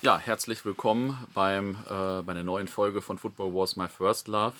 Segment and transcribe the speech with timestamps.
[0.00, 4.54] Ja, herzlich willkommen beim, äh, bei der neuen Folge von Football Wars My First Love.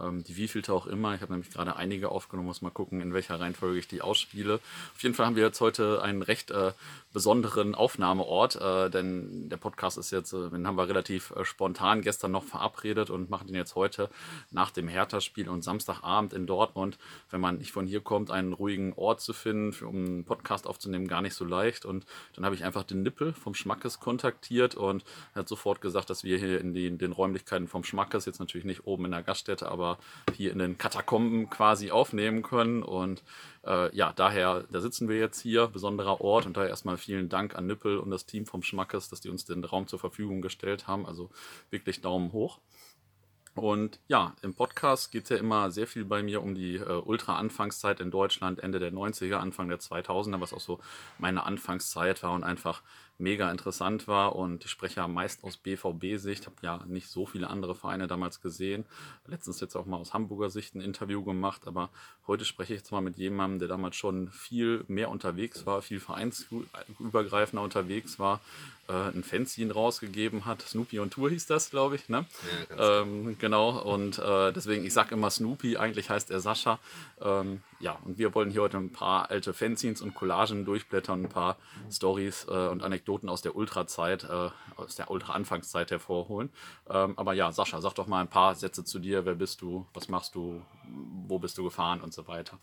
[0.00, 1.14] Ähm, die wievielte auch immer.
[1.14, 4.60] Ich habe nämlich gerade einige aufgenommen, muss mal gucken, in welcher Reihenfolge ich die ausspiele.
[4.94, 6.72] Auf jeden Fall haben wir jetzt heute einen recht äh,
[7.12, 12.02] besonderen Aufnahmeort, äh, denn der Podcast ist jetzt, äh, den haben wir relativ äh, spontan
[12.02, 14.10] gestern noch verabredet und machen den jetzt heute
[14.50, 16.98] nach dem Hertha-Spiel und Samstagabend in Dortmund.
[17.30, 20.66] Wenn man nicht von hier kommt, einen ruhigen Ort zu finden, für, um einen Podcast
[20.66, 21.86] aufzunehmen, gar nicht so leicht.
[21.86, 26.10] Und dann habe ich einfach den Nippel vom Schmackes kontaktiert und er hat sofort gesagt,
[26.10, 29.22] dass wir hier in den, den Räumlichkeiten vom Schmackes, jetzt natürlich nicht oben in der
[29.22, 29.85] Gaststätte, aber
[30.34, 32.82] hier in den Katakomben quasi aufnehmen können.
[32.82, 33.22] Und
[33.64, 37.54] äh, ja, daher, da sitzen wir jetzt hier, besonderer Ort und daher erstmal vielen Dank
[37.54, 40.86] an Nippel und das Team vom Schmackes, dass die uns den Raum zur Verfügung gestellt
[40.86, 41.06] haben.
[41.06, 41.30] Also
[41.70, 42.60] wirklich Daumen hoch.
[43.56, 47.02] Und ja, im Podcast geht es ja immer sehr viel bei mir um die äh,
[47.02, 50.78] Ultra-Anfangszeit in Deutschland, Ende der 90er, Anfang der 2000er, was auch so
[51.18, 52.82] meine Anfangszeit war und einfach
[53.18, 54.36] mega interessant war.
[54.36, 58.40] Und ich spreche ja meist aus BVB-Sicht, habe ja nicht so viele andere Vereine damals
[58.40, 58.84] gesehen.
[59.26, 61.90] Letztens jetzt auch mal aus Hamburger Sicht ein Interview gemacht, aber
[62.26, 66.00] heute spreche ich jetzt mal mit jemandem, der damals schon viel mehr unterwegs war, viel
[66.00, 68.40] vereinsübergreifender unterwegs war
[68.92, 70.62] ein Fanzine rausgegeben hat.
[70.62, 72.08] Snoopy on Tour hieß das, glaube ich.
[72.08, 72.26] Ne?
[72.76, 76.78] Ja, ähm, genau, und äh, deswegen, ich sage immer Snoopy, eigentlich heißt er Sascha.
[77.20, 81.28] Ähm, ja, und wir wollen hier heute ein paar alte Fanzines und Collagen durchblättern, ein
[81.28, 81.56] paar
[81.90, 86.50] Stories äh, und Anekdoten aus der Ultra-Zeit, äh, aus der Ultra-Anfangszeit hervorholen.
[86.88, 89.24] Ähm, aber ja, Sascha, sag doch mal ein paar Sätze zu dir.
[89.24, 89.86] Wer bist du?
[89.94, 90.62] Was machst du?
[91.26, 92.58] Wo bist du gefahren und so weiter?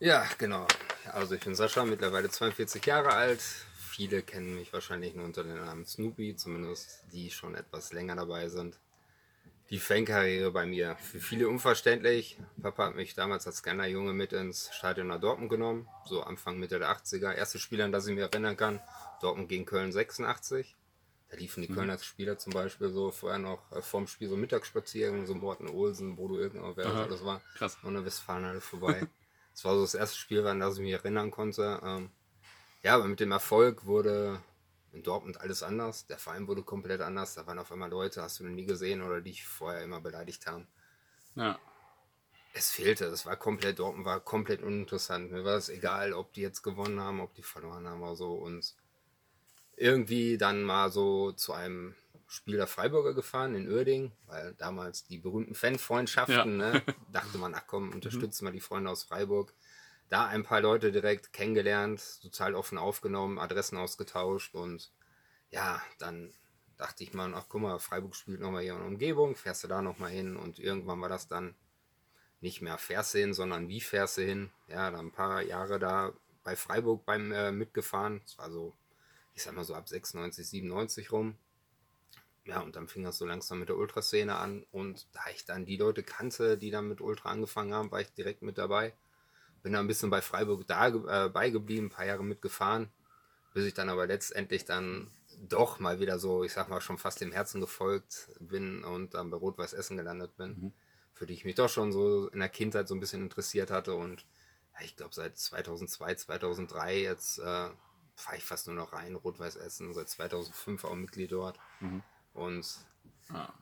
[0.00, 0.66] Ja, genau.
[1.12, 3.40] Also ich bin Sascha, mittlerweile 42 Jahre alt,
[3.92, 8.48] Viele kennen mich wahrscheinlich nur unter dem Namen Snoopy, zumindest die schon etwas länger dabei
[8.48, 8.78] sind.
[9.68, 12.38] Die Fankarriere bei mir für viele unverständlich.
[12.62, 16.58] Papa hat mich damals als kleiner Junge mit ins Stadion nach Dortmund genommen, so Anfang
[16.58, 17.34] Mitte der 80er.
[17.34, 18.80] Erste Spiel, an das ich mich erinnern kann,
[19.20, 20.74] Dortmund gegen Köln 86.
[21.28, 21.74] Da liefen die mhm.
[21.74, 26.16] Kölner Spieler zum Beispiel so vorher noch äh, vorm Spiel so Mittagsspaziergang, so Morten Olsen,
[26.16, 27.76] Bodo irgendwo, wer das alles war, Krass.
[27.82, 29.06] und der Westfalen vorbei.
[29.52, 31.78] das war so das erste Spiel, an das ich mich erinnern konnte.
[31.84, 32.10] Ähm,
[32.82, 34.42] ja, aber mit dem Erfolg wurde
[34.92, 36.06] in Dortmund alles anders.
[36.06, 37.34] Der Verein wurde komplett anders.
[37.34, 40.00] Da waren auf einmal Leute, hast du noch nie gesehen oder die dich vorher immer
[40.00, 40.66] beleidigt haben.
[41.34, 41.58] Ja.
[42.54, 43.06] Es fehlte.
[43.06, 45.32] Es war komplett, Dortmund war komplett uninteressant.
[45.32, 48.34] Mir war es egal, ob die jetzt gewonnen haben, ob die verloren haben oder so.
[48.34, 48.74] Und
[49.76, 51.94] irgendwie dann mal so zu einem
[52.26, 56.72] Spiel der Freiburger gefahren in Uerding, weil damals die berühmten Fanfreundschaften, ja.
[56.72, 56.82] ne,
[57.12, 59.54] dachte man, ach komm, unterstützen wir die Freunde aus Freiburg
[60.12, 64.92] da ein paar Leute direkt kennengelernt, total offen aufgenommen, Adressen ausgetauscht und
[65.48, 66.34] ja, dann
[66.76, 69.68] dachte ich mal, ach guck mal, Freiburg spielt nochmal hier in der Umgebung, fährst du
[69.68, 71.54] da nochmal hin und irgendwann war das dann
[72.42, 74.50] nicht mehr fährst du hin, sondern wie fährst du hin?
[74.68, 76.12] Ja, dann ein paar Jahre da
[76.44, 78.74] bei Freiburg beim äh, mitgefahren, das war so,
[79.32, 81.38] ich sag mal so ab 96, 97 rum.
[82.44, 85.64] Ja, und dann fing das so langsam mit der Ultraszene an und da ich dann
[85.64, 88.92] die Leute kannte, die dann mit Ultra angefangen haben, war ich direkt mit dabei.
[89.62, 92.90] Bin da ein bisschen bei Freiburg da äh, beigeblieben, ein paar Jahre mitgefahren,
[93.54, 95.10] bis ich dann aber letztendlich dann
[95.48, 99.30] doch mal wieder so, ich sag mal, schon fast dem Herzen gefolgt bin und dann
[99.30, 100.72] bei Rot-Weiß Essen gelandet bin, mhm.
[101.14, 103.94] für die ich mich doch schon so in der Kindheit so ein bisschen interessiert hatte
[103.94, 104.26] und
[104.74, 107.68] ja, ich glaube seit 2002, 2003 jetzt äh,
[108.14, 112.02] fahre ich fast nur noch rein, Rot-Weiß Essen, seit 2005 auch Mitglied dort mhm.
[112.34, 112.66] und
[113.30, 113.52] ja.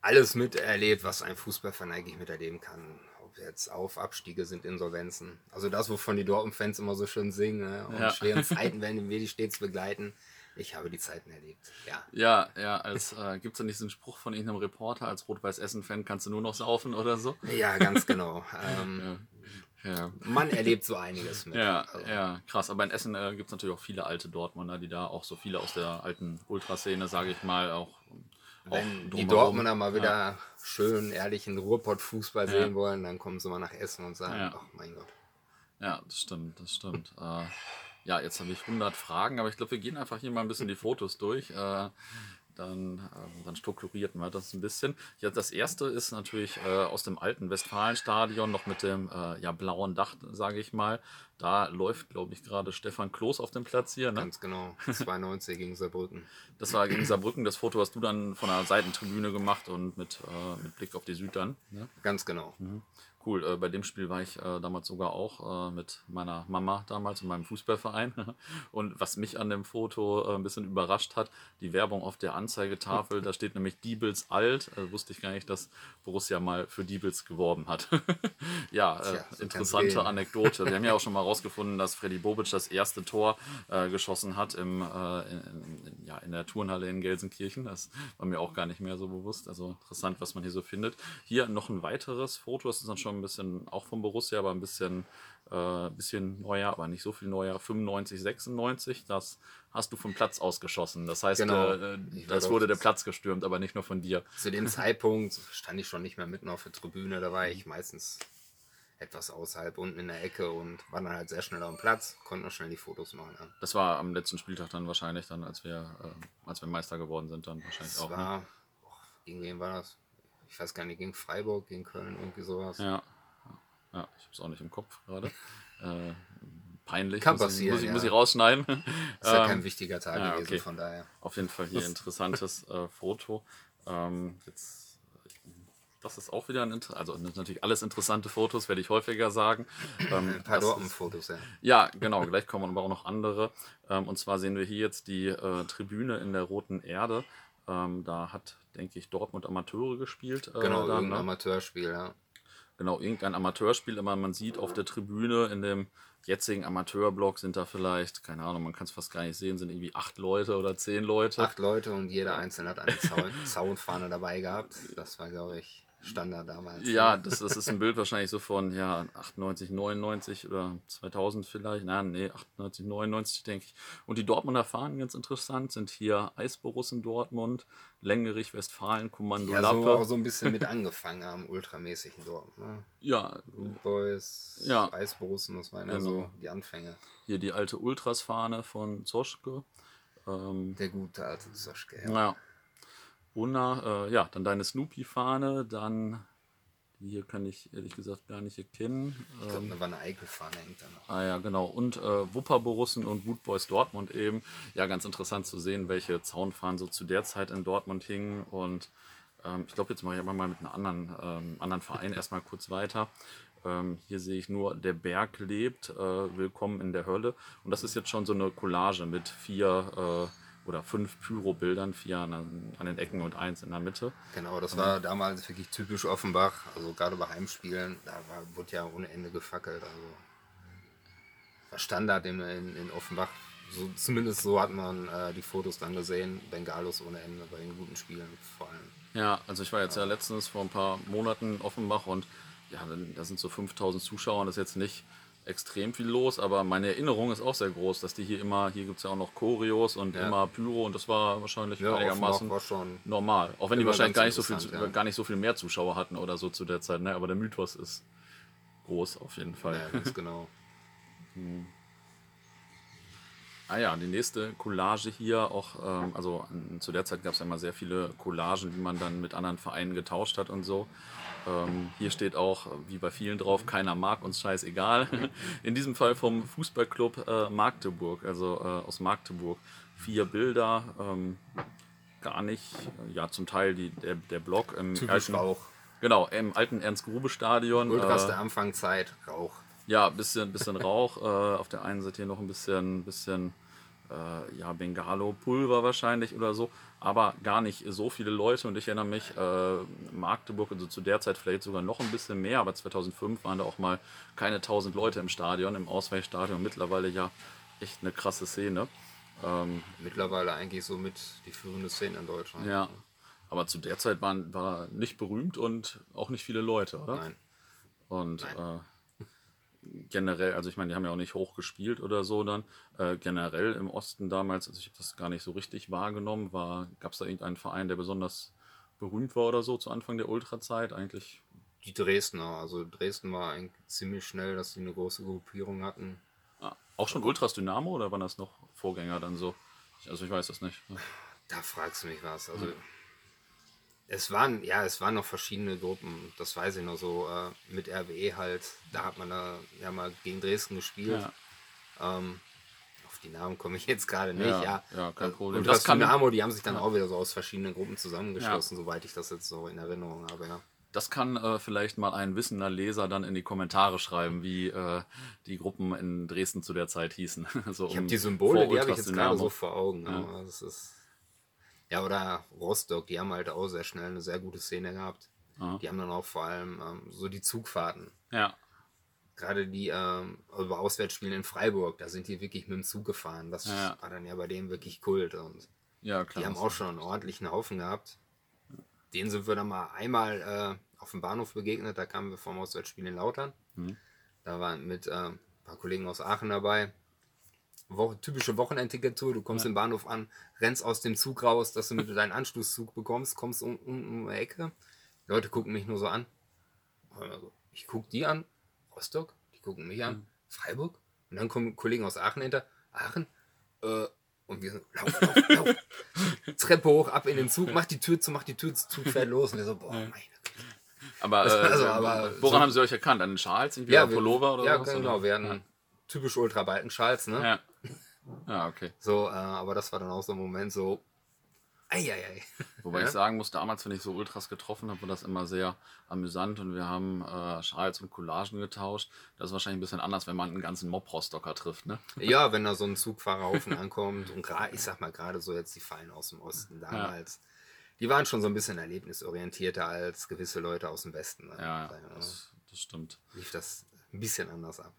[0.00, 2.98] alles miterlebt, was ein Fußballfan eigentlich miterleben kann
[3.38, 5.38] jetzt auf, Abstiege sind Insolvenzen.
[5.50, 7.60] Also das, wovon die Dortmund-Fans immer so schön singen.
[7.60, 7.86] Ne?
[7.88, 8.10] Und ja.
[8.10, 10.12] schweren Zeiten werden wir die stets begleiten.
[10.56, 11.70] Ich habe die Zeiten erlebt.
[11.86, 15.28] Ja, ja, ja als äh, gibt es da nicht diesen Spruch von irgendeinem Reporter, als
[15.28, 17.36] Rot-Weiß-Essen-Fan kannst du nur noch saufen oder so?
[17.42, 18.42] Ja, ganz genau.
[18.80, 19.18] ähm, ja.
[19.84, 20.10] Ja.
[20.20, 21.56] Man erlebt so einiges mit.
[21.56, 22.06] Ja, also.
[22.06, 22.70] ja krass.
[22.70, 25.36] Aber in Essen äh, gibt es natürlich auch viele alte Dortmunder, die da auch so
[25.36, 27.90] viele aus der alten Ultraszene, sage ich mal, auch
[28.70, 30.38] wenn die Dortmunder mal wieder ja.
[30.62, 34.94] schön ehrlichen Ruhrpott-Fußball sehen wollen, dann kommen sie mal nach Essen und sagen, ach mein
[34.94, 35.06] Gott.
[35.80, 37.12] Ja, das stimmt, das stimmt.
[37.20, 37.44] äh,
[38.04, 40.48] ja, jetzt habe ich 100 Fragen, aber ich glaube, wir gehen einfach hier mal ein
[40.48, 41.50] bisschen die Fotos durch.
[41.50, 41.90] Äh,
[42.56, 44.96] dann, äh, dann strukturierten wir das ein bisschen.
[45.20, 49.52] Ja, das erste ist natürlich äh, aus dem alten Westfalenstadion, noch mit dem äh, ja,
[49.52, 51.00] blauen Dach, sage ich mal.
[51.38, 54.10] Da läuft, glaube ich, gerade Stefan Kloß auf dem Platz hier.
[54.10, 54.20] Ne?
[54.20, 56.22] Ganz genau, 92 gegen Saarbrücken.
[56.58, 57.44] Das war gegen Saarbrücken.
[57.44, 61.04] Das Foto hast du dann von der Seitentribüne gemacht und mit, äh, mit Blick auf
[61.04, 61.56] die Süd dann.
[61.70, 61.88] Ne?
[62.02, 62.54] Ganz genau.
[62.58, 62.82] Mhm
[63.26, 63.44] cool.
[63.44, 67.22] Äh, bei dem Spiel war ich äh, damals sogar auch äh, mit meiner Mama damals
[67.22, 68.14] in meinem Fußballverein.
[68.72, 71.30] Und was mich an dem Foto äh, ein bisschen überrascht hat,
[71.60, 74.70] die Werbung auf der Anzeigetafel, da steht nämlich Diebels alt.
[74.76, 75.68] Also wusste ich gar nicht, dass
[76.04, 77.88] Borussia mal für Diebels geworben hat.
[78.70, 80.64] ja, so interessante Anekdote.
[80.64, 83.36] Wir haben ja auch schon mal herausgefunden, dass Freddy Bobic das erste Tor
[83.68, 87.64] äh, geschossen hat im, äh, in, in, ja, in der Turnhalle in Gelsenkirchen.
[87.64, 89.48] Das war mir auch gar nicht mehr so bewusst.
[89.48, 90.96] Also interessant, was man hier so findet.
[91.24, 92.68] Hier noch ein weiteres Foto.
[92.68, 95.04] Das ist dann schon ein bisschen auch vom Borussia, aber ein bisschen,
[95.50, 97.58] äh, bisschen neuer, aber nicht so viel neuer.
[97.58, 99.04] 95, 96.
[99.06, 99.38] Das
[99.72, 101.06] hast du vom Platz ausgeschossen.
[101.06, 101.72] Das heißt, Genau.
[101.72, 104.22] äh, das wurde der Platz gestürmt, aber nicht nur von dir.
[104.38, 107.66] Zu dem Zeitpunkt stand ich schon nicht mehr mitten auf der Tribüne, da war ich
[107.66, 108.18] meistens
[108.98, 112.46] etwas außerhalb, unten in der Ecke und war dann halt sehr schnell am Platz, konnte
[112.46, 113.36] noch schnell die Fotos machen.
[113.38, 113.46] Ja.
[113.60, 117.28] Das war am letzten Spieltag dann wahrscheinlich, dann, als wir, äh, als wir Meister geworden
[117.28, 118.10] sind, dann wahrscheinlich Das auch.
[118.10, 118.16] Ne?
[118.16, 118.46] war,
[118.80, 119.96] boah, gegen wen war das?
[120.48, 122.78] Ich weiß gar nicht, gegen Freiburg, gegen Köln, irgendwie sowas.
[122.78, 123.02] Ja.
[123.92, 125.30] Ja, ich hab's auch nicht im Kopf gerade.
[125.82, 126.14] Äh,
[126.86, 127.20] peinlich.
[127.20, 127.92] Kann muss, ich- passieren, muss, ich, ja.
[127.92, 128.64] muss ich rausschneiden.
[129.20, 130.58] Ist ja Ähm, kein wichtiger Tag ja, gewesen, okay.
[130.58, 131.04] von daher.
[131.20, 133.44] Auf jeden Fall hier interessantes äh, Foto.
[133.86, 134.85] Ähm, jetzt,
[136.06, 139.66] das ist auch wieder ein Inter also natürlich alles interessante Fotos, werde ich häufiger sagen.
[140.10, 141.38] Ähm, Ein paar Dortmund-Fotos, ja.
[141.60, 143.50] Ja, genau, gleich kommen aber auch noch andere.
[143.90, 147.24] Ähm, und zwar sehen wir hier jetzt die äh, Tribüne in der Roten Erde.
[147.68, 150.48] Ähm, da hat, denke ich, Dortmund Amateure gespielt.
[150.48, 151.16] Äh, Genau, dann, irgendein ne?
[151.16, 152.14] Amateurspiel, ja.
[152.78, 155.88] Genau, irgendein Amateurspiel, aber man sieht auf der Tribüne in dem
[156.26, 159.70] jetzigen Amateurblock sind da vielleicht, keine Ahnung, man kann es fast gar nicht sehen, sind
[159.70, 161.42] irgendwie acht Leute oder zehn Leute.
[161.42, 164.74] Acht Leute und jeder Einzelne hat eine Zaun Zaunfahne dabei gehabt.
[164.96, 166.88] Das war, glaube ich, Standard damals.
[166.88, 171.84] Ja, das, das ist ein Bild wahrscheinlich so von ja, 98, 99 oder 2000 vielleicht.
[171.84, 173.74] Nein, nee, 98, 99 denke ich.
[174.06, 177.66] Und die Dortmunder Fahnen, ganz interessant, sind hier Eisborussen Dortmund,
[178.02, 180.04] Längerich, Westfalen, Kommando Ja, so auch Lappe.
[180.04, 182.68] so ein bisschen mit angefangen am ultramäßigen Dortmund.
[182.68, 182.84] Ne?
[183.00, 184.92] Ja, Root Boys, Ja.
[184.92, 186.08] Eisborussen, das waren ja Genau.
[186.10, 186.94] so die Anfänge.
[187.24, 189.64] hier die alte Ultras-Fahne von Zoschke.
[190.28, 192.00] Ähm, Der gute alte Soschke.
[192.04, 192.10] Ja.
[192.12, 192.36] Ja.
[193.36, 196.24] Una, äh, ja, dann deine Snoopy-Fahne, dann,
[197.00, 199.14] die hier kann ich ehrlich gesagt gar nicht erkennen.
[199.42, 201.08] Ich glaube, da war eine Eichelfahne hängt da noch.
[201.14, 201.66] Ah ja, genau.
[201.66, 204.42] Und äh, Wupperborussen und Wood Boys Dortmund eben.
[204.74, 208.44] Ja, ganz interessant zu sehen, welche Zaunfahnen so zu der Zeit in Dortmund hingen.
[208.44, 208.88] Und
[209.44, 212.40] ähm, ich glaube, jetzt mache ich aber mal mit einem anderen, ähm, anderen Verein erstmal
[212.40, 213.10] kurz weiter.
[213.66, 217.34] Ähm, hier sehe ich nur, der Berg lebt, äh, willkommen in der Hölle.
[217.64, 222.18] Und das ist jetzt schon so eine Collage mit vier äh, oder fünf Pyro-Bildern, vier
[222.18, 224.12] an, an den Ecken und eins in der Mitte.
[224.34, 226.52] Genau, das war damals wirklich typisch Offenbach.
[226.74, 229.82] Also gerade bei Heimspielen, da war, wurde ja ohne Ende gefackelt.
[229.82, 230.02] Also
[231.70, 233.28] war Standard in, in, in Offenbach.
[233.70, 236.40] So, zumindest so hat man äh, die Fotos dann gesehen.
[236.50, 238.28] Bengalos ohne Ende bei den guten Spielen
[238.58, 238.88] vor allem.
[239.14, 242.26] Ja, also ich war jetzt ja letztens vor ein paar Monaten in Offenbach und
[242.70, 242.80] ja,
[243.14, 245.04] da sind so 5000 Zuschauer und das ist jetzt nicht
[245.46, 248.84] extrem viel los, aber meine Erinnerung ist auch sehr groß, dass die hier immer, hier
[248.84, 250.26] gibt es ja auch noch Choreos und Ja.
[250.26, 253.54] immer Pyro und das war wahrscheinlich Ja, einigermaßen war schon normal.
[253.58, 254.86] Auch wenn die wahrscheinlich gar nicht, so viel, ja.
[254.88, 257.14] gar nicht so viel mehr Zuschauer hatten oder so zu der Zeit, ne?
[257.14, 258.04] aber der Mythos ist
[258.86, 259.74] groß auf jeden Fall.
[259.74, 260.48] Ja, ganz genau.
[263.68, 267.40] Ah ja, die nächste Collage hier auch, ähm, also an, zu der Zeit gab es
[267.40, 270.86] ja immer sehr viele Collagen, die man dann mit anderen Vereinen getauscht hat und so.
[271.46, 275.08] Ähm, hier steht auch, wie bei vielen drauf, keiner mag uns scheißegal.
[275.62, 279.58] In diesem Fall vom Fußballclub äh, Magdeburg, also äh, aus Magdeburg.
[279.96, 281.38] Vier Bilder, ähm,
[282.20, 282.62] gar nicht,
[283.08, 285.58] äh, ja zum Teil die, der, der Block im Typisch alten, Rauch.
[286.00, 287.90] genau, im alten Ernst-Grube-Stadion.
[287.90, 289.52] Ultras äh, der Anfangszeit, Rauch.
[289.86, 291.16] Ja, bisschen, bisschen Rauch.
[291.18, 293.52] Äh, auf der einen Seite hier noch ein bisschen, bisschen
[294.10, 296.70] äh, ja, Bengalo-Pulver wahrscheinlich oder so.
[297.00, 298.68] Aber gar nicht so viele Leute.
[298.68, 299.76] Und ich erinnere mich, äh,
[300.12, 303.64] Magdeburg, also zu der Zeit vielleicht sogar noch ein bisschen mehr, aber 2005 waren da
[303.64, 303.98] auch mal
[304.34, 306.62] keine 1000 Leute im Stadion, im Ausweichstadion.
[306.62, 307.30] Mittlerweile ja
[307.80, 308.88] echt eine krasse Szene.
[309.44, 311.14] Ähm, Mittlerweile eigentlich so mit
[311.44, 312.66] die führende Szene in Deutschland.
[312.66, 312.88] ja.
[313.48, 317.14] Aber zu der Zeit waren, war nicht berühmt und auch nicht viele Leute, oder?
[317.14, 317.36] Nein.
[318.08, 318.78] Und äh,
[320.10, 322.64] generell, also ich meine, die haben ja auch nicht hoch gespielt oder so dann.
[322.98, 326.88] Äh, generell im Osten damals, also ich habe das gar nicht so richtig wahrgenommen, war,
[327.00, 328.52] gab es da irgendeinen Verein, der besonders
[328.98, 330.92] berühmt war oder so zu Anfang der Ultrazeit?
[330.92, 331.42] Eigentlich.
[331.84, 336.18] Die Dresdner, also Dresden war eigentlich ziemlich schnell, dass sie eine große Gruppierung hatten.
[336.60, 339.54] Ah, auch schon Ultras Dynamo oder waren das noch Vorgänger dann so?
[340.00, 340.82] Ich- Also ich weiß das nicht.
[341.48, 342.50] Da fragst du mich was.
[342.50, 342.66] Also
[344.08, 347.88] es waren, ja, es waren noch verschiedene Gruppen, das weiß ich noch so, äh, mit
[347.88, 351.20] RWE halt, da hat man da ja mal gegen Dresden gespielt.
[352.00, 352.18] Ja.
[352.18, 352.40] Ähm,
[353.08, 354.84] auf die Namen komme ich jetzt gerade nicht, Ja, ja.
[354.96, 355.58] ja, kein Äh, Problem.
[355.62, 358.76] Und Das das Dynamo, die haben sich dann auch wieder so aus verschiedenen Gruppen zusammengeschlossen,
[358.76, 360.60] soweit ich das jetzt so in Erinnerung habe, ja.
[360.92, 365.02] Das kann äh, vielleicht mal ein wissender Leser dann in die Kommentare schreiben, wie äh,
[365.46, 367.46] die Gruppen in Dresden zu der Zeit hießen.
[367.72, 370.04] so Ich habe um- die Symbole, die habe ich jetzt gerade so vor Augen.
[370.04, 370.10] ne?
[370.10, 370.94] aber Das ist
[371.90, 375.28] ja, oder Rostock, die haben halt auch sehr schnell eine sehr gute Szene gehabt.
[375.58, 375.78] Aha.
[375.80, 378.10] Die haben dann auch vor allem ähm, so die Zugfahrten.
[378.32, 378.56] Ja.
[379.36, 383.50] gerade die ähm, über Auswärtsspielen in Freiburg, da sind die wirklich mit dem Zug gefahren.
[383.50, 383.96] Das Ja.
[384.00, 385.34] war dann ja bei denen wirklich Kult.
[385.34, 385.68] Und
[386.00, 386.42] Ja, klar.
[386.42, 388.18] die haben auch schon einen ordentlichen Haufen gehabt.
[389.14, 390.40] Den sind wir dann mal einmal
[390.98, 391.96] äh, auf dem Bahnhof begegnet.
[391.98, 393.52] Da kamen wir vom Auswärtsspiel in Lautern.
[393.74, 393.96] Mhm.
[394.44, 396.92] Da waren mit äh, ein paar Kollegen aus Aachen dabei.
[397.88, 399.34] Wo typische Wochenendticket-Tour.
[399.34, 400.28] Du kommst im Bahnhof an,
[400.60, 404.28] rennst aus dem Zug raus, dass du mit deinen Anschlusszug bekommst, kommst um, um, um
[404.28, 404.72] die Ecke.
[405.26, 406.26] Die Leute gucken mich nur so an.
[407.18, 408.44] Also, ich gucke die an,
[408.94, 410.98] Rostock, die gucken mich an, Freiburg.
[411.30, 412.66] Und dann kommen Kollegen aus Aachen hinter.
[412.92, 413.26] Aachen?
[413.82, 414.06] Äh,
[414.46, 415.74] und wir so, lauf, lauf, lauf.
[416.58, 419.08] Treppe hoch, ab in den Zug, mach die Tür zu, mach die Tür zu, Zug
[419.08, 419.52] fährt los.
[419.52, 420.66] Und wir so, boah, meine Güte.
[421.20, 423.22] aber, äh, Also, aber woran so- haben sie euch erkannt?
[423.22, 423.76] An den Schals?
[423.76, 424.92] Irgendwie ja, wir- Pullover oder Ja, was?
[424.92, 425.14] genau.
[425.16, 425.22] oder?
[425.24, 425.62] Wir hatten
[426.08, 427.42] typisch Ultrabalten-Schals, ne?
[427.42, 427.60] Ja.
[428.46, 428.92] Ja, okay.
[428.98, 431.02] So, äh, aber das war dann auch so ein Moment so,
[431.88, 432.42] eieiei.
[432.82, 433.06] Wobei Ja.
[433.06, 435.76] ich sagen muss, damals, wenn ich so Ultras getroffen habe, war das immer sehr
[436.08, 439.10] amüsant und wir haben äh, Schals und Collagen getauscht.
[439.38, 441.98] Das ist wahrscheinlich ein bisschen anders, wenn man einen ganzen Mob Rostocker trifft, ne?
[442.16, 445.74] Ja, wenn da so ein Zugfahrerhaufen ankommt und gerade, ich sag mal, gerade so jetzt
[445.76, 447.40] die Fallen aus dem Osten damals,
[448.00, 451.46] die waren schon so ein bisschen erlebnisorientierter als gewisse Leute aus dem Westen.
[451.48, 451.56] Ne?
[451.58, 453.18] Ja, Da, das, das stimmt.
[453.34, 454.92] lief das ein bisschen anders ab.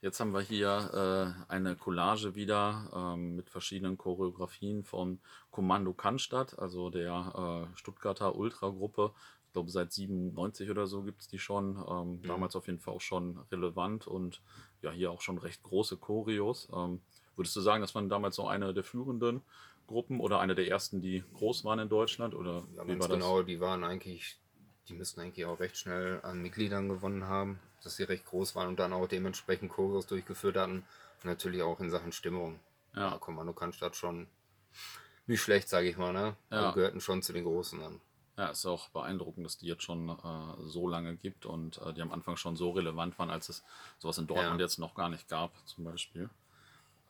[0.00, 5.18] Jetzt haben wir hier äh, eine Collage wieder ähm, mit verschiedenen Choreografien von
[5.50, 9.12] Kommando Cannstatt, also der äh, Stuttgarter Ultragruppe.
[9.46, 11.82] Ich glaube, seit 97 oder so gibt es die schon.
[11.88, 14.40] Ähm, Damals auf jeden Fall auch schon relevant und
[14.82, 16.68] ja, hier auch schon recht große Choreos.
[16.72, 17.00] Ähm,
[17.34, 19.42] würdest du sagen, das waren damals so eine der führenden
[19.88, 22.34] Gruppen oder eine der ersten, die groß waren in Deutschland?
[22.34, 24.38] Oder Ja, ganz genau, die waren eigentlich,
[24.88, 28.68] die müssten eigentlich auch recht schnell an Mitgliedern gewonnen haben, dass sie recht groß waren
[28.68, 30.84] und dann auch dementsprechend Choreos durchgeführt hatten.
[31.22, 32.58] Und natürlich auch in Sachen Stimmung.
[32.94, 33.10] Ja.
[33.12, 34.26] Ja, Kommando Cannstatt schon
[35.26, 36.36] nicht schlecht, sage ich mal, ne?
[36.50, 36.58] Ja.
[36.58, 38.00] Also gehörten schon zu den Großen an.
[38.36, 42.00] Ja, ist auch beeindruckend, dass die jetzt schon äh, so lange gibt und äh, die
[42.02, 43.64] am Anfang schon so relevant waren, als es
[43.98, 44.64] sowas in Dortmund Ja.
[44.64, 46.30] jetzt noch gar nicht gab, zum Beispiel.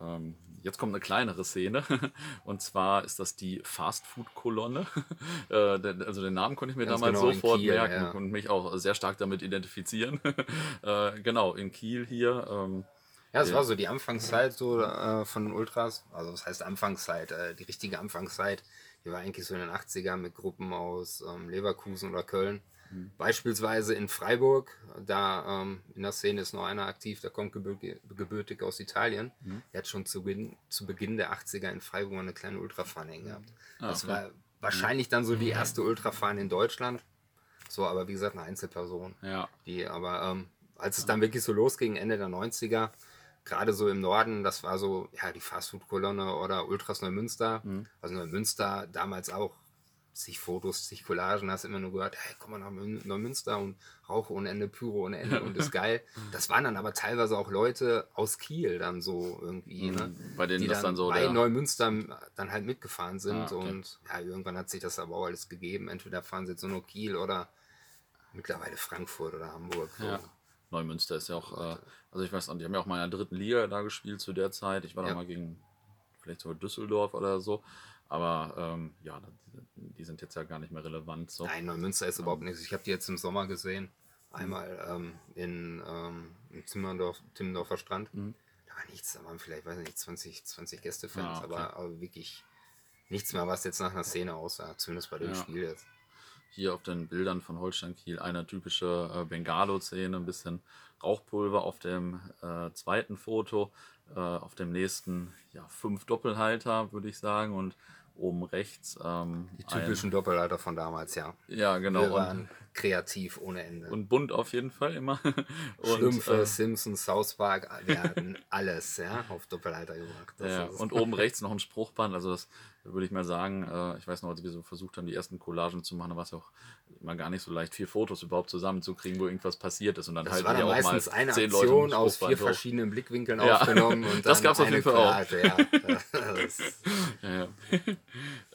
[0.00, 1.84] Ähm, jetzt kommt eine kleinere Szene
[2.44, 4.86] und zwar ist das die Fastfood-Kolonne.
[5.50, 8.10] äh, also den Namen konnte ich mir Ganz damals genau, sofort Kiel, merken ja.
[8.10, 10.20] und mich auch sehr stark damit identifizieren.
[10.82, 12.46] äh, genau, in Kiel hier.
[12.50, 12.84] Ähm,
[13.32, 16.04] Ja, es war so die Anfangszeit so äh, von den Ultras.
[16.12, 17.34] Also was heißt Anfangszeit?
[17.58, 18.62] Die richtige Anfangszeit,
[19.04, 22.62] die war eigentlich so in den 80ern mit Gruppen aus ähm, Leverkusen oder Köln.
[22.90, 23.10] Mhm.
[23.18, 24.70] Beispielsweise in Freiburg,
[25.04, 29.32] da ähm, in der Szene ist noch einer aktiv, der kommt gebürtig, gebürtig aus Italien.
[29.40, 29.62] Mhm.
[29.72, 33.24] Der hat schon zu Beginn, zu Beginn der 80er in Freiburg eine kleine Ultrafahne hängen
[33.26, 33.52] gehabt.
[33.80, 34.12] Ah, das okay.
[34.12, 34.30] war
[34.60, 37.02] wahrscheinlich dann so die erste Ultrafahne in Deutschland.
[37.68, 39.14] So, aber wie gesagt, eine Einzelperson.
[39.22, 42.90] ja, Die, aber ähm, als es dann wirklich so losging, Ende der 90er,
[43.44, 47.62] gerade so im Norden, das war so, ja, die Fastfood-Kolonne oder Ultras Neumünster.
[48.00, 49.54] Also Neumünster damals auch
[50.18, 53.76] zig Fotos, zig Collagen, hast immer nur gehört, hey, komm mal nach Mün- Neumünster und
[54.08, 56.02] Rauch ohne Ende, Pyro ohne Ende und ist geil.
[56.32, 60.12] Das waren dann aber teilweise auch Leute aus Kiel dann so irgendwie, ne?
[60.36, 61.92] bei denen die das dann so bei der- Neumünster
[62.34, 63.68] dann halt mitgefahren sind Ah, okay.
[63.70, 65.88] und ja, irgendwann hat sich das aber auch alles gegeben.
[65.88, 67.48] Entweder fahren sie jetzt nur noch Kiel oder
[68.32, 69.90] mittlerweile Frankfurt oder Hamburg.
[69.98, 70.04] So.
[70.04, 70.20] Ja.
[70.70, 71.76] Neumünster ist ja auch, äh,
[72.10, 74.20] also ich weiß nicht, die haben ja auch mal in der dritten Liga da gespielt
[74.20, 74.84] zu der Zeit.
[74.84, 75.14] Ich war da Ja.
[75.14, 75.62] mal gegen
[76.20, 77.62] vielleicht sogar Düsseldorf oder so.
[78.08, 79.20] Aber ähm, ja,
[79.76, 81.30] die, sind jetzt ja gar nicht mehr relevant.
[81.30, 81.44] So.
[81.44, 82.62] Nein, Neumünster ist überhaupt nichts.
[82.62, 83.90] Ich habe die jetzt im Sommer gesehen.
[84.30, 88.08] Einmal ähm, in, ähm, im Timmendorf, Timmendorfer Strand.
[88.12, 91.54] Da war nichts, da waren vielleicht, weiß ich nicht, 20, 20 Gästefans, Ah, okay.
[91.54, 92.44] aber, aber wirklich
[93.08, 94.76] nichts mehr, was jetzt nach einer Szene aussah.
[94.76, 95.34] Zumindest bei dem Ja.
[95.34, 95.86] Spiel jetzt.
[96.50, 100.62] Hier auf den Bildern von Holstein Kiel eine typische äh, Bengalo-Szene, ein bisschen
[101.02, 103.70] Rauchpulver auf dem äh, zweiten Foto.
[104.14, 107.54] Äh, auf dem nächsten ja, fünf Doppelhalter, würde ich sagen.
[107.54, 107.76] Und
[108.18, 111.28] oben rechts ähm, Die typischen Doppelleiter von damals, ja.
[111.48, 112.02] Ein, ja, genau.
[112.02, 113.88] Wir waren kreativ ohne Ende.
[113.88, 115.18] und bunt auf jeden Fall immer.
[115.78, 120.34] Und, Schlümpfe, äh, Simpsons, South Park, wir hatten alles ja, auf Doppelleiter gemacht.
[120.38, 122.14] Ja, und oben rechts noch ein Spruchband.
[122.14, 122.48] Also das
[122.92, 125.38] würde ich mal sagen, äh, ich weiß noch, als wir so versucht haben, die ersten
[125.38, 126.50] Collagen zu machen, da war es auch
[127.00, 130.08] immer gar nicht so leicht, vier Fotos überhaupt zusammenzukriegen, wo irgendwas passiert ist.
[130.08, 132.36] Und dann Das halten war dann auch meistens mal eine zehn Aktion aus vier hoch.
[132.36, 135.30] verschiedenen Blickwinkeln Ja, aufgenommen und das dann gab's auf jeden Fall auch.
[137.22, 137.48] Ja, ja.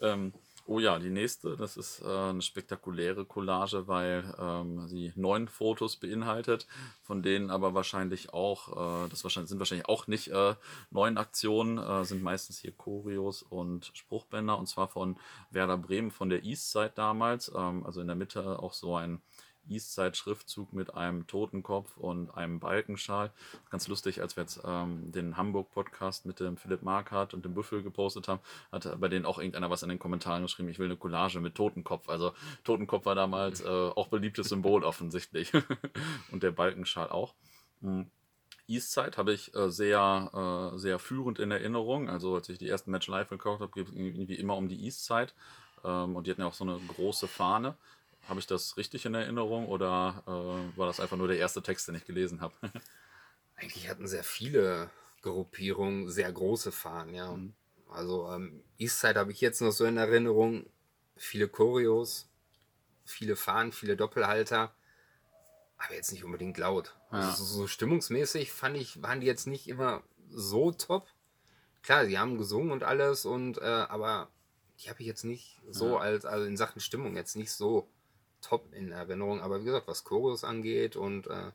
[0.00, 0.32] ähm,
[0.66, 5.96] oh ja, die nächste, das ist äh, eine spektakuläre Collage, weil ähm, sie neun Fotos
[5.96, 6.66] beinhaltet,
[7.02, 10.54] von denen aber wahrscheinlich auch, äh, das wahrscheinlich, sind wahrscheinlich auch nicht äh,
[10.90, 15.18] neun Aktionen, äh, sind meistens hier Choreos und Spruchbänder und zwar von
[15.50, 19.20] Werder Bremen von der Eastside damals, ähm, also in der Mitte auch so ein
[19.68, 23.32] Eastside-Schriftzug mit einem Totenkopf und einem Balkenschal.
[23.70, 27.82] Ganz lustig, als wir jetzt ähm, den Hamburg-Podcast mit dem Philipp Markhardt und dem Büffel
[27.82, 28.40] gepostet haben,
[28.72, 31.54] hat bei denen auch irgendeiner was in den Kommentaren geschrieben, ich will eine Collage mit
[31.54, 32.08] Totenkopf.
[32.08, 32.32] Also
[32.64, 35.52] Totenkopf war damals äh, auch beliebtes Symbol offensichtlich.
[36.30, 37.34] und der Balkenschal auch.
[38.66, 42.08] Eastside habe ich äh, sehr, äh, sehr führend in Erinnerung.
[42.08, 44.84] Also als ich die ersten Match live gekauft habe, geht es irgendwie immer um die
[44.84, 45.32] Eastside.
[45.84, 47.76] Ähm, und die hatten ja auch so eine große Fahne.
[48.28, 51.88] Habe ich das richtig in Erinnerung oder äh, war das einfach nur der erste Text,
[51.88, 52.54] den ich gelesen habe?
[53.56, 54.90] Eigentlich hatten sehr viele
[55.22, 57.38] Gruppierungen sehr große Fahnen, ja.
[57.90, 60.66] Also ähm, Eastside habe ich jetzt noch so in Erinnerung.
[61.16, 62.28] Viele Choreos,
[63.04, 64.74] viele Fahnen, viele Doppelhalter.
[65.78, 66.96] Aber jetzt nicht unbedingt laut.
[67.12, 67.30] Ja.
[67.30, 71.06] Also so, stimmungsmäßig fand ich, waren die jetzt nicht immer so top.
[71.82, 74.28] Klar, sie haben gesungen und alles, und äh, aber
[74.80, 77.88] die habe ich jetzt nicht so als, also in Sachen Stimmung jetzt nicht so
[78.44, 79.40] top in Erinnerung.
[79.40, 81.50] Aber wie gesagt, was Choreos angeht und äh,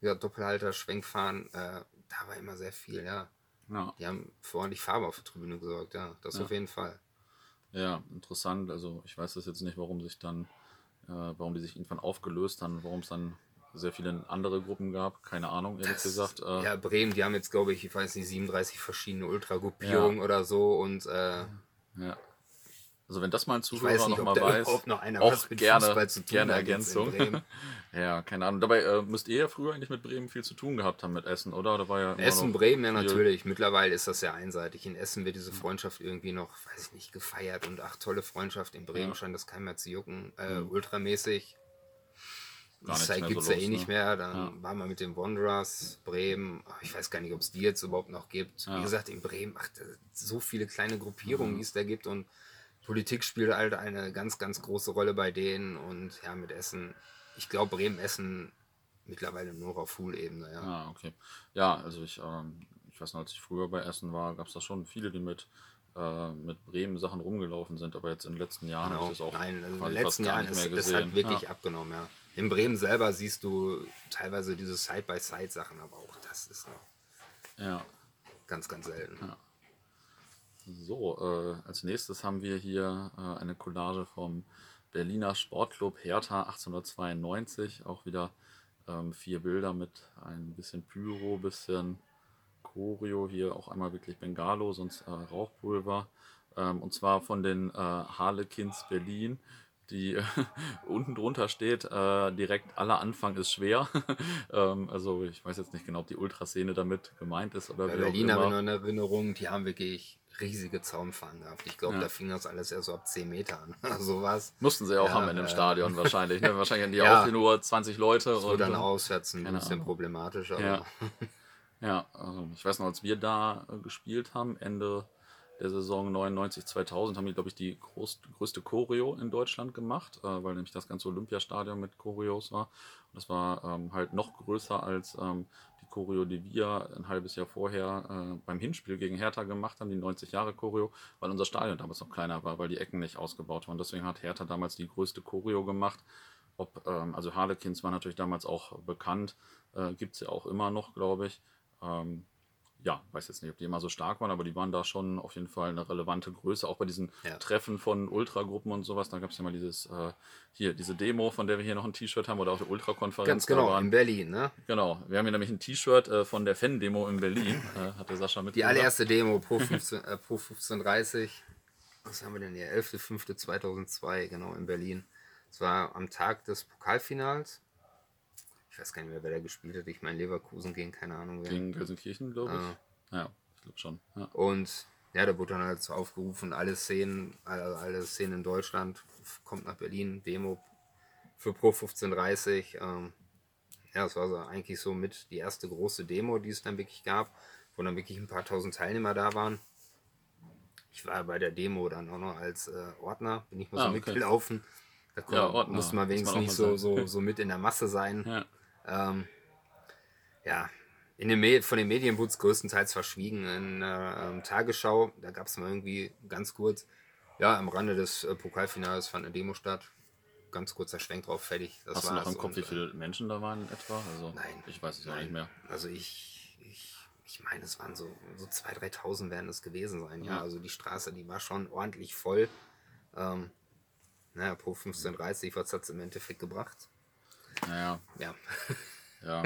[0.00, 3.28] wie gesagt, Doppelhalter, Schwenkfahren, äh, da war immer sehr viel, ja.
[3.68, 3.94] ja.
[3.98, 6.16] Die haben ordentlich Farbe auf der Tribüne gesorgt, ja.
[6.22, 6.98] Das auf jeden Fall.
[7.72, 8.70] Ja, interessant.
[8.70, 10.42] Also ich weiß das jetzt nicht, warum sich dann,
[11.08, 13.36] äh, warum die sich irgendwann aufgelöst haben, warum es dann
[13.74, 15.22] sehr viele andere Gruppen gab.
[15.24, 16.40] Keine Ahnung, ehrlich gesagt.
[16.40, 20.44] Äh, Ja, Bremen, die haben jetzt, glaube ich, ich weiß nicht, 37 verschiedene Ultragruppierungen oder
[20.44, 21.44] so und äh,
[21.96, 22.16] ja.
[23.06, 25.48] Also wenn das mal ein weiß Zuhörer nicht, noch ob mal weiß, noch auch
[26.26, 27.12] gerne, gerne Ergänzung.
[27.92, 28.60] Ja, keine Ahnung.
[28.60, 31.26] Dabei äh, müsst ihr ja früher eigentlich mit Bremen viel zu tun gehabt haben mit
[31.26, 31.78] Essen, oder?
[31.78, 33.44] Da war ja Essen, noch Bremen, ja natürlich.
[33.44, 34.84] Mittlerweile ist das ja einseitig.
[34.84, 38.74] In Essen wird diese Freundschaft irgendwie noch, weiß ich nicht, gefeiert und ach, tolle Freundschaft.
[38.74, 39.14] In Bremen Ja.
[39.14, 40.32] scheint das keinem mehr zu jucken.
[40.38, 41.56] Äh, Ultramäßig.
[42.80, 43.94] Nichts Eastside mehr gibt es so ja eh nicht ne?
[43.94, 44.16] mehr.
[44.16, 46.64] Dann waren wir mit den Wanderers, Bremen.
[46.68, 48.66] Ach, Ich weiß gar nicht, ob es die jetzt überhaupt noch gibt.
[48.66, 48.78] Ja.
[48.78, 49.68] Wie gesagt, in Bremen, ach,
[50.12, 51.00] so viele kleine Mhm.
[51.00, 52.06] Gruppierungen, die es da gibt.
[52.08, 52.26] Und
[52.86, 55.76] Politik spielt halt eine ganz, ganz große Rolle bei denen.
[55.76, 56.94] Und ja, mit Essen,
[57.36, 58.52] ich glaube, Bremen-Essen
[59.06, 60.50] mittlerweile nur auf Full-Ebene.
[60.52, 60.60] Ja.
[60.60, 61.12] Ah, okay.
[61.54, 64.52] Ja, also ich, ähm, ich weiß noch, als ich früher bei Essen war, gab es
[64.52, 65.48] da schon viele, die mit,
[65.96, 69.12] äh, mit Bremen Sachen rumgelaufen sind, aber jetzt in den letzten Jahren habe Genau.
[69.12, 71.50] ich das auch Nein, also in den letzten Jahren ist es halt wirklich ja.
[71.50, 72.08] abgenommen, ja.
[72.36, 77.84] In Bremen selber siehst du teilweise diese Side-by-Side-Sachen, aber auch das ist noch ja.
[78.46, 79.32] ganz, ganz selten.
[80.66, 84.44] So, äh, als nächstes haben wir hier äh, eine Collage vom
[84.92, 87.84] Berliner Sportclub Hertha 1892.
[87.84, 88.30] Auch wieder
[88.88, 89.90] ähm, vier Bilder mit
[90.24, 91.98] ein bisschen Pyro, bisschen
[92.62, 93.28] Choreo.
[93.28, 96.06] Hier auch einmal wirklich Bengalo, sonst äh, Rauchpulver.
[96.56, 99.38] Ähm, und zwar von den äh, Harlequins Berlin.
[99.90, 100.16] Die
[100.86, 103.86] unten drunter steht, äh, direkt aller Anfang ist schwer.
[104.50, 107.96] ähm, also ich weiß jetzt nicht genau, ob die Ultraszene damit gemeint ist oder Bei
[107.96, 111.62] Berlin habe ich noch in Erinnerung, die haben wirklich riesige Zaunfahnen gehabt.
[111.66, 112.00] Ich glaube, Ja.
[112.02, 113.74] da fing das alles erst so ab 10 Metern.
[114.00, 114.52] so was.
[114.60, 116.40] Mussten sie auch Ja, haben in dem äh, Stadion wahrscheinlich.
[116.42, 116.56] Ne?
[116.56, 117.22] Wahrscheinlich hatten die Ja.
[117.24, 118.30] auch nur 20 Leute.
[118.34, 119.84] Das und, dann auswärts ein bisschen Ahnung.
[119.84, 120.52] problematisch.
[120.52, 120.86] Aber Ja.
[121.80, 125.04] Ja, also ich weiß noch, als wir da äh, gespielt haben, Ende
[125.60, 130.18] der Saison 99, 2000, haben die, glaube ich, die groß, größte Choreo in Deutschland gemacht,
[130.24, 132.70] äh, weil nämlich das ganze Olympiastadion mit Choreos war.
[133.12, 135.46] Und das war ähm, halt noch größer als ähm,
[135.94, 139.96] Choreo, die wir ein halbes Jahr vorher äh, beim Hinspiel gegen Hertha gemacht haben, die
[139.96, 143.68] 90 Jahre Choreo, weil unser Stadion damals noch kleiner war, weil die Ecken nicht ausgebaut
[143.68, 143.78] waren.
[143.78, 146.00] Deswegen hat Hertha damals die größte Choreo gemacht.
[146.56, 149.36] Ob, ähm, also Harlequins war natürlich damals auch bekannt,
[149.74, 151.40] äh, gibt es ja auch immer noch, glaube ich.
[151.80, 152.24] Ähm,
[152.84, 155.18] ja, weiß jetzt nicht, ob die immer so stark waren, aber die waren da schon
[155.18, 157.38] auf jeden Fall eine relevante Größe, auch bei diesen Ja.
[157.38, 159.08] Treffen von Ultragruppen und sowas.
[159.08, 160.12] Da gab es ja mal dieses, äh,
[160.52, 163.26] hier, diese Demo, von der wir hier noch ein T-Shirt haben, oder auch der Ultrakonferenz.
[163.26, 163.86] Ganz genau, waren.
[163.86, 164.50] in Berlin, ne?
[164.66, 168.10] Genau, wir haben hier nämlich ein T-Shirt äh, von der Fan-Demo in Berlin, äh, hat
[168.10, 168.54] der Sascha mit.
[168.54, 171.42] Die allererste Demo pro, 15, äh, pro 1530.
[172.04, 172.70] Was haben wir denn hier?
[172.70, 175.04] 11.05.2002, genau, in Berlin.
[175.50, 177.62] Es war am Tag des Pokalfinals.
[178.74, 179.86] Ich weiß gar nicht mehr, wer da gespielt hat.
[179.86, 181.50] Ich meine, Leverkusen gegen keine Ahnung wer.
[181.50, 182.58] Gegen Gelsenkirchen, glaube ich.
[182.58, 183.16] Ah.
[183.16, 184.00] Ja, ich glaube schon.
[184.16, 184.24] Ja.
[184.32, 189.04] Und ja, da wurde dann halt so aufgerufen, alle Szenen, alle, alle Szenen in Deutschland,
[189.44, 190.60] kommt nach Berlin, Demo
[191.36, 192.78] für Pro 1530.
[192.80, 193.12] Ähm,
[193.94, 197.04] ja, es war so eigentlich so mit die erste große Demo, die es dann wirklich
[197.04, 197.32] gab,
[197.76, 199.60] wo dann wirklich ein paar tausend Teilnehmer da waren.
[200.90, 203.84] Ich war bei der Demo dann auch noch als äh, Ordner, bin ich mal so
[203.84, 203.96] Ah, okay.
[203.98, 204.64] mitgelaufen.
[205.14, 207.86] Da Ja, Ordner, musste man wenigstens man nicht so, so, so mit in der Masse
[207.86, 208.24] sein.
[208.26, 208.44] Ja.
[208.86, 209.28] Ähm,
[210.44, 210.68] ja,
[211.16, 213.46] in den Me von den Medien wurde es größtenteils verschwiegen.
[213.46, 216.86] In der ähm, Tagesschau, da gab es mal irgendwie ganz kurz,
[217.38, 219.90] ja, am Rande des äh, Pokalfinals fand eine Demo statt.
[220.50, 221.80] Ganz kurzer Schwenk drauf, fertig.
[221.84, 224.02] Das Hast du noch im Kopf, wie äh, viele Menschen da waren etwa?
[224.14, 224.62] Also, Nein.
[224.66, 225.48] Ich weiß es auch nicht mehr.
[225.68, 226.94] Also ich, ich,
[227.24, 230.22] ich meine, es waren so, so 2.000, 3.000 werden es gewesen sein.
[230.24, 230.40] Ja, Ja.
[230.42, 232.48] also die Straße, die war schon ordentlich voll.
[233.16, 233.50] Ähm,
[234.34, 236.88] naja, pro 15.30 was hat es im Endeffekt gebracht?
[237.66, 238.34] Naja, Ja,
[239.26, 239.42] Ja,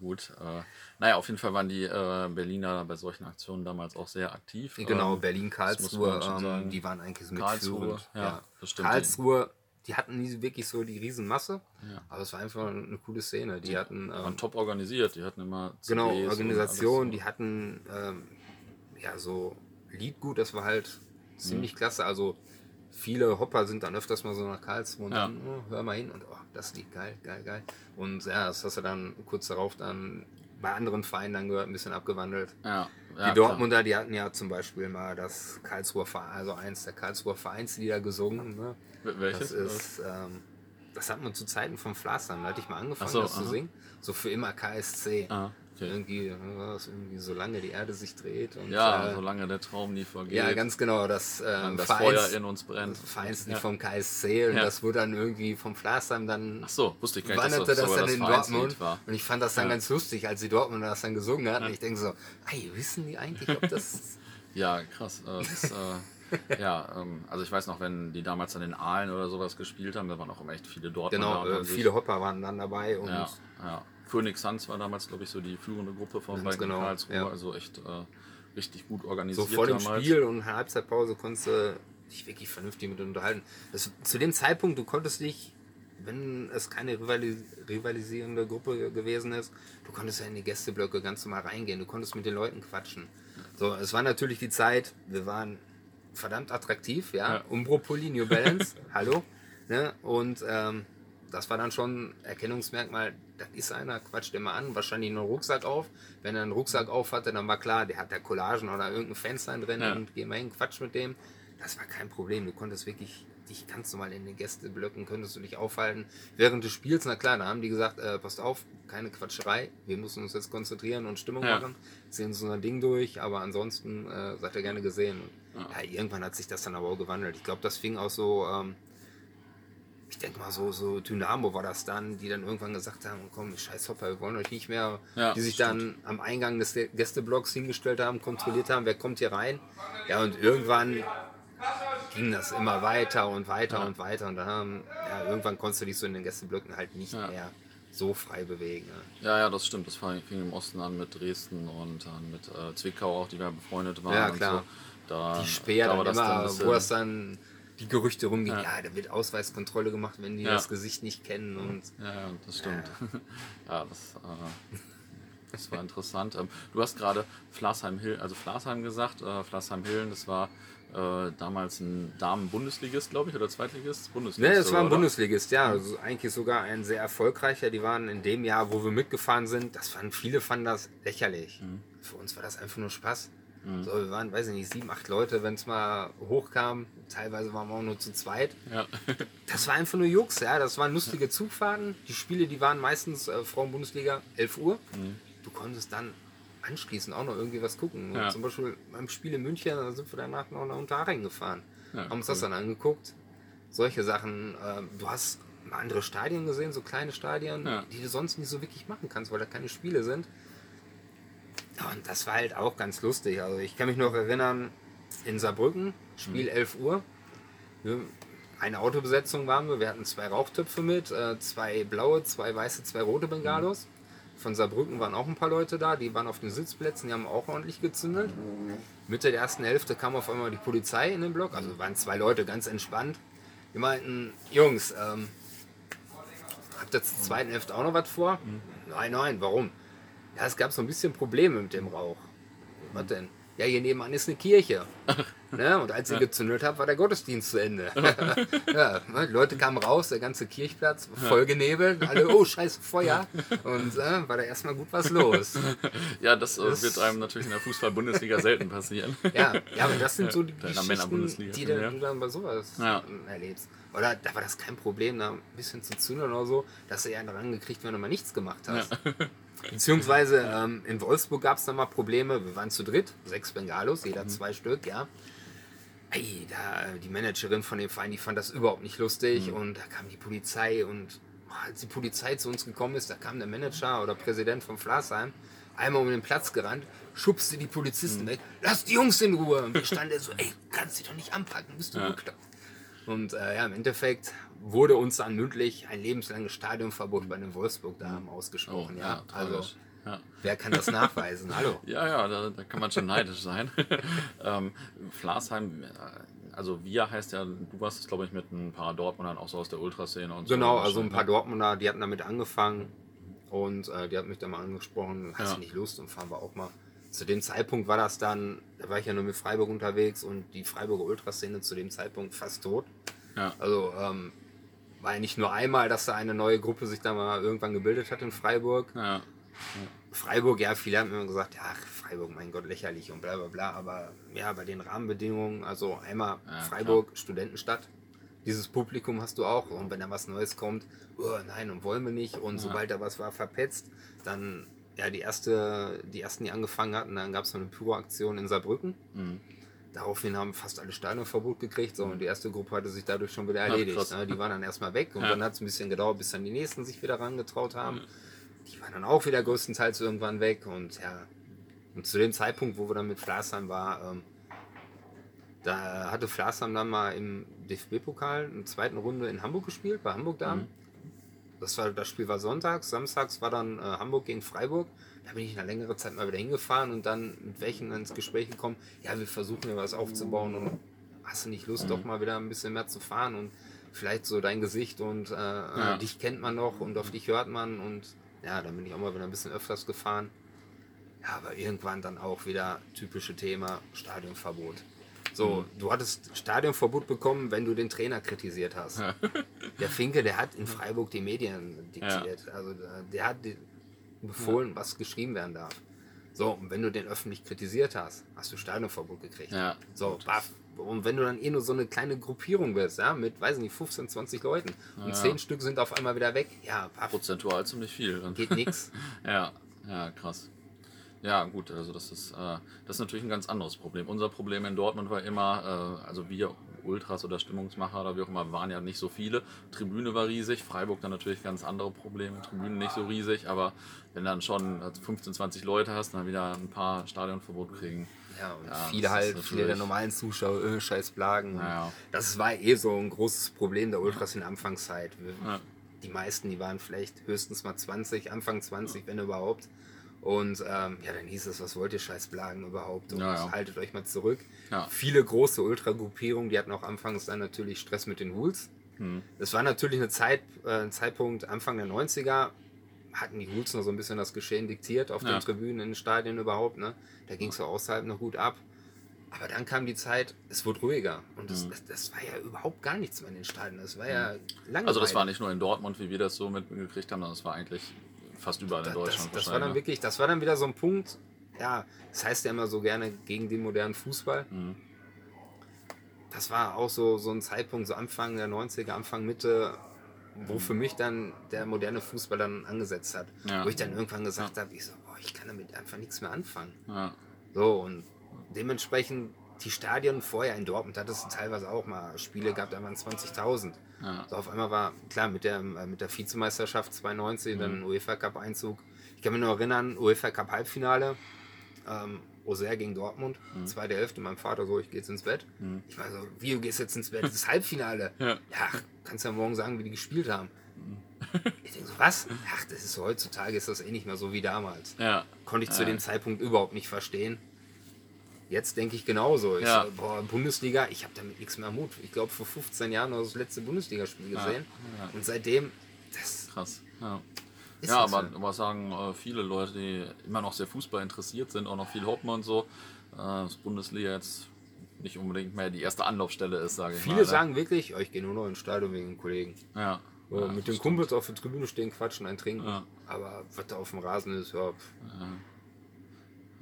[0.00, 0.32] gut.
[0.40, 0.62] Äh,
[0.98, 4.76] naja, auf jeden Fall waren die äh, Berliner bei solchen Aktionen damals auch sehr aktiv.
[4.76, 8.88] genau, Ähm, Berlin, Karlsruhe, ähm, die waren eigentlich so Karlsruhe, ja, das stimmt.
[8.88, 9.50] Karlsruhe,
[9.86, 11.60] die hatten nie wirklich so die Riesenmasse,
[12.08, 13.60] aber es war einfach eine coole Szene.
[13.60, 17.22] Die hatten waren ähm, top organisiert, die hatten immer genau CDs und Organisation, alles die
[17.22, 18.28] hatten ähm,
[18.98, 19.54] ja so
[19.90, 21.00] Liedgut, das war halt
[21.34, 21.38] Mhm.
[21.38, 22.06] ziemlich klasse.
[22.06, 22.36] Also
[22.92, 25.26] viele Hopper sind dann öfters mal so nach Karlsruhe und Ja.
[25.26, 27.62] dann, oh, hör mal hin und oh, das Lied geil, geil, geil.
[27.96, 30.24] Und ja, das hast du dann kurz darauf dann
[30.60, 32.50] bei anderen Vereinen dann gehört, ein bisschen abgewandelt.
[32.62, 32.68] so.
[32.68, 36.84] Ja, Die ja, Dortmunder, die hatten ja zum Beispiel mal das Karlsruher Verein, also eins
[36.84, 38.54] der Karlsruher Vereinslieder gesungen.
[38.56, 38.76] Ne?
[39.02, 39.14] Klar.
[39.18, 39.50] Welches?
[39.50, 40.40] Das ist, ähm,
[40.94, 43.40] das hat man zu Zeiten von Flasern, da hatte ich mal angefangen, so, das zu
[43.40, 43.48] aha.
[43.48, 43.70] singen.
[44.00, 45.26] So für immer KSC.
[45.30, 45.88] Ah, okay.
[45.88, 46.36] Irgendwie, äh,
[46.72, 48.56] das irgendwie, solange die Erde sich dreht.
[48.56, 50.32] Und, Ja, äh, solange der Traum nie vergeht.
[50.34, 52.96] ja, ganz genau, das, ähm, solange das Vereins, Feuer in uns brennt.
[52.98, 53.60] Vereinslied Ja.
[53.60, 54.64] vom KSC und Ja.
[54.64, 57.70] das wurde dann irgendwie vom Flasern dann Ach so, wusste ich gar nicht, dass wanderte
[57.80, 58.80] das sogar dann in Vereinslied Dortmund.
[58.80, 59.00] war.
[59.06, 59.70] Und ich fand das dann Ja.
[59.74, 61.72] ganz lustig, als die Dortmunder das dann gesungen hatten.
[61.72, 62.12] Ich denke so,
[62.50, 64.18] ey, wissen die eigentlich, ob das
[64.54, 65.22] Ja, krass.
[65.26, 69.10] Äh, das, äh, ja, ähm, also ich weiß noch, wenn die damals an den Aalen
[69.10, 71.42] oder sowas gespielt haben, da waren auch immer echt viele Dortmunder.
[71.44, 73.84] Genau, und äh, viele Hopper waren dann dabei und Ja, ja.
[74.12, 77.16] Phoenix Suns war damals, glaube ich, so die führende Gruppe von Ganz genau, Karlsruhe.
[77.16, 77.26] ja.
[77.28, 78.04] Also echt äh,
[78.56, 80.04] richtig gut so organisiert vor dem damals.
[80.04, 81.74] Spiel und Halbzeitpause konntest du
[82.10, 83.42] dich wirklich vernünftig mit unterhalten.
[83.72, 85.52] Das, zu dem Zeitpunkt, du konntest dich,
[86.04, 87.36] wenn es keine rivalis
[87.68, 89.52] rivalisierende Gruppe gewesen ist,
[89.86, 93.06] du konntest ja in die Gästeblöcke ganz normal reingehen, du konntest mit den Leuten quatschen.
[93.56, 95.58] So, es war natürlich die Zeit, wir waren
[96.12, 97.44] verdammt attraktiv, ja, Ja.
[97.48, 99.22] Umbro Pulli, New Balance, hallo,
[99.68, 99.94] ne?
[100.02, 100.84] und ähm,
[101.32, 105.30] das war dann schon ein Erkennungsmerkmal, das ist einer, quatscht immer an, wahrscheinlich nur einen
[105.30, 105.88] Rucksack auf.
[106.22, 109.14] Wenn er einen Rucksack auf hatte, dann war klar, der hat da Collagen oder irgendein
[109.16, 109.92] Fansign drin Ja.
[109.92, 111.14] und geh mal hin, quatsch mit dem.
[111.58, 112.44] Das war kein Problem.
[112.46, 116.06] Du konntest wirklich dich ganz normal in den Gästeblöcken, könntest du dich aufhalten.
[116.36, 119.96] Während des Spiels, na klar, da haben die gesagt, äh, passt auf, keine Quatscherei, wir
[119.96, 121.58] müssen uns jetzt konzentrieren und Stimmung Ja.
[121.58, 121.74] machen,
[122.08, 125.20] ziehen so ein Ding durch, aber ansonsten äh, seid ihr gerne gesehen.
[125.54, 125.68] Ja.
[125.82, 127.36] Ja, irgendwann hat sich das dann aber auch gewandelt.
[127.36, 128.74] Ich glaube, das fing auch so, ähm,
[130.12, 133.56] ich denke mal so, so Dynamo war das dann, die dann irgendwann gesagt haben, komm,
[133.56, 135.70] scheiß Hopper, wir wollen euch nicht mehr, Ja, die sich stimmt.
[135.70, 139.58] dann am Eingang des Gästeblocks hingestellt haben, kontrolliert haben, wer kommt hier rein.
[140.08, 141.02] Ja, und irgendwann
[142.14, 143.84] ging das immer weiter und weiter Ja.
[143.86, 146.94] und weiter und dann haben, ja, irgendwann konntest du dich so in den Gästeblöcken halt
[146.94, 147.28] nicht Ja.
[147.28, 147.50] mehr
[147.90, 148.86] so frei bewegen.
[148.86, 149.26] Ne?
[149.28, 149.86] Ja, ja, das stimmt.
[149.86, 153.50] Das fing im Osten an mit Dresden und dann mit äh, Zwickau auch, die wir
[153.50, 154.14] befreundet waren.
[154.14, 154.58] Ja, klar.
[154.58, 155.14] So.
[155.14, 157.38] Da, Die Speer da dann das immer, dann bisschen- wo es dann
[157.80, 158.62] die Gerüchte rumgehen, Ja.
[158.76, 158.82] ja.
[158.82, 160.52] da wird Ausweiskontrolle gemacht, wenn die Ja.
[160.52, 162.84] das Gesicht nicht kennen und Ja, das stimmt.
[163.68, 164.76] Ja, das, äh,
[165.50, 166.34] das war interessant.
[166.34, 169.22] Ähm, du hast gerade Flasheim-Hill, also Flasheim gesagt.
[169.22, 170.48] Äh, Flasheim-Hillen, das war
[170.94, 174.12] äh, damals ein Damen-Bundesligist, glaube ich, oder Zweitligist?
[174.12, 174.52] Bundesligist.
[174.54, 174.96] Ne, es war ein oder?
[174.96, 175.68] Bundesligist, ja.
[175.70, 177.70] Also eigentlich sogar ein sehr erfolgreicher.
[177.70, 181.60] Die waren in dem Jahr, wo wir mitgefahren sind, das fanden viele fanden das lächerlich.
[181.62, 181.80] Mhm.
[182.02, 183.30] Für uns war das einfach nur Spaß.
[183.82, 186.86] So, wir waren, weiß ich nicht, sieben, acht Leute, wenn es mal hochkam.
[187.08, 188.54] Teilweise waren wir auch nur zu zweit.
[188.72, 188.86] Ja.
[189.46, 190.58] Das war einfach nur Jux, ja.
[190.58, 191.94] Das waren lustige Zugfahrten.
[192.08, 194.78] Die Spiele, die waren meistens äh, Frauen-Bundesliga 11 Uhr.
[195.44, 196.12] Du konntest dann
[196.62, 198.14] anschließend auch noch irgendwie was gucken.
[198.14, 198.30] Ja.
[198.30, 201.62] Zum Beispiel beim Spiel in München, da sind wir danach noch nach Unterhaching gefahren.
[201.92, 202.48] Ja, haben uns das cool.
[202.50, 203.12] dann angeguckt.
[203.70, 204.54] Solche Sachen.
[204.66, 207.84] ähm, du hast mal andere Stadien gesehen, so kleine Stadien, Ja.
[207.92, 210.26] die du sonst nicht so wirklich machen kannst, weil da keine Spiele sind.
[211.78, 213.40] Und das war halt auch ganz lustig.
[213.42, 214.70] Also ich kann mich noch erinnern,
[215.24, 217.02] in Saarbrücken, Spiel 11 Uhr.
[217.82, 218.00] Wir,
[218.60, 219.80] eine Autobesetzung waren wir.
[219.80, 223.88] Wir hatten zwei Rauchtöpfe mit, äh, zwei blaue, zwei weiße, zwei rote Bengalos.
[224.36, 227.26] Von Saarbrücken waren auch ein paar Leute da, die waren auf den Sitzplätzen, die haben
[227.26, 228.32] auch ordentlich gezündelt.
[229.06, 232.16] Mitte der ersten Hälfte kam auf einmal die Polizei in den Block, also waren zwei
[232.16, 233.18] Leute ganz entspannt.
[233.74, 235.28] Die meinten, Jungs, ähm,
[236.80, 238.38] habt ihr zur zweiten Hälfte auch noch was vor?
[238.88, 239.70] Nein, nein, warum?
[240.36, 242.16] Ja, es gab so ein bisschen Probleme mit dem Rauch.
[242.92, 243.28] Was denn?
[243.58, 244.86] Ja, hier nebenan ist eine Kirche.
[245.50, 245.78] ne?
[245.78, 247.92] Und als ihr gezündelt habt, war der Gottesdienst zu Ende.
[248.72, 249.26] ja, ne?
[249.30, 252.02] Leute kamen raus, der ganze Kirchplatz voll genebelt.
[252.08, 253.26] Alle, oh, scheiße, Feuer.
[253.62, 255.58] Und äh, war da erstmal gut was los.
[256.22, 259.14] ja, das, äh, Das- wird einem natürlich in der Fußball-Bundesliga selten passieren.
[259.34, 261.90] Ja, ja, aber das sind so die In der Geschichten, die dann, ja.
[261.90, 263.02] du dann bei sowas Ja.
[263.28, 263.68] erlebst.
[263.92, 267.10] Oder da war das kein Problem, da ein bisschen zu zündern oder so, dass du
[267.10, 268.96] eher daran gekriegt, wenn du mal nichts gemacht hast.
[269.70, 272.44] Beziehungsweise ähm, in Wolfsburg gab es dann mal Probleme.
[272.44, 274.08] Wir waren zu dritt, sechs Bengalos, Mhm.
[274.10, 275.08] jeder zwei Stück, ja.
[276.10, 279.54] Ey, da, die Managerin von dem Verein, die fand das überhaupt nicht lustig Mhm.
[279.54, 281.20] und da kam die Polizei und
[281.66, 285.32] als die Polizei zu uns gekommen ist, da kam der Manager oder Präsident von Flasheim
[285.76, 287.70] einmal um den Platz gerannt, schubste die Mhm.
[287.70, 289.62] Polizisten weg, lass die Jungs in Ruhe.
[289.62, 292.10] Und wir standen da so, ey, kannst sie doch nicht anpacken, bist du Ja.
[292.10, 292.38] bekloppt.
[293.06, 294.32] Und äh, ja, im Endeffekt
[294.64, 298.96] wurde uns dann mündlich ein lebenslanges Stadionverbot bei den Wolfsburg da Oh, ausgesprochen.
[298.96, 299.62] ja, also
[300.06, 300.20] ja.
[300.42, 301.50] wer kann das nachweisen?
[301.56, 301.78] Hallo.
[301.84, 303.70] Ja, ja, da, da kann man schon neidisch sein.
[304.44, 304.72] ähm,
[305.10, 305.86] Flasheim, äh,
[306.52, 309.58] also wir heißt ja, du warst es glaube ich mit ein paar Dortmundern auch so
[309.58, 310.54] aus der Ultraszene und so.
[310.54, 312.90] Genau, also ein paar Dortmunder, die hatten damit angefangen
[313.50, 315.54] und äh, die hat mich dann mal angesprochen, hast Ja.
[315.54, 316.68] du nicht Lust und fahren wir auch mal.
[317.10, 320.44] Zu dem Zeitpunkt war das dann, da war ich ja nur mit Freiburg unterwegs und
[320.54, 322.86] die Freiburger Ultraszene zu dem Zeitpunkt fast tot.
[323.36, 323.52] Ja.
[323.58, 324.32] Also ähm,
[325.02, 328.10] war ja nicht nur einmal, dass da eine neue Gruppe sich da mal irgendwann gebildet
[328.10, 328.86] hat in Freiburg.
[328.94, 329.20] Ja.
[330.12, 333.70] Freiburg, ja, viele haben immer gesagt, ja, Freiburg, mein Gott, lächerlich und bla bla bla,
[333.72, 337.88] aber ja, bei den Rahmenbedingungen, also einmal Ja, Freiburg, Studentenstadt,
[338.46, 340.86] dieses Publikum hast du auch und wenn da was Neues kommt,
[341.18, 343.90] oh, nein, und wollen wir nicht und sobald da was war, verpetzt,
[344.24, 348.38] dann, ja, die erste, die ersten, die angefangen hatten, dann gab es so eine Pyro-Aktion
[348.38, 348.94] in Saarbrücken.
[349.14, 349.40] Mhm.
[349.92, 353.46] Daraufhin haben fast alle Stadionverbot gekriegt, so, und die erste Gruppe hatte sich dadurch schon
[353.48, 353.96] wieder erledigt.
[353.96, 354.10] krass.
[354.10, 354.26] ne?
[354.26, 355.28] Die waren dann erstmal weg und Ja.
[355.30, 358.00] dann hat es ein bisschen gedauert, bis dann die nächsten sich wieder rangetraut haben.
[358.72, 361.26] Die waren dann auch wieder größtenteils irgendwann weg und ja.
[361.94, 364.22] Und zu dem Zeitpunkt, wo wir dann mit Flasheim war, ähm,
[365.62, 370.12] da hatte Flasheim dann mal im DFB-Pokal in der zweiten Runde in Hamburg gespielt, bei
[370.12, 370.68] Hamburg Damen.
[371.60, 374.88] Das, war, das Spiel war sonntags, samstags war dann äh, Hamburg gegen Freiburg.
[375.24, 378.50] Da bin ich eine längere Zeit mal wieder hingefahren und dann mit welchen ins Gespräch
[378.50, 380.78] gekommen, ja, wir versuchen ja was aufzubauen und
[381.24, 383.50] hast du nicht Lust, doch mal wieder ein bisschen mehr zu fahren und
[383.92, 385.94] vielleicht so dein Gesicht und äh, Ja.
[385.94, 388.02] äh, dich kennt man noch und auf dich hört man und
[388.42, 390.30] ja, dann bin ich auch mal wieder ein bisschen öfters gefahren.
[391.22, 394.74] Ja, aber irgendwann dann auch wieder typische Thema Stadionverbot.
[395.34, 399.00] So, du hattest Stadionverbot bekommen, wenn du den Trainer kritisiert hast.
[399.78, 402.48] Der Finke, der hat in Freiburg die Medien diktiert.
[402.52, 403.36] Also der- der hat
[404.22, 405.74] befohlen, was geschrieben werden darf.
[406.34, 409.52] So, und wenn du den öffentlich kritisiert hast, hast du Stadionverbot gekriegt.
[409.52, 409.76] Ja.
[409.94, 410.50] So, baff.
[410.78, 413.74] Und wenn du dann eh nur so eine kleine Gruppierung bist, ja, mit, weiß nicht,
[413.74, 415.12] 15, 20 Leuten und Ja.
[415.14, 418.20] 10 Stück sind auf einmal wieder weg, ja, baff, Prozentual ziemlich viel.
[418.34, 418.90] Geht nix.
[419.26, 419.52] Ja,
[419.86, 420.48] ja, krass.
[421.20, 422.56] Ja, gut, also das ist, äh,
[422.86, 424.08] das ist natürlich ein ganz anderes Problem.
[424.08, 426.54] Unser Problem in Dortmund war immer, äh, also wir
[426.84, 429.42] Ultras oder Stimmungsmacher oder wie auch immer, waren ja nicht so viele.
[429.70, 433.72] Tribüne war riesig, Freiburg dann natürlich ganz andere Probleme, Tribüne nicht so riesig, aber
[434.14, 438.06] wenn dann schon 15, 20 Leute hast, dann wieder ein paar Stadionverbot kriegen.
[438.40, 441.56] Ja, und Ja, viele halt, viele der normalen Zuschauer, äh, scheiß Blagen.
[441.56, 441.92] Ja.
[442.10, 445.12] Das war eh so ein großes Problem der Ultras in der Anfangszeit.
[446.02, 449.68] Die meisten, die waren vielleicht höchstens mal 20, Anfang 20, wenn überhaupt.
[450.20, 453.12] Und ähm, ja, dann hieß es, was wollt ihr scheiß Blagen überhaupt?
[453.12, 453.20] Und
[453.52, 454.38] haltet euch mal zurück.
[454.88, 458.70] Viele große Ultragruppierungen, die hatten auch anfangs dann natürlich Stress mit den Rules.
[458.98, 459.22] Hm.
[459.38, 462.50] Das war natürlich eine Zeit, äh, ein Zeitpunkt Anfang der 90er,
[463.12, 465.32] hatten die Rules noch so ein bisschen das Geschehen diktiert auf Ja.
[465.32, 466.78] den Tribünen, in den Stadien überhaupt.
[466.78, 466.94] Ne?
[467.28, 468.56] Da ging es so außerhalb noch gut ab.
[469.30, 471.22] Aber dann kam die Zeit, es wurde ruhiger.
[471.36, 473.80] Und das, das, das war ja überhaupt gar nichts mehr in den Stadien.
[473.80, 474.34] Das war ja
[474.66, 474.80] lange.
[474.80, 474.88] Hm.
[474.88, 477.44] Also das war nicht nur in Dortmund, wie wir das so mitgekriegt haben, sondern das
[477.44, 477.82] war eigentlich
[478.38, 479.74] fast überall in Deutschland das, das war dann ne?
[479.74, 481.16] wirklich, das war dann wieder so ein Punkt,
[481.58, 484.46] ja, das heißt ja immer so gerne gegen den modernen Fußball.
[484.50, 484.74] Mhm.
[486.32, 489.74] Das war auch so, so ein Zeitpunkt, so Anfang der 90er, Anfang Mitte,
[490.46, 493.26] wo für mich dann der moderne Fußball dann angesetzt hat.
[493.44, 493.64] Ja.
[493.64, 496.30] Wo ich dann irgendwann gesagt habe, ich so, boah, ich kann damit einfach nichts mehr
[496.30, 496.72] anfangen.
[496.88, 497.14] Ja.
[497.54, 498.04] So, und
[498.54, 502.96] dementsprechend die Stadien vorher in Dortmund hattest du teilweise auch mal Spiele gehabt, da waren
[502.96, 503.72] 20.000.
[504.02, 504.26] Ja.
[504.28, 508.36] So auf einmal war, klar, mit der, äh, mit der Vizemeisterschaft 92, dann UEFA Cup
[508.36, 508.78] Einzug.
[509.16, 511.16] Ich kann mich noch erinnern, UEFA Cup Halbfinale,
[511.88, 515.46] ähm, Auxerre gegen Dortmund, zweite Hälfte, mein Vater so, ich gehe jetzt ins Bett.
[515.88, 517.22] Ich war so, wie, du gehst jetzt ins Bett?
[517.24, 518.12] Das ist Halbfinale.
[518.18, 518.38] Ja.
[519.04, 520.48] kannst ja morgen sagen, wie die gespielt haben.
[521.64, 522.26] Ich denke so, was?
[522.54, 524.96] Ach, das ist so, heutzutage ist das eh nicht mehr so wie damals.
[524.98, 525.24] Ja.
[525.44, 525.88] Konnte ich zu Ja.
[525.88, 527.38] dem Zeitpunkt überhaupt nicht verstehen.
[528.50, 529.56] Jetzt denke ich genauso.
[529.58, 529.84] Ich Ja.
[529.84, 531.90] so, boah, Bundesliga, ich habe damit nichts mehr Mut.
[532.02, 534.66] Ich glaube, vor 15 Jahren habe ich das letzte Bundesligaspiel gesehen.
[534.98, 535.10] ja.
[535.14, 535.70] Und seitdem,
[536.12, 536.82] das Krass.
[537.82, 538.36] Ja, Ist ja das aber so?
[538.36, 542.06] aber sagen äh, viele Leute, die immer noch sehr Fußball interessiert sind, auch noch viel
[542.06, 542.66] hoppen und so,
[543.14, 544.46] äh, dass Bundesliga jetzt
[545.00, 547.04] nicht unbedingt mehr die erste Anlaufstelle ist, sage ich mal.
[547.04, 547.24] viele ne?
[547.24, 549.54] sagen wirklich, oh, ich gehe nur noch ins Stadion wegen Kollegen.
[549.74, 550.00] ja.
[550.30, 550.80] Ja, mit den stimmt.
[550.80, 552.66] Kumpels auf der Tribüne stehen, quatschen, ein trinken.
[552.66, 552.84] Ja.
[553.06, 554.72] Aber was da auf dem Rasen ist, ja.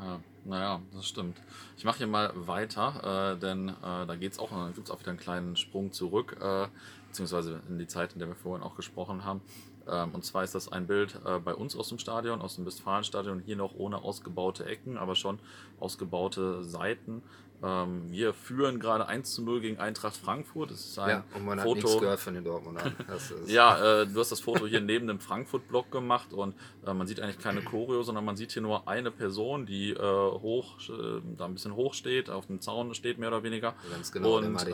[0.00, 1.36] Ja, naja, das stimmt.
[1.76, 4.98] Ich mache hier mal weiter, äh, denn äh, da geht's auch, da gibt es auch
[4.98, 6.66] wieder einen kleinen Sprung zurück, äh,
[7.08, 9.42] beziehungsweise in die Zeit, in der wir vorhin auch gesprochen haben.
[9.88, 12.66] Ähm, und zwar ist das ein Bild äh, bei uns aus dem Stadion, aus dem
[12.66, 15.38] Westfalenstadion, hier noch ohne ausgebaute Ecken, aber schon
[15.78, 17.22] ausgebaute Seiten.
[17.62, 20.70] Ähm, wir führen gerade 1 zu 0 gegen Eintracht Frankfurt.
[20.70, 21.80] Das ist ein ja, und man hat Foto.
[21.82, 22.94] nichts gehört von den Dortmundern.
[23.46, 26.54] Ja, äh, du hast das Foto hier neben dem Frankfurt-Block gemacht und
[26.86, 30.78] äh, man sieht eigentlich keine Choreo, sondern man sieht hier nur eine Person, die hoch,
[31.36, 33.74] da ein bisschen hoch steht, auf dem Zaun steht mehr oder weniger.
[33.90, 34.66] Ganz genau, Und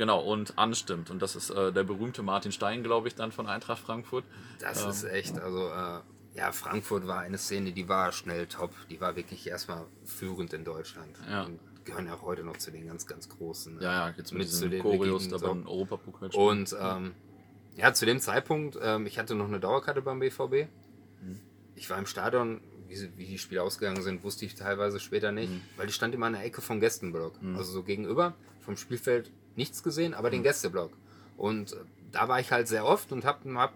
[0.00, 1.10] genau, und anstimmt.
[1.10, 4.24] Und das ist äh, der berühmte Martin Stein, glaube ich, dann von Eintracht Frankfurt.
[4.58, 4.90] Das Ähm.
[4.90, 6.00] ist echt, also äh,
[6.34, 8.72] ja, Frankfurt war eine Szene, die war schnell top.
[8.88, 11.16] Die war wirklich erstmal führend in Deutschland.
[11.28, 11.42] Ja.
[11.44, 13.76] Und gehören ja auch heute noch zu den ganz, ganz großen.
[13.76, 13.82] ne?
[13.82, 15.46] Ja, ja, jetzt mit, Mit zu den Choreos da so.
[15.48, 16.30] beim Europapokal.
[16.30, 17.12] Und ähm,
[17.76, 20.66] ja, zu dem Zeitpunkt, ähm, ich hatte noch eine Dauerkarte beim BVB.
[21.74, 25.50] Ich war im Stadion, wie, wie die Spiele ausgegangen sind, wusste ich teilweise später nicht,
[25.76, 27.34] weil die stand immer an der Ecke vom Gästenblock.
[27.56, 30.92] Also so gegenüber, vom Spielfeld nichts gesehen, aber den Gästeblock.
[31.36, 31.76] Und äh,
[32.12, 33.72] da war ich halt sehr oft und hab, hab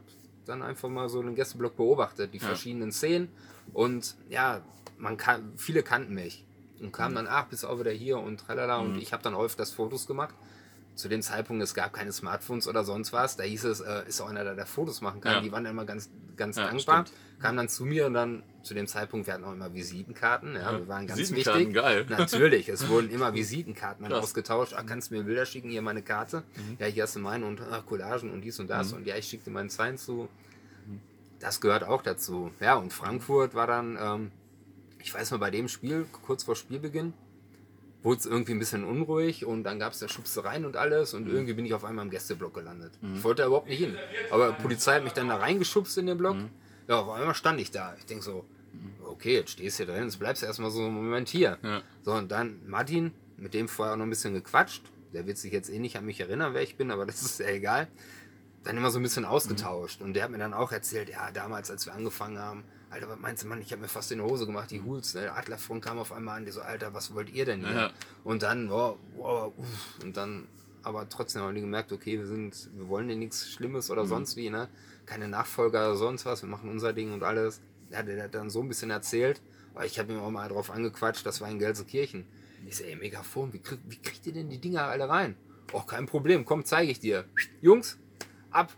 [0.46, 3.28] dann einfach mal so den Gästeblock beobachtet, die verschiedenen Szenen.
[3.72, 4.60] Und ja,
[4.98, 6.44] man kann, viele kannten mich
[6.80, 8.78] und kamen dann, ach, bist auch wieder hier und tralala.
[8.78, 10.34] Und ich habe dann häufig das Fotos gemacht
[10.94, 14.20] zu dem Zeitpunkt, es gab keine Smartphones oder sonst was, da hieß es, äh, ist
[14.20, 15.32] auch einer, der, der Fotos machen kann.
[15.34, 15.40] Ja.
[15.40, 17.06] Die waren immer ganz, ganz Ja, dankbar.
[17.06, 17.18] stimmt.
[17.40, 20.72] Kamen dann zu mir und dann zu dem Zeitpunkt, wir hatten auch immer Visitenkarten, ja,
[20.78, 21.74] wir waren ganz Visitenkarten, wichtig.
[21.74, 22.06] geil.
[22.08, 24.22] Natürlich, es wurden immer Visitenkarten dann Krass.
[24.24, 24.72] ausgetauscht.
[24.74, 26.44] Ah, kannst du mir Bilder schicken, hier meine Karte.
[26.56, 26.76] Mhm.
[26.78, 28.92] Ja, hier hast du meine und ah, Collagen und dies und das.
[28.92, 30.28] Und ja, ich schickte meinen Sign zu.
[31.40, 32.52] Das gehört auch dazu.
[32.60, 34.30] Ja, und Frankfurt war dann, ähm,
[35.00, 37.12] ich weiß noch, bei dem Spiel, kurz vor Spielbeginn,
[38.04, 41.18] wurde es irgendwie ein bisschen unruhig und dann gab es da Schubsereien und alles Mhm.
[41.22, 42.92] und irgendwie bin ich auf einmal im Gästeblock gelandet.
[43.16, 43.96] Ich wollte da überhaupt nicht hin.
[44.30, 46.36] Aber die Polizei hat mich dann da reingeschubst in den Block.
[46.36, 46.50] Mhm.
[46.86, 47.96] Ja, auf einmal stand ich da.
[47.98, 48.44] Ich denke so,
[49.04, 51.58] okay, jetzt stehst du hier drin, jetzt bleibst du erstmal so einen Moment hier.
[51.62, 51.82] Ja.
[52.04, 54.82] So, und dann Martin, mit dem vorher auch noch ein bisschen gequatscht.
[55.14, 57.40] Der wird sich jetzt eh nicht an mich erinnern, wer ich bin, aber das ist
[57.40, 57.88] ja egal.
[58.64, 60.00] Dann immer so ein bisschen ausgetauscht.
[60.02, 62.64] Und der hat mir dann auch erzählt, ja, damals, als wir angefangen haben,
[62.94, 65.14] Alter, was meinst du, Mann, ich habe mir fast in die Hose gemacht, die Hools,
[65.14, 65.32] ne?
[65.32, 67.74] Adlerfront kam auf einmal an, die so, Alter, was wollt ihr denn hier?
[67.74, 67.90] Ja.
[68.22, 69.98] Und dann, wow, wow, uff.
[70.04, 70.46] und dann,
[70.84, 74.36] aber trotzdem haben die gemerkt, okay, wir sind, wir wollen dir nichts Schlimmes oder sonst
[74.36, 74.68] wie, ne?
[75.06, 77.60] Keine Nachfolger oder sonst was, wir machen unser Ding und alles.
[77.90, 79.42] Ja, der, der hat dann so ein bisschen erzählt,
[79.74, 82.24] aber ich habe ihm auch mal drauf angequatscht, das war in Gelsenkirchen.
[82.64, 85.34] Ich so, ey, Megafon, wie, krieg, wie kriegt ihr denn die Dinger alle rein?
[85.72, 87.24] Och, kein Problem, komm, zeige ich dir.
[87.60, 87.98] Jungs,
[88.52, 88.72] ab.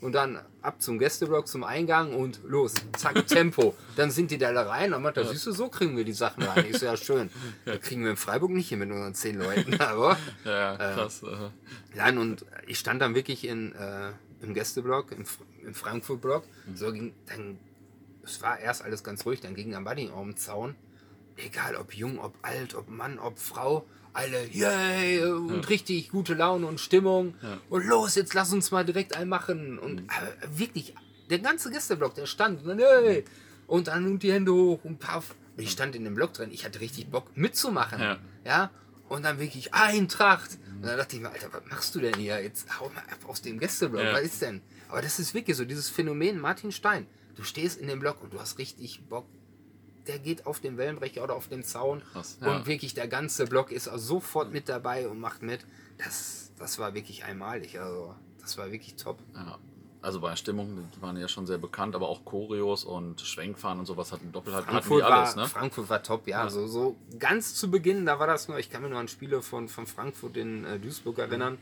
[0.00, 3.74] Und dann ab zum Gästeblock, zum Eingang und los, zack, Tempo.
[3.96, 6.44] Dann sind die da alle rein und meinte, siehst du, so kriegen wir die Sachen
[6.44, 6.66] rein.
[6.70, 7.30] Ich so, ja, schön.
[7.64, 11.22] Das kriegen wir in Freiburg nicht hin mit unseren zehn Leuten, aber Ja, ja, krass.
[11.24, 11.50] äh,
[11.96, 15.24] Nein, und ich stand dann wirklich in, äh, im Gästeblock, im,
[15.66, 16.44] im Frankfurt-Block.
[16.66, 16.76] Mhm.
[16.76, 17.58] So ging, dann,
[18.22, 20.76] es war erst alles ganz ruhig, dann ging am Buddy um den Zaun.
[21.36, 26.66] Egal ob jung, ob alt, ob Mann, ob Frau, alle, yay, und richtig gute Laune
[26.66, 27.34] und Stimmung.
[27.70, 29.78] Und los, jetzt lass uns mal direkt ein machen.
[29.78, 30.08] Und Mhm.
[30.58, 30.94] wirklich,
[31.30, 33.24] der ganze Gästeblock, der stand, und dann, hey,
[33.66, 35.34] und dann und die Hände hoch und paff.
[35.56, 38.00] Und ich stand in dem Block drin, ich hatte richtig Bock mitzumachen.
[38.00, 38.18] Ja.
[38.44, 38.70] Ja,
[39.08, 40.58] und dann wirklich Eintracht.
[40.80, 42.40] Und dann dachte ich mir, Alter, was machst du denn hier?
[42.42, 44.02] Jetzt hau mal ab aus dem Gästeblock.
[44.04, 44.12] Ja.
[44.14, 44.62] Was ist denn?
[44.88, 47.06] Aber das ist wirklich so, dieses Phänomen Martin Stein.
[47.36, 49.26] Du stehst in dem Block und du hast richtig Bock.
[50.08, 52.02] Der geht auf den Wellenbrecher oder auf den Zaun.
[52.12, 52.56] Krass, ja.
[52.56, 55.64] Und wirklich der ganze Block ist also sofort mit dabei und macht mit.
[55.98, 57.78] Das, das war wirklich einmalig.
[57.78, 59.18] Also, das war wirklich top.
[59.34, 59.58] ja.
[60.00, 63.86] Also bei Stimmung, die waren ja schon sehr bekannt, aber auch Choreos und Schwenkfahren und
[63.86, 65.48] sowas hatten doppelt die Frankfurt, alles, war, ne?
[65.48, 66.48] Frankfurt war top, ja.
[66.48, 69.42] So, so ganz zu Beginn, da war das nur, ich kann mich nur an Spiele
[69.42, 71.58] von, von Frankfurt in äh, Duisburg erinnern.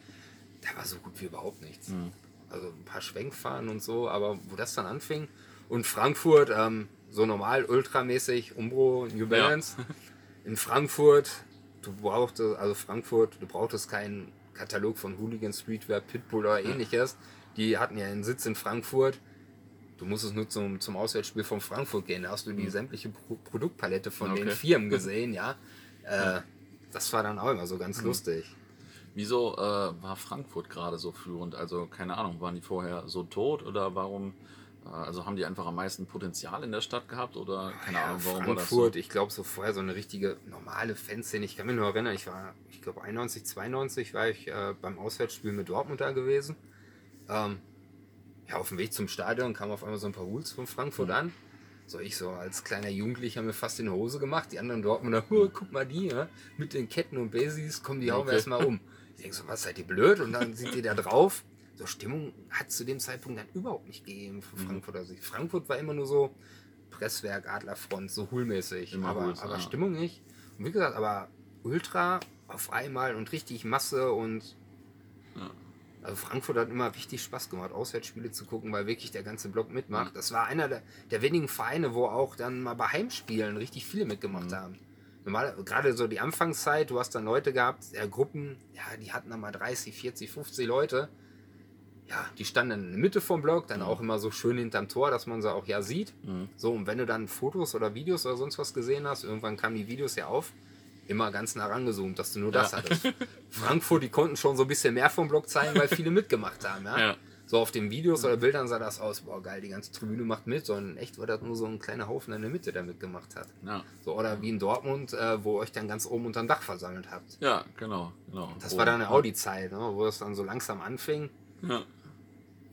[0.61, 1.88] Da war so gut wie überhaupt nichts.
[1.88, 2.12] Mhm.
[2.50, 5.28] Also ein paar Schwenkfahren und so, aber wo das dann anfing.
[5.70, 9.76] Und Frankfurt, ähm, so normal, ultramäßig, Umbro, New Balance.
[10.44, 11.31] In Frankfurt,
[11.81, 17.16] du brauchtest, also Frankfurt, du brauchtest keinen Katalog von Hooligan Streetwear, Pitbull oder ähnliches.
[17.57, 19.18] Die hatten ja einen Sitz in Frankfurt.
[19.96, 22.24] Du musstest nur zum, zum Auswärtsspiel von Frankfurt gehen.
[22.24, 24.50] Da hast du die sämtliche Pro Produktpalette von den Mhm.
[24.50, 24.57] Okay.
[24.57, 25.57] Firmen gesehen, ja.
[26.05, 26.40] Äh,
[26.92, 27.81] das war dann auch immer so Mhm.
[27.81, 28.44] ganz lustig.
[29.14, 29.59] Wieso äh,
[30.02, 31.55] war Frankfurt gerade so führend?
[31.55, 34.35] Also keine Ahnung, waren die vorher so tot oder warum?
[34.92, 38.44] Also haben die einfach am meisten Potenzial in der Stadt gehabt oder keine Ahnung, warum
[38.44, 41.44] Frankfurt, war das ich glaube so vorher so eine richtige normale Fanszene.
[41.44, 44.99] Ich kann mich nur erinnern, ich war, ich glaube 91, 92 war ich äh, beim
[44.99, 46.57] Auswärtsspiel mit Dortmund da gewesen.
[47.29, 47.59] Ähm,
[48.49, 50.68] ja, auf dem Weg zum Stadion kamen auf einmal so ein paar Hools von Mhm.
[50.68, 51.33] Frankfurt an.
[51.88, 54.51] So ich so als kleiner Jugendlicher mir fast in die Hose gemacht.
[54.53, 58.11] Die anderen Dortmunder, "Huh, guck mal die, ja, mit den Ketten und Basis, kommen die
[58.12, 58.35] Okay.
[58.35, 58.81] erstmal um.
[59.16, 60.20] Ich denke so, was seid ihr blöd?
[60.20, 61.42] Und dann sind die da drauf.
[61.76, 64.66] So Stimmung hat zu dem Zeitpunkt dann überhaupt nicht gegeben von Mhm.
[64.66, 64.96] Frankfurt.
[64.96, 66.34] Also Frankfurt war immer nur so
[66.90, 68.94] Presswerk, Adlerfront, so hulmäßig.
[68.94, 69.60] Immer aber Huls, aber ja.
[69.60, 70.22] Stimmung nicht.
[70.58, 71.28] Und wie gesagt, aber
[71.62, 74.56] Ultra auf einmal und richtig Masse und
[75.34, 75.50] Ja.
[76.02, 79.70] also Frankfurt hat immer richtig Spaß gemacht, Auswärtsspiele zu gucken, weil wirklich der ganze Block
[79.70, 80.12] mitmacht.
[80.12, 80.16] Mhm.
[80.16, 84.07] Das war einer der, der wenigen Vereine, wo auch dann mal bei Heimspielen richtig viele
[84.07, 84.55] mitgemacht Mhm.
[84.55, 84.78] haben.
[85.26, 89.28] Normal, gerade so die Anfangszeit, du hast dann Leute gehabt, ja, Gruppen, ja, die hatten
[89.28, 91.09] dann mal 30, 40, 50 Leute.
[92.09, 94.88] Ja, die standen dann in der Mitte vom Block, dann auch immer so schön hinterm
[94.88, 96.12] Tor, dass man sie auch ja sieht.
[96.24, 96.48] Mhm.
[96.57, 99.74] So, und wenn du dann Fotos oder Videos oder sonst was gesehen hast, irgendwann kamen
[99.74, 100.52] die Videos ja auf,
[101.09, 102.78] immer ganz nah rangezoomt, dass du nur das Ja.
[102.78, 103.12] hattest.
[103.50, 106.84] Frankfurt, die konnten schon so ein bisschen mehr vom Block zeigen, weil viele mitgemacht haben.
[106.84, 106.98] Ja?
[106.98, 107.16] Ja.
[107.48, 110.48] So auf den Videos oder Bildern sah das aus, boah geil, die ganze Tribüne macht
[110.48, 113.36] mit, sondern echt war das nur so ein kleiner Haufen in der Mitte, der mitgemacht
[113.36, 113.46] hat.
[113.64, 113.84] Ja.
[114.04, 117.09] So, oder wie in Dortmund, äh, wo ihr euch dann ganz oben unterm Dach versammelt
[117.11, 117.36] habt.
[117.40, 118.52] Ja, genau, genau.
[118.61, 121.30] Das Wo- war dann eine Audi-Zeit, ne, wo es dann so langsam anfing,
[121.62, 121.82] Ja.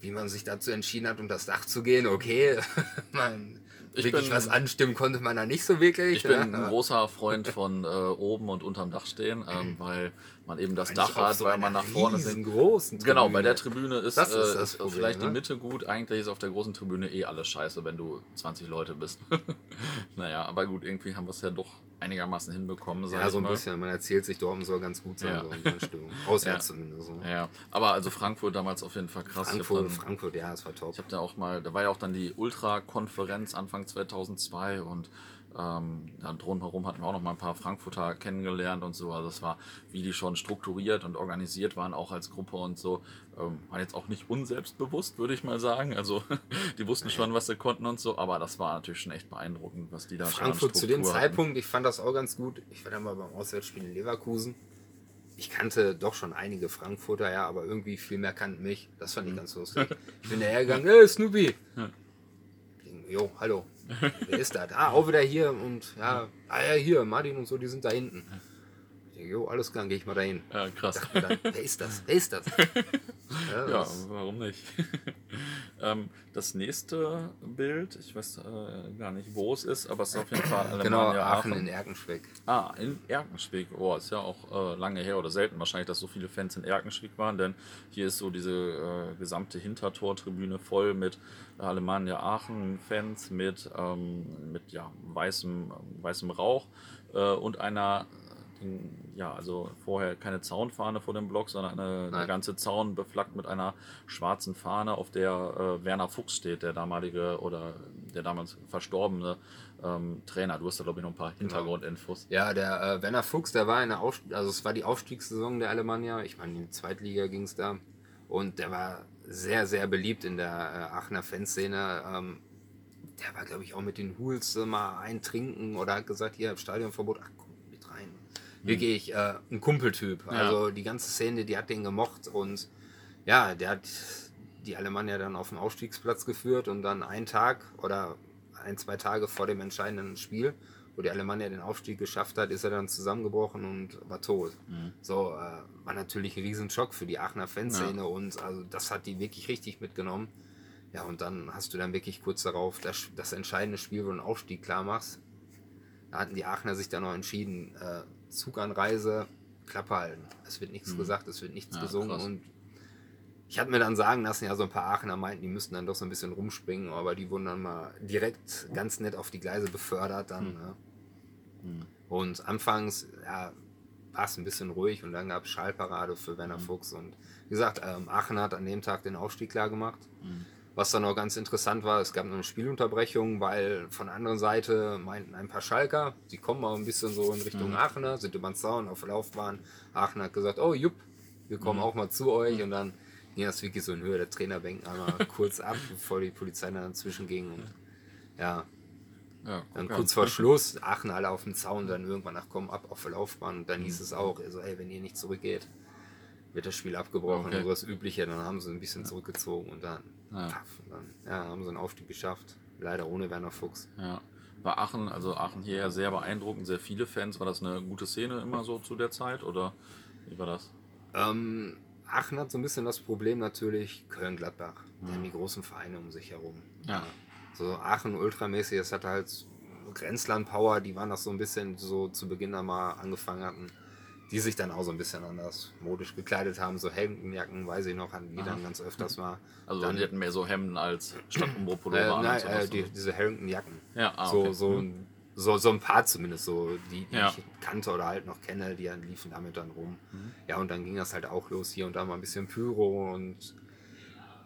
[0.03, 2.05] Wie man sich dazu entschieden hat, unter das Dach zu gehen.
[2.07, 2.57] Okay,
[3.11, 3.59] man,
[3.95, 6.17] Ich wirklich bin- was anstimmen konnte man da nicht so wirklich.
[6.17, 10.11] Ich bin ein großer Freund von äh, oben und unterm Dach stehen, ähm, weil
[10.45, 12.27] man eben das Eigentlich Dach hat, so weil man nach vorne sieht.
[12.27, 13.43] riesengroßen Genau, bei Tribüne.
[13.43, 15.31] der Tribüne ist, Das ist äh, das ist Problem, vielleicht die ne?
[15.31, 15.85] Mitte gut.
[15.85, 19.19] Eigentlich ist auf der großen Tribüne eh alles scheiße, wenn du 20 Leute bist.
[20.15, 21.67] naja, aber gut, irgendwie haben wir es ja doch
[21.99, 23.09] einigermaßen hinbekommen.
[23.09, 23.51] Ja, so ein mal.
[23.51, 23.79] bisschen.
[23.79, 25.71] Man erzählt sich, Dortmund soll ganz gut sein, Ja.
[25.71, 26.09] so Stimmung.
[26.27, 26.73] Auswärts Ja.
[26.75, 27.07] zumindest.
[27.07, 27.21] So.
[27.23, 29.49] Ja, aber also Frankfurt damals auf jeden Fall krass.
[29.49, 30.91] Frankfurt, dann- Frankfurt, ja, es war top.
[30.91, 35.09] Ich habe da auch mal, da war ja auch dann die Ultra-Konferenz Anfang 2002 und
[35.57, 39.11] ähm, dann drumherum hatten wir auch noch mal ein paar Frankfurter kennengelernt und so.
[39.11, 39.57] Also es war,
[39.91, 43.03] wie die schon strukturiert und organisiert waren, auch als Gruppe und so.
[43.39, 45.95] Ähm, war jetzt auch nicht unselbstbewusst, würde ich mal sagen.
[45.95, 46.23] Also
[46.77, 49.91] die wussten schon, was sie konnten und so, aber das war natürlich schon echt beeindruckend,
[49.91, 51.03] was die da Frankfurt zu dem.
[51.03, 52.61] Zeitpunkt, ich fand das auch ganz gut.
[52.71, 54.55] Ich war dann mal beim Auswärtsspiel in Leverkusen.
[55.35, 58.89] Ich kannte doch schon einige Frankfurter, ja, aber irgendwie viel mehr kannten mich.
[58.99, 59.87] Das fand ich ganz lustig.
[60.23, 61.55] Ich bin daher gegangen, hey Snoopy.
[63.09, 63.65] Jo, hallo.
[64.27, 64.71] Wer ist das?
[64.73, 67.89] Ah, auch wieder hier und ja, ah ja, hier, Martin und so, die sind da
[67.89, 68.23] hinten.
[69.23, 70.41] Jo, alles klar, gehe ich mal dahin.
[70.51, 70.99] Ja, krass.
[71.13, 72.03] Dann, wer ist das?
[72.05, 72.45] Wer ist das?
[73.51, 74.59] Ja, Ja, warum nicht?
[75.81, 80.17] ähm, das nächste Bild, ich weiß äh, gar nicht, wo es ist, aber es ist
[80.17, 82.27] auf jeden Fall genau, Alemannia Aachen in Erkenschwick.
[82.45, 83.69] Ah, in Erkenschwick.
[83.75, 86.63] Oh, ist ja auch äh, lange her oder selten wahrscheinlich, dass so viele Fans in
[86.63, 87.55] Erkenschwick waren, denn
[87.89, 88.51] hier ist so diese
[89.13, 91.17] äh, gesamte Hintertortribüne voll mit
[91.57, 95.71] Alemannia Aachen-Fans, mit, ähm, mit ja, weißem,
[96.01, 96.67] weißem Rauch
[97.13, 98.05] äh, und einer,
[99.15, 102.27] ja, also vorher keine Zaunfahne vor dem Block, sondern eine, der Nein.
[102.27, 103.73] ganze Zaun beflaggt mit einer
[104.05, 105.31] schwarzen Fahne, auf der
[105.81, 107.73] äh, Werner Fuchs steht, der damalige oder
[108.13, 109.37] der damals verstorbene
[109.83, 110.57] ähm, Trainer.
[110.57, 112.27] Du hast da, glaube ich, noch ein paar Hintergrundinfos.
[112.29, 115.59] Ja, der äh, Werner Fuchs, der war in der Auf also es war die Aufstiegssaison
[115.59, 116.21] der Alemannia.
[116.23, 117.77] Ich meine, in die Zweitliga ging es da.
[118.29, 122.03] Und der war sehr, sehr beliebt in der äh, Aachener Fanszene.
[122.05, 122.39] Ähm,
[123.19, 127.19] der war, glaube ich, auch mit den Hools mal eintrinken oder hat gesagt, hier, Stadionverbot,
[127.21, 127.29] ach.
[128.63, 130.25] Wirklich äh, ein Kumpeltyp.
[130.25, 130.31] Ja.
[130.31, 132.69] Also die ganze Szene, die hat den gemocht und
[133.25, 133.89] ja, der hat
[134.65, 138.15] die Alemannia dann auf den Aufstiegsplatz geführt und dann einen Tag oder
[138.63, 140.53] ein, zwei Tage vor dem entscheidenden Spiel,
[140.95, 144.55] wo die Alemannia den Aufstieg geschafft hat, ist er dann zusammengebrochen und war tot.
[145.01, 149.19] So, äh, war natürlich ein Riesenschock für die Aachener Fanszene und also das hat die
[149.19, 150.29] wirklich richtig mitgenommen.
[150.93, 154.11] Ja, und dann hast du dann wirklich kurz darauf das, das entscheidende Spiel, wo du
[154.11, 155.19] einen Aufstieg klar machst.
[156.11, 158.03] Da hatten die Aachener sich dann noch entschieden, äh,
[158.33, 159.27] Zuganreise,
[159.65, 160.21] Klappe halten.
[160.45, 162.23] Es wird nichts gesagt, es wird nichts Ja, gesungen krass.
[162.23, 162.41] und
[163.47, 165.85] ich hatte mir dann sagen lassen, ja, so ein paar Aachener meinten, die müssten dann
[165.85, 169.39] doch so ein bisschen rumspringen, aber die wurden dann mal direkt ganz nett auf die
[169.39, 170.53] Gleise befördert dann.
[170.53, 170.75] Ne?
[172.09, 173.53] Und anfangs, ja,
[174.11, 177.15] war es ein bisschen ruhig und dann gab es Schallparade für Werner Fuchs und
[177.45, 179.99] wie gesagt, ähm, Aachen hat an dem Tag den Aufstieg klar gemacht.
[180.75, 184.97] Was dann auch ganz interessant war, es gab eine Spielunterbrechung, weil von der anderen Seite
[184.97, 188.49] meinten ein paar Schalker, die kommen mal ein bisschen so in Richtung Aachener, sind über
[188.49, 189.59] den Zaun auf der Laufbahn.
[189.93, 190.95] Aachen hat gesagt, oh jupp,
[191.47, 192.63] wir kommen auch mal zu euch.
[192.63, 192.93] Und dann
[193.35, 196.83] ging das wirklich so in Höhe der Trainerbänken einmal kurz ab, bevor die Polizei dann
[196.91, 197.51] dazwischen ging.
[197.51, 197.65] Und
[198.39, 198.65] ja,
[199.45, 200.15] Ja, dann kurz an.
[200.15, 203.57] vor Schluss, Aachen alle auf dem Zaun, dann irgendwann nach kommen ab auf der Laufbahn.
[203.57, 204.05] Und dann hieß Mhm.
[204.05, 205.67] es auch, also ey, wenn ihr nicht zurückgeht,
[206.53, 207.45] wird das Spiel abgebrochen.
[207.47, 207.57] Okay.
[207.57, 209.69] und so das Übliche, dann haben sie ein bisschen zurückgezogen.
[209.71, 210.01] Und dann,
[210.33, 210.49] Ja.
[211.25, 212.57] ja, haben sie einen Aufstieg geschafft.
[212.79, 213.87] Leider ohne Werner Fuchs.
[213.97, 214.19] Ja.
[214.63, 217.39] War Aachen, also Aachen hier ja sehr beeindruckend, sehr viele Fans.
[217.39, 219.73] War das eine gute Szene immer so zu der Zeit oder
[220.27, 220.71] wie war das?
[221.13, 221.77] Ähm,
[222.07, 224.75] Aachen hat so ein bisschen das Problem natürlich Köln-Gladbach.
[225.01, 226.55] Die haben die großen Vereine um sich herum.
[226.87, 227.03] Ja.
[227.53, 229.45] So Aachen ultramäßig, das hatte halt
[229.93, 233.67] Grenzland Power, die waren das so ein bisschen so zu Beginn da mal angefangen hatten,
[234.33, 237.95] die sich dann auch so ein bisschen anders modisch gekleidet haben, so Hemdenjacken, weiß ich
[237.95, 239.37] noch, hatten die dann ganz öfters mal.
[239.67, 242.81] Also dann, die hatten mehr so Hemden als statt Umbro-Pullover äh, an nein, äh, die,
[242.81, 243.73] diese Harrington-Jacken.
[243.93, 244.53] Ja, ah, so, okay.
[244.53, 245.05] so, ein-
[245.35, 247.29] so, so ein paar zumindest, so die, die Ja.
[247.29, 249.97] ich kannte oder halt noch kenne, die dann liefen damit dann rum.
[250.11, 250.31] Mhm.
[250.47, 253.13] Ja, und dann ging das halt auch los, hier und da mal ein bisschen Pyro
[253.13, 253.37] und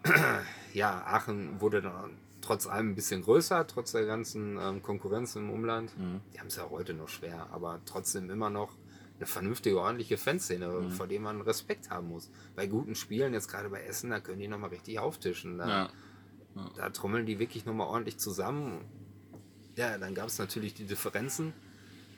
[0.74, 2.10] ja, Aachen wurde dann
[2.42, 5.96] trotz allem ein bisschen größer, trotz der ganzen ähm, Konkurrenz im Umland.
[5.98, 6.20] Mhm.
[6.34, 8.76] Die haben es ja heute noch schwer, aber trotzdem immer noch
[9.18, 10.90] eine vernünftige, ordentliche Fanszene, Mhm.
[10.92, 12.30] vor der man Respekt haben muss.
[12.56, 15.58] Bei guten Spielen, jetzt gerade bei Essen, da können die nochmal richtig auftischen.
[15.58, 15.90] Da, Ja.
[16.76, 18.80] da trommeln die wirklich nochmal ordentlich zusammen.
[19.76, 21.52] Ja, dann gab es natürlich die Differenzen.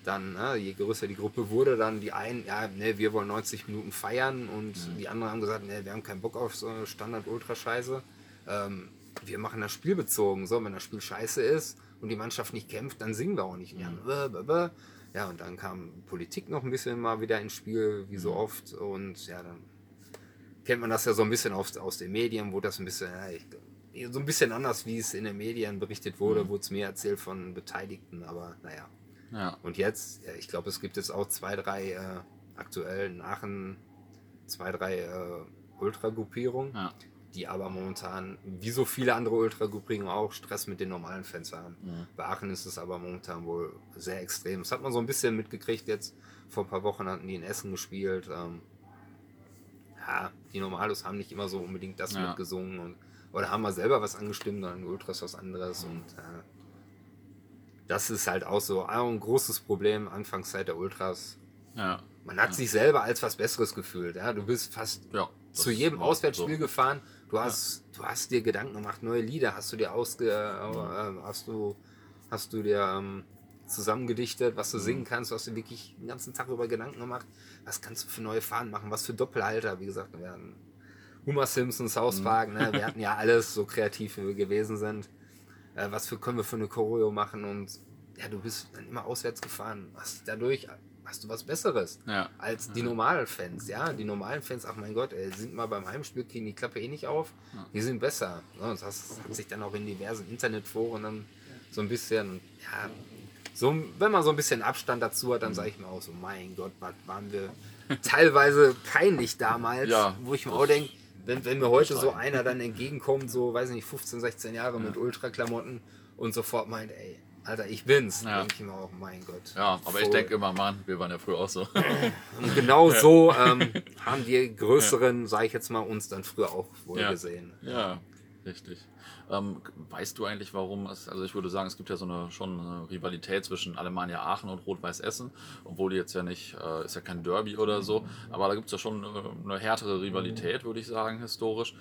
[0.02, 3.68] dann, ne, je größer die Gruppe wurde, dann die einen, ja, ne, wir wollen 90
[3.68, 4.96] Minuten feiern und Mhm.
[4.96, 8.02] die anderen haben gesagt, ne, wir haben keinen Bock auf so eine Standard-Ultrascheiße.
[8.48, 8.88] Ähm,
[9.26, 10.46] wir machen das Spiel bezogen.
[10.46, 13.58] So, wenn das Spiel scheiße ist und die Mannschaft nicht kämpft, dann singen wir auch
[13.58, 13.90] nicht mehr.
[13.90, 14.68] Bäh.
[15.12, 18.20] Ja, und dann kam Politik noch ein bisschen mal wieder ins Spiel, wie Mhm.
[18.20, 18.72] so oft.
[18.74, 19.64] Und ja, dann
[20.64, 23.10] kennt man das ja so ein bisschen aus, aus den Medien, wo das ein bisschen,
[23.10, 23.46] ja, ich,
[24.12, 26.20] so ein bisschen anders, wie es in den Medien berichtet Mhm.
[26.20, 28.88] wurde, wurde es mir erzählt von Beteiligten, aber naja.
[29.32, 29.56] Ja.
[29.62, 32.20] Und jetzt, ja, ich glaube, es gibt jetzt auch zwei, drei äh,
[32.56, 33.76] aktuell in Aachen,
[34.46, 35.44] zwei, drei äh,
[35.80, 36.92] Ultragruppierungen, Ja.
[37.34, 41.76] Die aber momentan, wie so viele andere Ultragruppierungen auch, Stress mit den normalen Fans haben.
[42.16, 44.60] Bei Aachen ist es aber momentan wohl sehr extrem.
[44.62, 46.14] Das hat man so ein bisschen mitgekriegt jetzt.
[46.48, 48.28] Vor ein paar Wochen hatten die in Essen gespielt.
[48.32, 48.60] Ähm,
[50.06, 52.28] ja, die Normalos haben nicht immer so unbedingt das Ja.
[52.28, 52.96] mitgesungen und
[53.32, 56.42] oder haben mal selber was angestimmt, dann Ultras was anderes und äh,
[57.86, 61.38] das ist halt auch so ein großes Problem Anfangszeit der Ultras.
[61.76, 62.02] Ja.
[62.24, 64.16] Man hat sich selber als was Besseres gefühlt.
[64.16, 64.32] Ja?
[64.32, 65.28] Du bist fast Ja.
[65.52, 66.60] zu jedem Auswärtsspiel so.
[66.60, 67.00] gefahren.
[67.30, 71.46] Du hast, du hast dir Gedanken gemacht, neue Lieder hast du dir ausge, äh, hast
[71.46, 71.76] du,
[72.28, 73.24] hast du dir ähm,
[73.68, 74.82] zusammengedichtet, was du Mhm.
[74.82, 75.30] singen kannst.
[75.30, 77.26] Du hast dir wirklich den ganzen Tag über Gedanken gemacht.
[77.64, 78.90] Was kannst du für neue Fahnen machen?
[78.90, 79.78] Was für Doppelhalter?
[79.78, 80.56] Wie gesagt, wir hatten
[81.24, 82.24] Homer Simpson, South Mhm.
[82.24, 82.48] Park.
[82.48, 82.72] Ne?
[82.72, 85.08] Wir hatten ja alles so kreativ, wie wir gewesen sind.
[85.76, 87.44] Äh, was für, können wir für eine Choreo machen?
[87.44, 87.70] Und
[88.16, 89.92] ja, du bist dann immer auswärts gefahren.
[89.94, 90.66] Hast dadurch
[91.10, 92.28] hast du was Besseres Ja.
[92.38, 93.66] als die normalen Fans.
[93.66, 96.80] Ja, die normalen Fans, ach mein Gott, ey, sind mal beim Heimspiel, kriegen die Klappe
[96.80, 97.32] eh nicht auf.
[97.74, 98.42] Die sind besser.
[98.60, 98.70] Ne?
[98.70, 101.24] Und das hat sich dann auch in diversen Internetforen dann
[101.72, 102.88] so ein bisschen, ja,
[103.54, 106.12] so, wenn man so ein bisschen Abstand dazu hat, dann sage ich mir auch so,
[106.12, 107.50] mein Gott, was waren wir
[108.02, 110.90] teilweise peinlich damals, Ja, wo ich mir auch denke,
[111.26, 114.78] wenn, wenn mir heute so einer dann entgegenkommt, so, weiß ich nicht, 15, 16 Jahre
[114.80, 115.80] mit Ultraklamotten
[116.16, 117.18] und sofort meint, ey,
[117.50, 118.38] Alter, ich bin's, Ja.
[118.38, 119.42] denke ich mir auch, mein Gott.
[119.56, 120.12] Ja, aber ich Voll.
[120.12, 121.66] denke immer, Mann, wir waren ja früher auch so.
[122.40, 123.72] Und genau so ähm,
[124.06, 127.10] haben die größeren, sage ich jetzt mal, uns dann früher auch wohl Ja.
[127.10, 127.52] gesehen.
[127.62, 127.98] Ja,
[128.46, 128.78] richtig.
[129.28, 132.30] Ähm, weißt du eigentlich, warum es, also ich würde sagen, es gibt ja so eine
[132.30, 135.32] schon eine Rivalität zwischen Alemannia Aachen und Rot-Weiß Essen,
[135.64, 138.66] obwohl die jetzt ja nicht, äh, ist ja kein Derby oder so, aber da gibt
[138.66, 141.74] es ja schon eine, eine härtere Rivalität, würde ich sagen, historisch.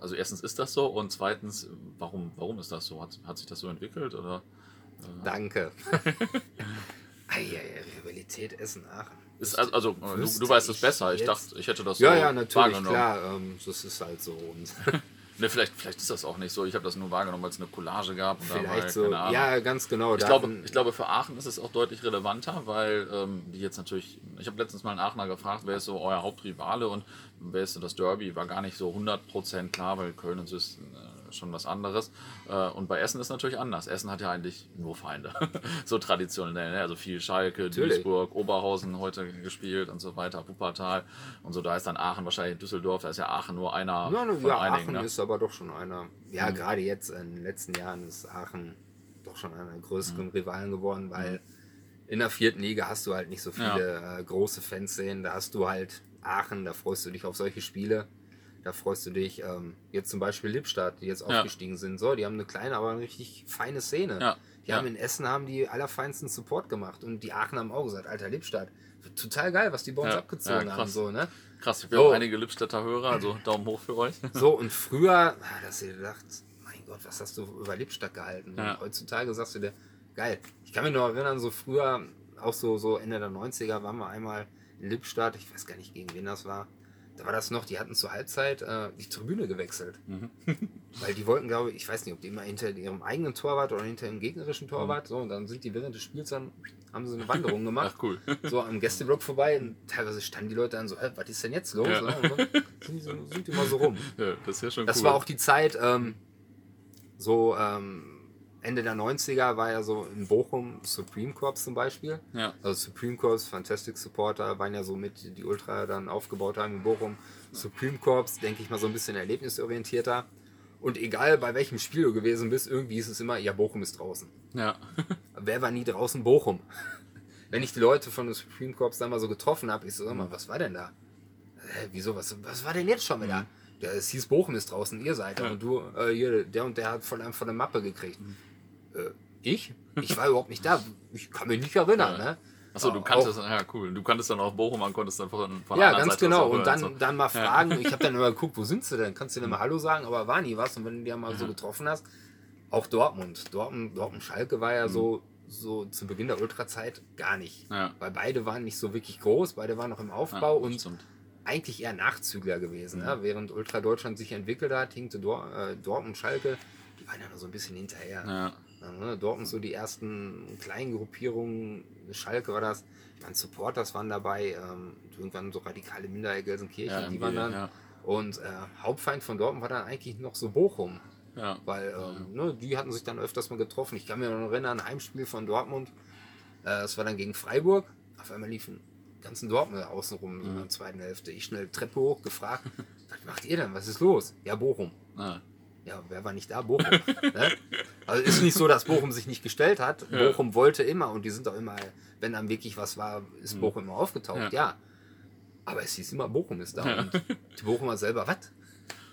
[0.00, 1.68] Also erstens ist das so und zweitens,
[1.98, 3.02] warum, warum ist das so?
[3.02, 4.42] Hat, hat sich das so entwickelt oder?
[5.24, 5.72] Danke.
[7.28, 9.16] Eieiei, Rivalität Essen-Aachen.
[9.38, 11.14] Ist, also, also du, du weißt es besser.
[11.14, 12.88] Ich jetzt- dachte, ich hätte das Ja, so ja, natürlich, wahrgenommen.
[12.88, 13.34] klar.
[13.34, 14.32] Ähm, das ist halt so.
[14.32, 14.72] Und
[15.40, 16.64] Ne, vielleicht, vielleicht ist das auch nicht so.
[16.64, 18.42] Ich habe das nur wahrgenommen, weil es eine Collage gab.
[18.42, 19.12] vielleicht halt so.
[19.12, 20.16] Ja, ganz genau.
[20.16, 23.76] Ich glaube, ich glaube, für Aachen ist es auch deutlich relevanter, weil ähm, die jetzt
[23.78, 24.18] natürlich.
[24.38, 27.04] Ich habe letztens mal einen Aachener gefragt, wer ist so euer Hauptrivale und
[27.38, 28.34] wer ist so das Derby?
[28.34, 32.10] War gar nicht so 100% klar, weil Köln und Süß äh, schon was anderes.
[32.48, 33.86] Äh, und bei Essen ist natürlich anders.
[33.86, 35.32] Essen hat ja eigentlich nur Feinde.
[35.84, 36.72] so traditionell.
[36.72, 36.80] Ne?
[36.80, 37.94] Also viel Schalke, Natürlich.
[37.94, 41.04] Duisburg, Oberhausen heute gespielt und so weiter, Wuppertal
[41.42, 41.60] und so.
[41.62, 43.02] Da ist dann Aachen wahrscheinlich Düsseldorf.
[43.02, 44.84] Da ist ja Aachen nur einer Ja, ne, von ja, einigen.
[44.90, 45.04] Aachen Ne?
[45.04, 46.06] ist aber doch schon einer.
[46.30, 48.74] Ja, gerade jetzt in den letzten Jahren ist Aachen
[49.24, 50.30] doch schon einer der größeren Mhm.
[50.30, 51.40] Rivalen geworden, weil
[52.06, 55.22] in der vierten Liga hast du halt nicht so viele äh, große Fanszenen.
[55.22, 58.08] Da hast du halt Aachen, da freust du dich auf solche Spiele.
[58.68, 61.28] Da freust du dich, ähm, jetzt zum Beispiel Lippstadt, die jetzt Ja.
[61.28, 61.96] aufgestiegen sind.
[61.96, 64.20] So, die haben eine kleine, aber eine richtig feine Szene.
[64.20, 67.84] Ja, Die haben in Essen haben die allerfeinsten Support gemacht und die Aachen haben auch
[67.84, 68.68] gesagt, alter Lippstadt,
[69.16, 70.76] total geil, was die bei uns abgezogen haben.
[70.82, 70.92] krass.
[70.92, 71.28] So, ne?
[71.62, 72.08] Krass, habe So.
[72.08, 74.16] auch einige Lippstädter Hörer, also Daumen hoch für euch.
[74.34, 76.26] So, und früher, ah, dass ihr gedacht,
[76.62, 78.52] mein Gott, was hast du über Lippstadt gehalten?
[78.58, 78.74] Ja.
[78.74, 79.72] Und heutzutage sagst du dir,
[80.14, 80.38] geil.
[80.66, 82.02] Ich kann mich noch erinnern, so früher,
[82.38, 84.46] auch so, so Ende der 90er, waren wir einmal
[84.78, 86.68] in Lippstadt, ich weiß gar nicht, gegen wen das war.
[87.18, 89.98] Da war das noch, die hatten zur Halbzeit äh, die Tribüne gewechselt.
[90.06, 90.30] Mhm.
[91.00, 93.72] Weil die wollten, glaube ich, ich weiß nicht, ob die immer hinter ihrem eigenen Torwart
[93.72, 95.08] oder hinter dem gegnerischen Torwart, Mhm.
[95.08, 96.52] so, und dann sind die während des Spiels dann,
[96.92, 98.20] haben sie eine Wanderung gemacht Ach cool.
[98.44, 101.52] so am Gästeblock vorbei und teilweise standen die Leute dann so, "Hä, was ist denn
[101.52, 101.88] jetzt los?
[101.88, 102.00] Ja.
[102.02, 102.16] Ne?
[102.22, 103.96] Und sind so, sind die mal so rum.
[104.16, 105.04] Ja, das ist ja schon Das cool.
[105.04, 106.14] war auch die Zeit, ähm,
[107.18, 108.17] so ähm,
[108.68, 112.20] Ende der 90er war ja so in Bochum Supreme Corps zum Beispiel.
[112.34, 112.52] Ja.
[112.62, 116.82] Also Supreme Corps, Fantastic Supporter waren ja so mit, die Ultra dann aufgebaut haben in
[116.82, 117.16] Bochum.
[117.50, 120.26] Supreme Corps, denke ich mal, so ein bisschen erlebnisorientierter.
[120.82, 123.98] Und egal bei welchem Spiel du gewesen bist, irgendwie ist es immer, ja, Bochum ist
[123.98, 124.28] draußen.
[124.52, 124.76] Ja.
[125.40, 126.22] Wer war nie draußen?
[126.22, 126.60] Bochum.
[127.50, 130.04] Wenn ich die Leute von den Supreme Corps dann mal so getroffen habe, ich so,
[130.04, 130.92] sag mal, was war denn da?
[131.56, 133.46] Hä, wieso, was, was war denn jetzt schon wieder?
[133.80, 135.44] Ja, es hieß Bochum ist draußen, ihr seid da.
[135.44, 135.50] Ja.
[135.52, 138.18] Und du, äh, hier, der und der hat von einem von der Mappe gekriegt.
[138.98, 139.10] Äh,
[139.42, 139.72] ich?
[140.00, 140.80] Ich war überhaupt nicht da.
[141.12, 142.24] Ich kann mich nicht erinnern, Ja.
[142.32, 142.36] ne?
[142.72, 145.64] Achso, du Auch- kanntest, ja cool, du kanntest dann auch Bochum, man konntest dann von,
[145.64, 146.46] von Ja, ganz Seite genau.
[146.50, 146.88] Und dann, so.
[146.90, 147.72] dann mal fragen.
[147.80, 149.12] Ich habe dann immer geguckt, wo sind sie denn?
[149.14, 150.06] Kannst du denn mal Hallo sagen?
[150.06, 150.76] Aber war nie was.
[150.76, 152.04] Und wenn du die ja mal so getroffen hast,
[152.70, 153.52] auch Dortmund.
[153.52, 154.92] Dortmund, Dortmund Schalke war ja Mhm.
[154.92, 157.68] so so zu Beginn der Ultrazeit gar nicht.
[157.70, 157.90] Ja.
[157.98, 161.02] Weil beide waren nicht so wirklich groß, beide waren noch im Aufbau Ja, und stimmt.
[161.44, 163.00] eigentlich eher Nachzügler gewesen.
[163.00, 163.06] Mhm.
[163.06, 163.22] Ja?
[163.22, 166.58] Während Ultra Deutschland sich entwickelt hat, hinkte äh, Dortmund, Schalke,
[167.00, 168.24] die waren ja noch so ein bisschen hinterher.
[168.26, 168.52] Ja.
[169.00, 169.16] Ja, ne?
[169.18, 172.84] Dortmund so die ersten kleinen Gruppierungen, Schalke war das,
[173.20, 177.52] dann Supporters waren dabei, ähm, irgendwann so radikale Minderheit Gelsenkirchen, Ja, die waren dann.
[177.52, 177.70] ja.
[178.04, 178.42] Und äh,
[178.82, 181.00] Hauptfeind von Dortmund war dann eigentlich noch so Bochum.
[181.36, 181.58] Ja.
[181.64, 183.96] Weil ähm, ne, die hatten sich dann öfters mal getroffen.
[183.96, 185.88] Ich kann mir noch erinnern, ein Heimspiel von Dortmund.
[186.62, 187.84] Äh, das war dann gegen Freiburg.
[188.20, 188.80] Auf einmal liefen
[189.20, 191.30] ganzen Dortmunder außenrum so in der zweiten Hälfte.
[191.32, 192.64] Ich schnell Treppe hoch, gefragt,
[193.10, 193.74] was macht ihr denn?
[193.74, 194.32] Was ist los?
[194.44, 194.90] Ja, Bochum.
[195.84, 195.94] Ja.
[195.94, 196.60] Ja, wer war nicht da?
[196.62, 196.84] Bochum.
[196.90, 197.52] ne?
[198.06, 200.06] Also ist nicht so, dass Bochum sich nicht gestellt hat.
[200.10, 200.28] Ja.
[200.28, 201.76] Bochum wollte immer und die sind auch immer,
[202.20, 204.38] wenn dann wirklich was war, ist Bochum immer aufgetaucht.
[204.38, 204.48] Ja.
[204.52, 204.76] Ja.
[205.64, 206.86] Aber es hieß immer, Bochum ist da.
[206.86, 207.00] Ja.
[207.02, 207.12] Und
[207.58, 208.52] die Bochumer selber, was?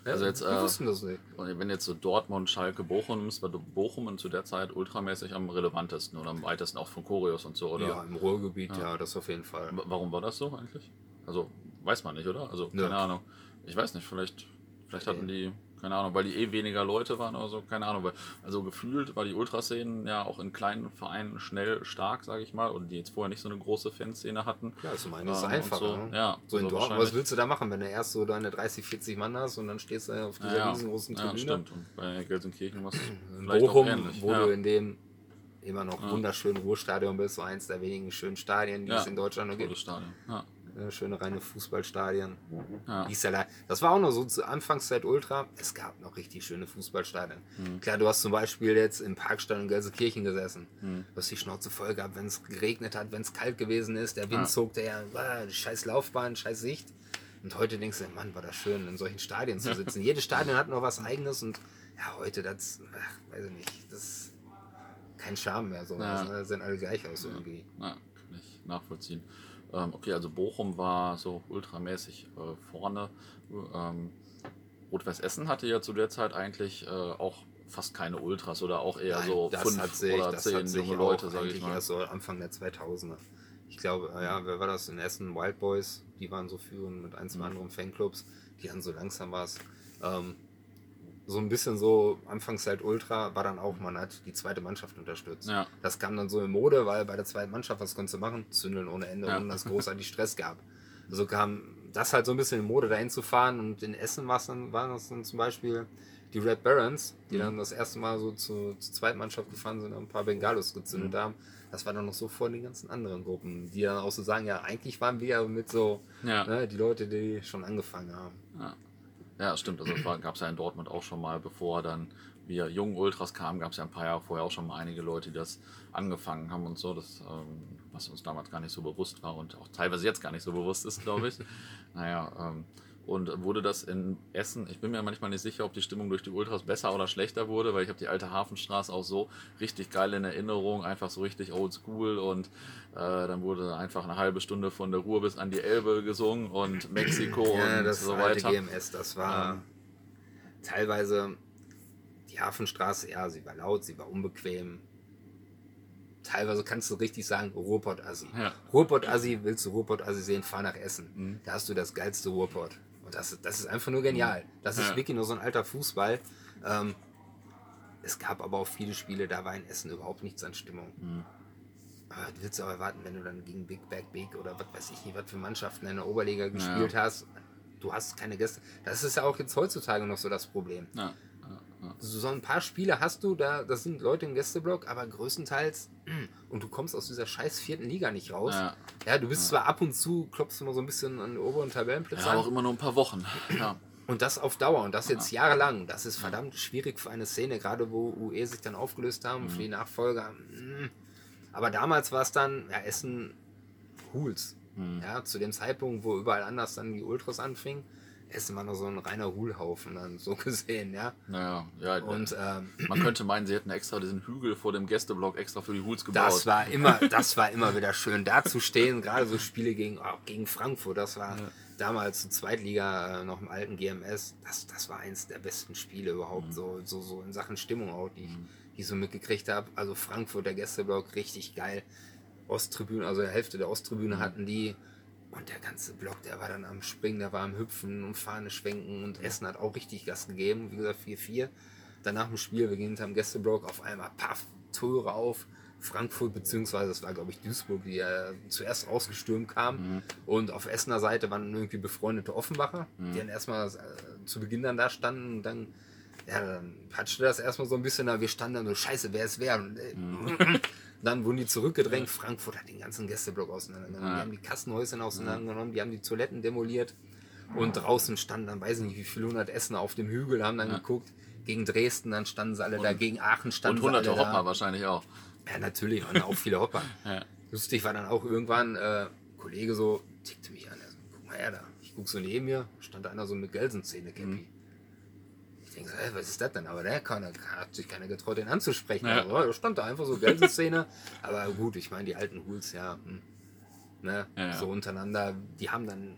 [0.06, 1.20] Ja, Also jetzt, äh, wussten das nicht.
[1.36, 5.50] Und wenn jetzt so Dortmund, Schalke, Bochum nimmst, war Bochum zu der Zeit ultramäßig am
[5.50, 7.88] relevantesten oder am weitesten auch von Choreos und so, oder?
[7.88, 8.98] Ja, im Ruhrgebiet, ja.
[8.98, 9.72] das auf jeden Fall.
[9.76, 10.92] W- Warum war das so eigentlich?
[11.26, 11.50] Also,
[11.84, 12.50] weiß man nicht, oder?
[12.52, 13.20] Also, keine Ahnung.
[13.66, 14.46] Ich weiß nicht, vielleicht,
[14.88, 15.52] vielleicht hatten die,
[15.86, 18.04] keine Ahnung, weil die eh weniger Leute waren oder so, keine Ahnung.
[18.04, 22.56] Weil, also gefühlt war die Ultraszenen ja auch in kleinen Vereinen schnell stark, sage ich
[22.56, 24.74] mal, und die jetzt vorher nicht so eine große Fanszene hatten.
[24.82, 25.78] Ja, ist es Ähm, und einfacher.
[25.78, 26.10] so, ne?
[26.12, 28.50] ja, so in so Dortmund, was willst du da machen, wenn du erst so deine
[28.50, 31.40] 30, 40 Mann hast und dann stehst du auf dieser Ja, riesengroßen ja, Tribüne?
[31.42, 31.72] stimmt.
[31.72, 32.92] Und bei Gelsenkirchen In
[33.42, 34.22] vielleicht Bochum, auch ähnlich.
[34.24, 34.44] wo ja.
[34.44, 34.98] du in dem
[35.62, 39.16] immer noch wunderschönen Ruhrstadion bist, so eins der wenigen schönen Stadien, die Ja, es in
[39.16, 39.78] Deutschland noch gibt.
[39.78, 40.14] Stadion.
[40.28, 40.44] Ja.
[40.78, 42.36] Ja, schöne reine Fußballstadien.
[42.88, 43.08] Ja.
[43.68, 45.48] Das war auch noch so zur Anfangszeit Ultra.
[45.56, 47.40] Es gab noch richtig schöne Fußballstadien.
[47.58, 47.80] Mhm.
[47.80, 50.68] Klar, du hast zum Beispiel jetzt im Parkstadion in Gelsenkirchen gesessen.
[50.82, 54.18] Du hast die Schnauze voll gehabt, wenn es geregnet hat, wenn es kalt gewesen ist.
[54.18, 54.46] Der Wind Ja.
[54.48, 56.88] zog, der ah, scheiß Laufbahn, scheiß Sicht.
[57.44, 60.02] Und heute denkst du, Mann, war das schön, in solchen Stadien zu sitzen.
[60.04, 61.58] Jedes Stadion hat noch was Eigenes und
[61.96, 64.34] ja, heute, das, ach, weiß ich nicht, das ist
[65.18, 65.86] kein Charme mehr.
[65.86, 65.98] So.
[65.98, 66.26] Ja.
[66.26, 67.64] Das sehen alle gleich aus irgendwie.
[67.80, 69.24] Ja, kann ich nachvollziehen.
[69.76, 73.10] Ähm, okay, also Bochum war so ultramäßig äh, vorne.
[73.74, 74.10] Ähm,
[74.92, 77.36] Rot-Weiß Essen hatte ja zu der Zeit eigentlich äh, auch
[77.68, 81.48] fast keine Ultras oder auch eher Nein, so fünf sich, oder zehn junge Leute, sage
[81.48, 81.74] ich mal.
[81.74, 83.18] erst so Anfang der 2000er.
[83.70, 85.36] Ich glaube, ja, wer war das in Essen?
[85.36, 87.46] Wild Boys, die waren so führend mit ein, zwei Mhm.
[87.46, 88.26] anderen Fanclubs,
[88.62, 89.60] die dann so langsam war es.
[90.02, 90.36] Ähm,
[91.28, 95.50] so ein bisschen so Anfangszeit Ultra war dann auch, man hat die zweite Mannschaft unterstützt.
[95.50, 95.66] Ja.
[95.82, 98.46] Das kam dann so in Mode, weil bei der zweiten Mannschaft, was konntest du machen?
[98.52, 99.38] Zündeln ohne Ende, Ja.
[99.38, 100.58] ohne dass es großartig Stress gab.
[101.10, 101.62] So kam
[101.94, 103.60] das halt so ein bisschen in Mode, dahin zu fahren.
[103.60, 105.86] Und in Essen dann, waren das dann zum Beispiel
[106.34, 107.40] die Red Barons, die Mhm.
[107.40, 110.74] dann das erste Mal so zu, zur zweiten Mannschaft gefahren sind und ein paar Bengalos
[110.74, 111.18] gezündet Mhm.
[111.18, 111.36] haben.
[111.72, 114.46] Das war dann noch so vor den ganzen anderen Gruppen, die dann auch so sagen,
[114.46, 116.46] ja, eigentlich waren wir ja mit so, Ja.
[116.46, 118.36] ne, die Leute, die schon angefangen haben.
[118.60, 118.76] Ja.
[119.40, 119.82] Ja, stimmt.
[119.82, 122.08] Also das gab es ja in Dortmund auch schon mal, bevor dann
[122.48, 125.02] wir jungen Ultras kamen, gab es ja ein paar Jahre vorher auch schon mal einige
[125.02, 125.60] Leute, die das
[125.92, 129.56] angefangen haben und so, das, ähm, was uns damals gar nicht so bewusst war und
[129.58, 131.40] auch teilweise jetzt gar nicht so bewusst ist, glaube ich.
[131.94, 132.66] naja, ähm,
[133.06, 136.24] und wurde das in Essen, ich bin mir manchmal nicht sicher, ob die Stimmung durch
[136.24, 139.30] die Ultras besser oder schlechter wurde, weil ich habe die alte Hafenstraße auch so
[139.60, 142.48] richtig geil in Erinnerung, einfach so richtig oldschool und
[142.94, 146.50] äh, dann wurde einfach eine halbe Stunde von der Ruhr bis an die Elbe gesungen
[146.50, 148.52] und Mexiko Ja, und das so alte weiter.
[148.52, 149.62] GMS, das war
[150.64, 151.38] teilweise
[152.30, 154.82] die Hafenstraße, ja, sie war laut, sie war unbequem.
[156.24, 158.28] Teilweise kannst du richtig sagen, Ruhrpott-Assi.
[158.36, 158.52] Ja.
[158.74, 161.40] Ruhrpott-Assi, willst du Ruhrpott-Assi sehen, fahr nach Essen.
[161.46, 162.80] Da hast du das geilste Ruhrpott.
[163.06, 164.44] Und das, das ist einfach nur genial.
[164.64, 164.96] Das ist Ja.
[164.96, 166.20] wirklich nur so ein alter Fußball.
[166.66, 166.96] Ähm,
[168.02, 170.92] es gab aber auch viele Spiele, da war in Essen überhaupt nichts an Stimmung.
[172.10, 174.92] Aber du willst auch erwarten, wenn du dann gegen Big Back Big oder was weiß
[174.92, 177.26] ich nicht, was für Mannschaften in der Oberliga gespielt hast,
[177.80, 178.62] du hast keine Gäste.
[178.84, 180.88] Das ist ja auch jetzt heutzutage noch so das Problem.
[180.94, 181.14] Ja,
[181.82, 185.90] ja, So ein paar Spiele hast du, da das sind Leute im Gästeblock, aber größtenteils
[186.50, 188.54] und du kommst aus dieser scheiß vierten Liga nicht raus.
[188.54, 188.76] Ja.
[189.06, 191.38] Ja, du bist zwar ab und zu, klopfst du mal so ein bisschen an die
[191.38, 192.32] oberen Tabellenplätze ja.
[192.32, 192.38] an.
[192.38, 193.26] auch immer nur ein paar Wochen.
[193.58, 193.78] Ja,
[194.08, 195.88] Und das auf Dauer und das jetzt jahrelang.
[195.88, 199.60] Das ist verdammt schwierig für eine Szene, gerade wo UE sich dann aufgelöst haben, für
[199.60, 200.32] die Nachfolger.
[200.32, 200.90] mm.
[201.54, 203.34] Aber damals war es dann, ja, Essen
[204.14, 204.58] Hools.
[205.02, 207.86] Ja, zu dem Zeitpunkt, wo überall anders dann die Ultras anfingen,
[208.30, 211.14] Essen war noch so ein reiner Hulhaufen dann so gesehen, ja.
[211.28, 211.98] naja, ja.
[212.04, 215.74] Und ähm, man könnte meinen, sie hätten extra diesen Hügel vor dem Gästeblock extra für
[215.74, 216.28] die Hools gebaut.
[216.28, 220.00] das war immer, das war immer wieder schön, da zu stehen, gerade so Spiele gegen,
[220.00, 221.38] auch gegen Frankfurt, das war
[221.78, 226.12] damals zur Zweitliga äh, noch im alten GMS, das, das war eins der besten Spiele
[226.12, 228.38] überhaupt, so, so, so in Sachen Stimmung auch, die, ich-
[228.76, 229.70] die ich so mitgekriegt habe.
[229.76, 231.82] Also Frankfurt, der Gästeblock, richtig geil.
[232.50, 234.76] Osttribüne, also die Hälfte der Osttribüne hatten die.
[235.36, 238.50] Und der ganze Block, der war dann am Springen, der war am Hüpfen und Fahne
[238.50, 240.72] schwenken und Essen hat auch richtig Gas gegeben.
[240.72, 241.50] Wie gesagt, 4-4.
[242.04, 245.48] Danach im Spiel, wir gehen hinterm Gästeblock, auf einmal, paff, Tore auf,
[245.80, 250.04] Frankfurt, beziehungsweise das war, glaube ich, Duisburg, die äh, zuerst rausgestürmt kamen.
[250.26, 254.78] Und auf Essener Seite waren irgendwie befreundete Offenbacher, die dann erstmal äh, zu Beginn dann
[254.78, 255.68] da standen und dann,
[256.28, 259.26] ja, dann patschte das erstmal so ein bisschen, da wir standen dann so, scheiße, wer
[259.26, 259.56] ist wer?
[259.56, 260.60] Und, äh,
[261.06, 262.10] Dann wurden die zurückgedrängt.
[262.10, 264.16] Frankfurt hat den ganzen Gästeblock auseinandergenommen.
[264.16, 266.96] Die haben die Kassenhäuser auseinandergenommen, die haben die Toiletten demoliert.
[267.56, 270.58] Und draußen standen dann, weiß ich nicht, wie viele hundert Essener auf dem Hügel, haben
[270.58, 271.12] dann geguckt.
[271.46, 274.40] Gegen Dresden, dann standen sie alle da, gegen Aachen standen Und sie hunderte alle Hopper
[274.40, 274.46] da.
[274.46, 275.04] wahrscheinlich auch.
[275.48, 276.82] Ja, natürlich, waren auch viele Hopper.
[277.06, 277.24] Ja.
[277.52, 279.06] Lustig war dann auch irgendwann, äh,
[279.38, 280.80] Kollege so tickte mich an.
[280.82, 281.62] Er so, guck mal her da.
[281.84, 284.26] Ich guck so neben mir, stand da einer so mit Gelsenzähne-Cappy.
[284.26, 284.48] Mhm.
[285.78, 286.68] Ich denke so, hä, was ist das denn?
[286.68, 289.08] Aber der kann, hat sich keiner getraut, den anzusprechen.
[289.08, 289.24] Ja.
[289.24, 290.86] Also, da stand da einfach so Gelsenzähne.
[291.22, 293.22] Aber gut, ich meine, die alten Hools, ja, hm,
[294.02, 294.54] ne, Ja, ja.
[294.54, 296.16] so untereinander, die haben dann,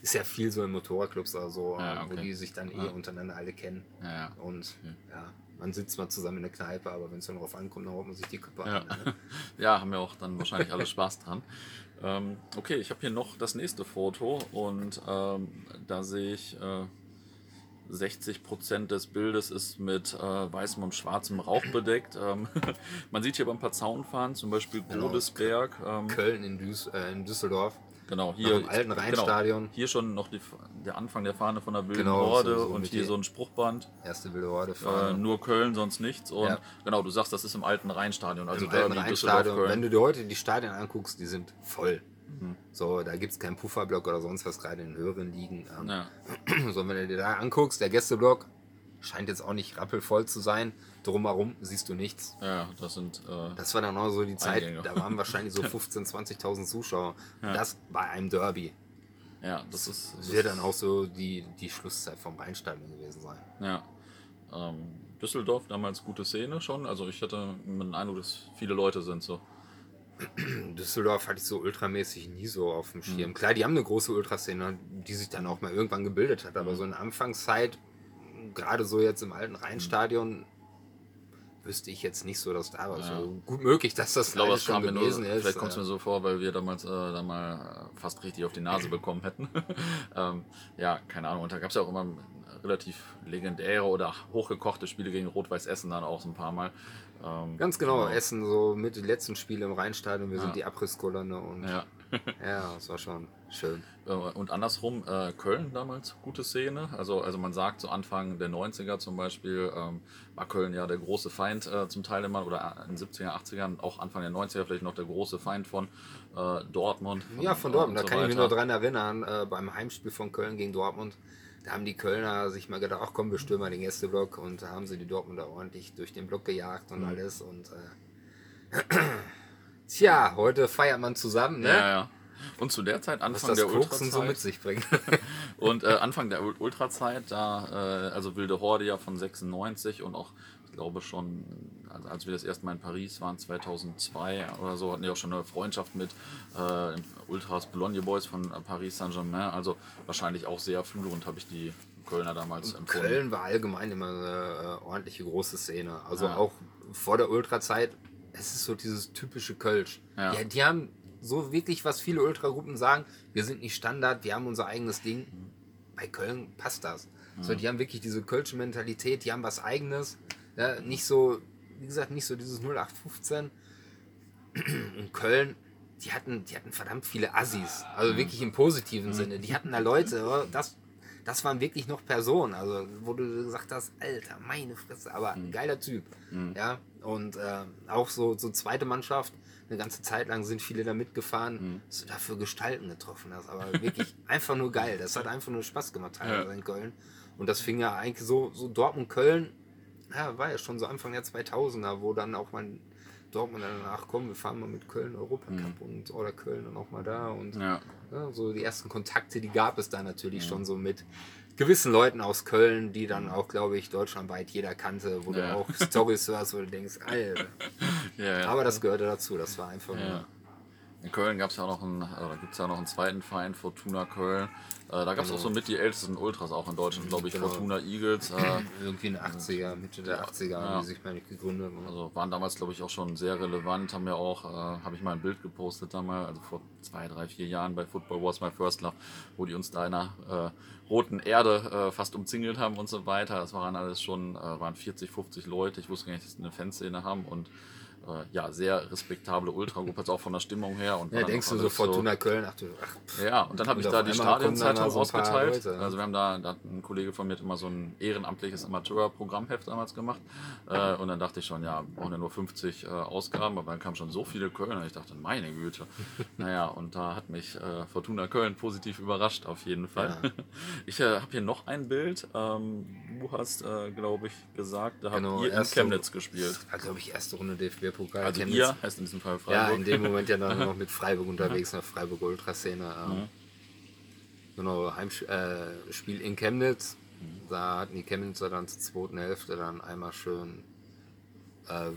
[0.00, 2.22] ist ja viel so in Motorradclubs oder so, Ja, äh, wo okay.
[2.22, 2.90] die sich dann eh Ja.
[2.90, 3.84] untereinander alle kennen.
[4.02, 4.32] Ja, ja.
[4.38, 4.74] Und
[5.10, 7.92] ja, man sitzt mal zusammen in der Kneipe, aber wenn es dann darauf ankommt, dann
[7.92, 8.78] haut man sich die Köpfe Ja.
[8.78, 8.86] an.
[9.04, 9.14] Ne?
[9.58, 11.42] ja, haben wir auch dann wahrscheinlich alle Spaß dran.
[12.02, 15.48] Ähm, okay, ich habe hier noch das nächste Foto und ähm,
[15.86, 16.84] da sehe ich äh,
[17.90, 20.18] 60% des Bildes ist mit äh,
[20.52, 22.16] weißem und schwarzem Rauch bedeckt.
[22.20, 22.48] Ähm,
[23.10, 25.08] man sieht hier aber ein paar Zaunfahnen, zum Beispiel Genau.
[25.08, 25.76] Godesberg.
[25.86, 27.74] Ähm, Köln in, Düs äh, in Düsseldorf.
[28.08, 29.62] genau, hier dem alten Rheinstadion.
[29.64, 30.40] Genau, hier schon noch die,
[30.84, 33.24] der Anfang der Fahne von der Wilden Genau, Horde so- so und hier so ein
[33.24, 33.88] Spruchband.
[34.04, 36.30] Erste wilde Horde Äh, nur Köln, sonst nichts.
[36.30, 36.58] Und Ja.
[36.84, 39.68] genau, du sagst, das ist im alten Rheinstadion, also Im alten Rheinstadion.
[39.68, 42.02] Wenn du dir heute die Stadien anguckst, die sind voll.
[42.40, 42.56] Mhm.
[42.72, 45.66] So, da gibt es keinen Pufferblock oder sonst was, gerade in den höheren Ligen.
[45.78, 46.08] Ähm, Ja.
[46.72, 48.46] So, wenn du dir da anguckst, der Gästeblock
[49.00, 50.72] scheint jetzt auch nicht rappelvoll zu sein.
[51.04, 52.36] Drumherum siehst du nichts.
[52.40, 53.22] ja, das sind.
[53.28, 54.82] Äh, Das war dann auch so die Zeit, Eingänge.
[54.82, 57.14] da waren wahrscheinlich so 15.000, 20.000 Zuschauer.
[57.40, 58.72] Das bei einem Derby.
[59.42, 60.14] ja, das ist.
[60.18, 63.38] Das wird dann auch so die, die Schlusszeit vom Rheinstadion gewesen sein.
[63.60, 63.82] Ja.
[64.52, 64.88] Ähm,
[65.22, 66.84] Düsseldorf damals gute Szene schon.
[66.86, 69.40] Also ich hatte den Eindruck, dass viele Leute sind so.
[70.74, 73.02] Düsseldorf hatte ich so ultramäßig nie so auf dem Mhm.
[73.04, 73.34] Schirm.
[73.34, 76.60] Klar, die haben eine große Ultraszene, die sich dann auch mal irgendwann gebildet hat, Mhm.
[76.60, 77.78] aber so in der Anfangszeit,
[78.54, 80.46] gerade so jetzt im alten Rheinstadion,
[81.64, 83.00] wüsste ich jetzt nicht so, dass da war.
[83.00, 83.18] Ja.
[83.20, 85.40] So gut möglich, dass das Ich glaube, das kam mir nur, gewesen ist.
[85.42, 88.44] vielleicht kommt es mir so vor, weil wir damals äh, da mal äh, fast richtig
[88.44, 89.48] auf die Nase bekommen hätten.
[90.16, 90.44] ähm,
[90.76, 91.42] ja, keine Ahnung.
[91.42, 92.06] Und da gab es ja auch immer
[92.62, 96.70] relativ legendäre oder hochgekochte Spiele gegen Rot-Weiß Essen dann auch so ein paar Mal.
[97.24, 100.42] Ähm, Ganz genau, Essen, so mit den letzten Spiele im Rheinstadion, wir Ja.
[100.44, 101.84] sind die Abrisskolonne und ja.
[102.44, 102.74] Ja.
[102.74, 103.82] das war schon schön.
[104.06, 106.88] Äh, Und andersrum, äh, Köln damals, gute Szene.
[106.96, 110.00] Also, also man sagt, so Anfang der 90er zum Beispiel, ähm,
[110.36, 113.80] war Köln ja der große Feind äh, zum Teil immer, oder in den 70er, 80ern,
[113.80, 115.88] auch Anfang der 90er vielleicht noch der große Feind von
[116.36, 117.24] äh, Dortmund.
[117.40, 120.30] Ja, von Dortmund, da so kann ich mich noch dran erinnern, äh, beim Heimspiel von
[120.30, 121.16] Köln gegen Dortmund,
[121.66, 124.62] da haben die Kölner sich mal gedacht, ach komm, wir stürmen mal den Gästeblock und
[124.62, 126.96] da haben sie die Dortmunder ordentlich durch den Block gejagt Mhm.
[126.96, 127.68] und alles und
[128.72, 128.82] äh,
[129.88, 131.68] tja, heute feiert man zusammen, ne?
[131.68, 132.10] Ja, ja.
[132.58, 134.86] Und zu der Zeit, Anfang der Koksen so mit Ultrazeit, sich bringt.
[135.56, 137.66] und äh, Anfang der Ul- Ultrazeit, da,
[138.10, 140.32] äh, also Wilde Horde ja von 96 und auch,
[140.76, 141.44] glaube schon,
[141.88, 145.16] also als wir das erste Mal in Paris waren, 2002 oder so, hatten die auch
[145.16, 146.10] schon eine Freundschaft mit
[146.56, 146.92] äh,
[147.28, 151.72] Ultras Boulogne Boys von äh, Paris Saint-Germain, also wahrscheinlich auch sehr führend, habe ich die
[152.06, 153.06] Kölner damals empfunden.
[153.08, 156.00] Köln war allgemein immer eine äh, ordentliche große Szene.
[156.08, 156.36] Also Ja.
[156.36, 156.52] auch
[156.92, 157.90] vor der Ultrazeit,
[158.32, 160.00] es ist so dieses typische Kölsch.
[160.16, 160.34] Ja.
[160.34, 160.90] Die, die haben
[161.22, 165.26] so wirklich, was viele Ultragruppen sagen, wir sind nicht Standard, wir haben unser eigenes Ding.
[165.96, 167.08] Bei Köln passt das.
[167.40, 170.16] So, die haben wirklich diese Kölsche Mentalität, die haben was eigenes.
[170.56, 171.40] Ja, nicht so,
[171.80, 173.50] wie gesagt, nicht so dieses 0815.
[174.98, 175.54] Und Köln,
[176.02, 177.84] die hatten, die hatten verdammt viele Assis.
[177.96, 179.38] Also wirklich im positiven Sinne.
[179.38, 180.76] Die hatten da Leute, das,
[181.24, 182.54] das waren wirklich noch Personen.
[182.54, 186.04] Also, wo du gesagt hast, Alter, meine Fresse, aber ein geiler Typ.
[186.54, 189.32] Ja, und äh, auch so, so zweite Mannschaft,
[189.68, 193.48] eine ganze Zeit lang sind viele da mitgefahren, dass du dafür Gestalten getroffen hast.
[193.50, 194.96] Aber wirklich einfach nur geil.
[194.98, 196.54] Das hat einfach nur Spaß gemacht, teilweise Ja.
[196.54, 196.92] in Köln.
[197.36, 199.52] Und das fing ja eigentlich so, so Dortmund-Köln,
[200.14, 202.66] ja, war ja schon so Anfang der 2000er, wo dann auch mal
[203.32, 207.02] Dortmund danach kommen, wir fahren mal mit Köln Europacup und oder Köln dann auch mal
[207.02, 207.80] da und Ja.
[208.12, 211.04] ja, so die ersten Kontakte, die gab es da natürlich schon so mit
[211.56, 215.52] gewissen Leuten aus Köln, die dann auch, glaube ich, deutschlandweit jeder kannte, wo Ja.
[215.52, 217.46] du auch Stories hörst, wo du denkst, Alter.
[218.48, 219.94] Aber das gehörte dazu, das war einfach.
[221.02, 223.22] In Köln gab es ja auch noch einen, oder gibt es ja noch einen zweiten
[223.22, 224.48] Verein, Fortuna Köln.
[224.88, 227.34] Äh, da gab es auch so mit die ältesten Ultras auch in Deutschland, glaube ich,
[227.34, 227.48] Genau.
[227.48, 228.30] Fortuna Eagles.
[228.30, 230.60] Äh, Irgendwie in den 80er, Mitte der 80er Ja.
[230.62, 231.72] haben die sich, meine ich, gegründet.
[231.72, 231.86] ne?
[231.88, 233.92] also waren damals, glaube ich, auch schon sehr relevant.
[233.92, 234.48] Haben ja auch, äh,
[234.84, 238.22] habe ich mal ein Bild gepostet damals, also vor zwei, drei, vier Jahren bei Football
[238.22, 238.94] Wars My First Love,
[239.36, 240.14] wo die uns da in einer
[240.54, 243.40] äh, roten Erde äh, fast umzingelt haben und so weiter.
[243.40, 245.80] Das waren alles schon, äh, waren 40, 50 Leute.
[245.80, 247.50] Ich wusste gar nicht, dass die eine Fanszene haben und
[248.06, 250.98] äh, ja, sehr respektable Ultragruppe, also auch von der Stimmung her.
[250.98, 253.80] Und ja, denkst du so Fortuna so, Köln, ach du, ach, Ja, und dann habe
[253.80, 255.64] ich da die Stadionzeitung so ausgeteilt.
[255.64, 257.94] Leute, also wir haben da, da hat ein Kollege von mir hat immer so ein
[257.98, 260.20] ehrenamtliches Amateurprogrammheft damals gemacht.
[260.68, 263.80] Äh, und dann dachte ich schon, ja, brauchen ja nur 50 äh, Ausgaben, aber dann
[263.80, 264.84] kamen schon so viele Kölner.
[264.86, 265.86] Ich dachte, meine Güte.
[266.36, 270.18] naja, und da hat mich äh, Fortuna Köln positiv überrascht, auf jeden Fall.
[270.22, 270.30] Ja.
[270.86, 272.28] Ich äh, habe hier noch ein Bild.
[272.34, 272.86] Ähm,
[273.20, 276.58] du hast, äh, glaube ich, gesagt, da genau, habt ihr in Chemnitz gespielt.
[276.70, 277.56] War, glaube ich, erste Runde
[277.96, 278.24] DFB-Pokal.
[278.24, 278.56] Also Chemnitz.
[278.56, 279.68] ihr heißt in diesem Fall Freiburg.
[279.68, 282.84] Ja, in dem Moment ja dann noch mit Freiburg unterwegs, noch Freiburg Ultraszene.
[282.84, 283.28] Ähm, mhm.
[284.56, 286.96] Genau, Heimspiel äh, in Chemnitz.
[287.48, 290.64] Da hatten die Chemnitzer dann zur zweiten Hälfte dann einmal schön
[291.68, 291.90] äh,